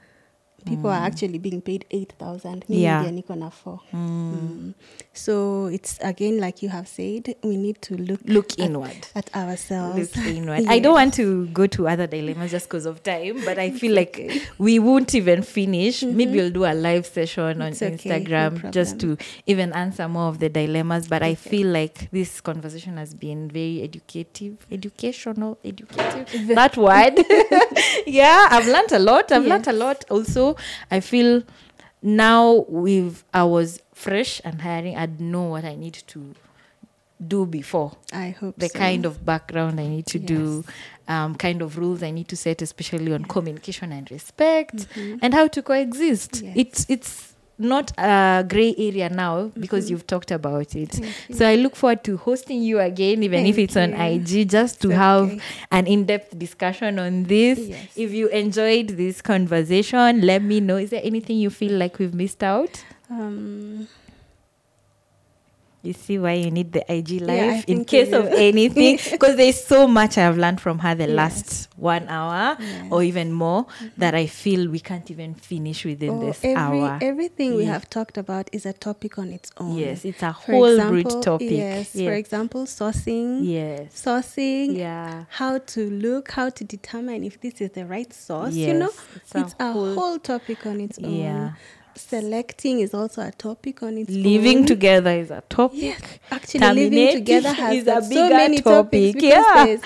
[0.64, 1.06] people are Mm.
[1.06, 2.64] actually being paid eight thousand.
[2.68, 3.02] Yeah.
[3.50, 3.80] four.
[3.92, 4.32] Mm.
[4.32, 4.74] Mm.
[5.12, 9.06] So it's again like you have said, we need to look Look at, inward.
[9.14, 10.16] at ourselves.
[10.16, 10.64] Look inward.
[10.68, 13.94] I don't want to go to other dilemmas just because of time, but I feel
[13.94, 16.02] like we won't even finish.
[16.02, 19.16] Maybe we'll do a live session on okay, no Instagram just to
[19.46, 21.08] even answer more of the dilemmas.
[21.08, 26.48] But I feel like this conversation has been very educative, educational, educative.
[26.54, 27.18] that word.
[28.06, 29.32] yeah, I've learned a lot.
[29.32, 30.04] I've learned a lot.
[30.10, 30.56] Also,
[30.90, 31.42] I feel
[32.02, 36.34] now with I was fresh and hiring, I'd know what I need to
[37.26, 38.78] do before I hope the so.
[38.78, 40.64] kind of background I need to do,
[41.08, 45.18] um, kind of rules I need to set, especially on communication and respect, Mhm.
[45.20, 46.42] and how to coexist.
[46.42, 46.52] Yes.
[46.56, 47.27] It's it's
[47.58, 50.92] not a gray area now because you've talked about it.
[50.92, 51.34] Thank you.
[51.34, 53.94] So I look forward to hosting you again, even if Thank it's on.
[53.94, 57.58] IG, just to It's have an in-depth discussion on this.
[57.58, 57.88] Yes.
[57.96, 60.76] If you enjoyed this conversation, let me know.
[60.76, 62.84] Is there anything you feel like we've missed out?
[63.10, 63.88] Um,
[65.82, 69.86] You see why you need the IG live in case of anything because there's so
[69.86, 71.16] much I've learned from her the Yes.
[71.16, 72.88] last one hour Yes.
[72.90, 73.86] or even more mm-hmm.
[73.98, 76.98] that I feel we can't even finish within oh, this every, hour.
[77.00, 79.76] Everything we have talked about is a topic on its own.
[79.78, 81.50] Yes, it's a For whole example, topic.
[81.52, 81.92] Yes.
[81.92, 83.40] For example, sourcing.
[83.44, 84.02] yes.
[84.04, 84.76] Sourcing.
[84.76, 85.24] Yeah.
[85.30, 88.52] How to look, how to determine if this is the right source.
[88.54, 91.14] You know, it's a it's a whole- whole, topic on its own.
[91.14, 91.52] Yeah.
[91.94, 94.66] Selecting is also a topic on its Living own.
[94.66, 95.78] together is a topic.
[95.80, 96.00] Yes,
[96.30, 96.60] actually,
[96.90, 99.22] living together has is a got so many topic, topics.
[99.24, 99.76] yeah.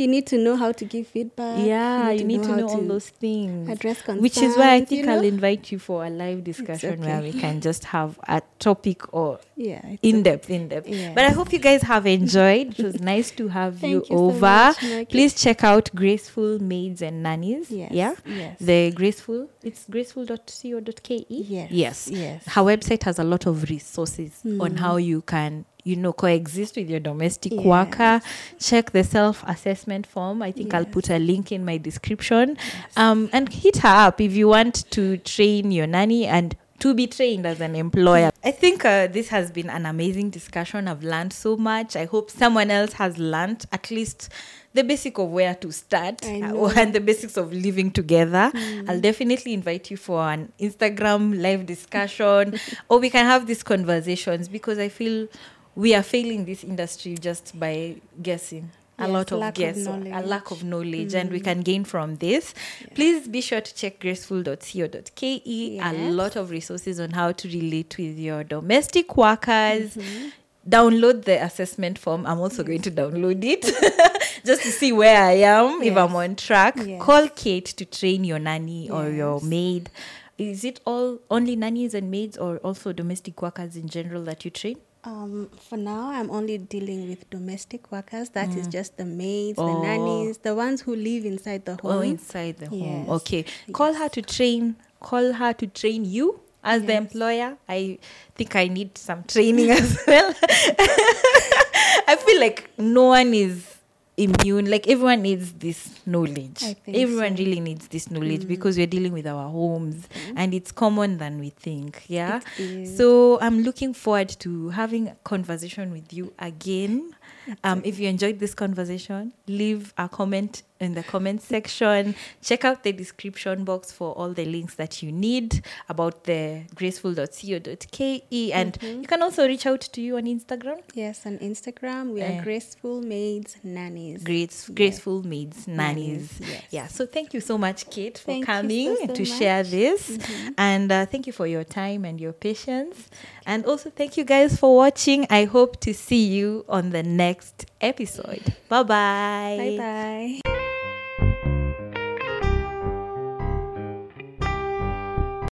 [0.00, 1.58] You need to know how to give feedback.
[1.66, 3.68] Yeah, you need to how know all those things.
[3.68, 5.28] address Which is why I think you I'll know?
[5.28, 9.82] invite you for a live discussion where we can just have a topic or Yeah,
[10.02, 10.22] in okay.
[10.22, 10.88] depth, in depth.
[10.88, 11.12] Yeah.
[11.14, 12.78] But I hope you guys have enjoyed.
[12.78, 14.40] It was nice to have you you so over.
[14.40, 17.70] much, Please check out Graceful Maids and Nannies.
[17.70, 18.14] Yes, Yeah.
[18.26, 18.56] yes.
[18.60, 21.26] The graceful, it's graceful.co.ke.
[21.28, 22.08] Yes, Yes.
[22.10, 22.44] yes.
[22.46, 24.78] Her website has a lot of resources on Mm.
[24.78, 27.64] how you can, you know, coexist with your domestic Yes.
[27.64, 28.20] worker.
[28.58, 30.40] Check the self assessment form.
[30.42, 32.56] I think I'll put a link in my description.
[32.96, 37.06] Um, and hit her up if you want to train your nanny and to be
[37.06, 38.30] trained as an employer.
[38.42, 40.88] I think uh, this has been an amazing discussion.
[40.88, 41.94] I've learned so much.
[41.94, 44.30] I hope someone else has learned at least
[44.72, 46.28] the basic of where to start uh,
[46.76, 48.50] and the basics of living together.
[48.88, 52.58] I'll definitely invite you for an Instagram live discussion
[52.88, 55.28] or we can have these conversations because I feel
[55.74, 58.70] we are failing this industry just by guessing.
[58.98, 62.52] A Yes, lot of guess, a lack of knowledge, and we can gain from this.
[62.94, 65.80] Please be sure to check graceful.co.ke.
[65.82, 69.96] A lot of resources on how to relate with your domestic workers.
[69.96, 70.28] Mm-hmm.
[70.68, 72.26] download the assessment form.
[72.26, 73.62] I'm also going to download it
[74.44, 76.76] just to see where I am, if I'm on track.
[76.76, 77.00] Yes.
[77.02, 79.88] Call Kate to train your nanny or your maid.
[80.36, 84.50] Is it all only nannies and maids or also domestic workers in general that you
[84.50, 84.76] train?
[85.02, 88.30] Um, for now, I'm only dealing with domestic workers.
[88.30, 89.62] That is just the maids, Mm.
[89.62, 89.66] Oh.
[89.80, 91.92] the nannies, the ones who live inside the home.
[91.92, 92.80] Oh, inside the home.
[92.82, 93.08] Yes.
[93.08, 93.44] Okay.
[93.72, 94.76] Call her to train.
[95.00, 97.56] Call her to train you as the employer.
[97.66, 97.98] I
[98.34, 100.34] think I need some training as well.
[102.06, 103.69] I feel like no one is
[104.20, 104.70] immune.
[104.70, 106.62] Like everyone needs this knowledge.
[106.86, 107.42] Everyone so.
[107.42, 111.50] really needs this knowledge because we're dealing with our homes and it's common than we
[111.50, 112.04] think.
[112.06, 112.40] Yeah.
[112.96, 117.16] So I'm looking forward to having a conversation with you again.
[117.64, 122.14] Um, if you enjoyed this conversation, leave a comment in the comment section.
[122.42, 127.30] Check out the description box for all the links that you need about the graceful.co.ke.
[128.52, 129.00] And mm-hmm.
[129.02, 130.80] you can also reach out to you on Instagram.
[130.94, 132.42] Yes, on Instagram, we are eh.
[132.42, 134.24] Graceful Maids Nannies.
[134.24, 136.38] Grace, graceful maids, nannies.
[136.38, 136.64] Nannies, yes.
[136.70, 136.86] Yeah.
[136.86, 139.70] So thank you so much, Kate, for Thank you so, coming so to share much.
[139.70, 140.48] this, mm-hmm.
[140.58, 143.08] and uh, thank you for your time and your patience,
[143.46, 145.26] and also thank you guys for watching.
[145.30, 148.54] I hope to see you on the next episode.
[148.68, 149.56] Bye bye.
[149.58, 150.69] Bye bye.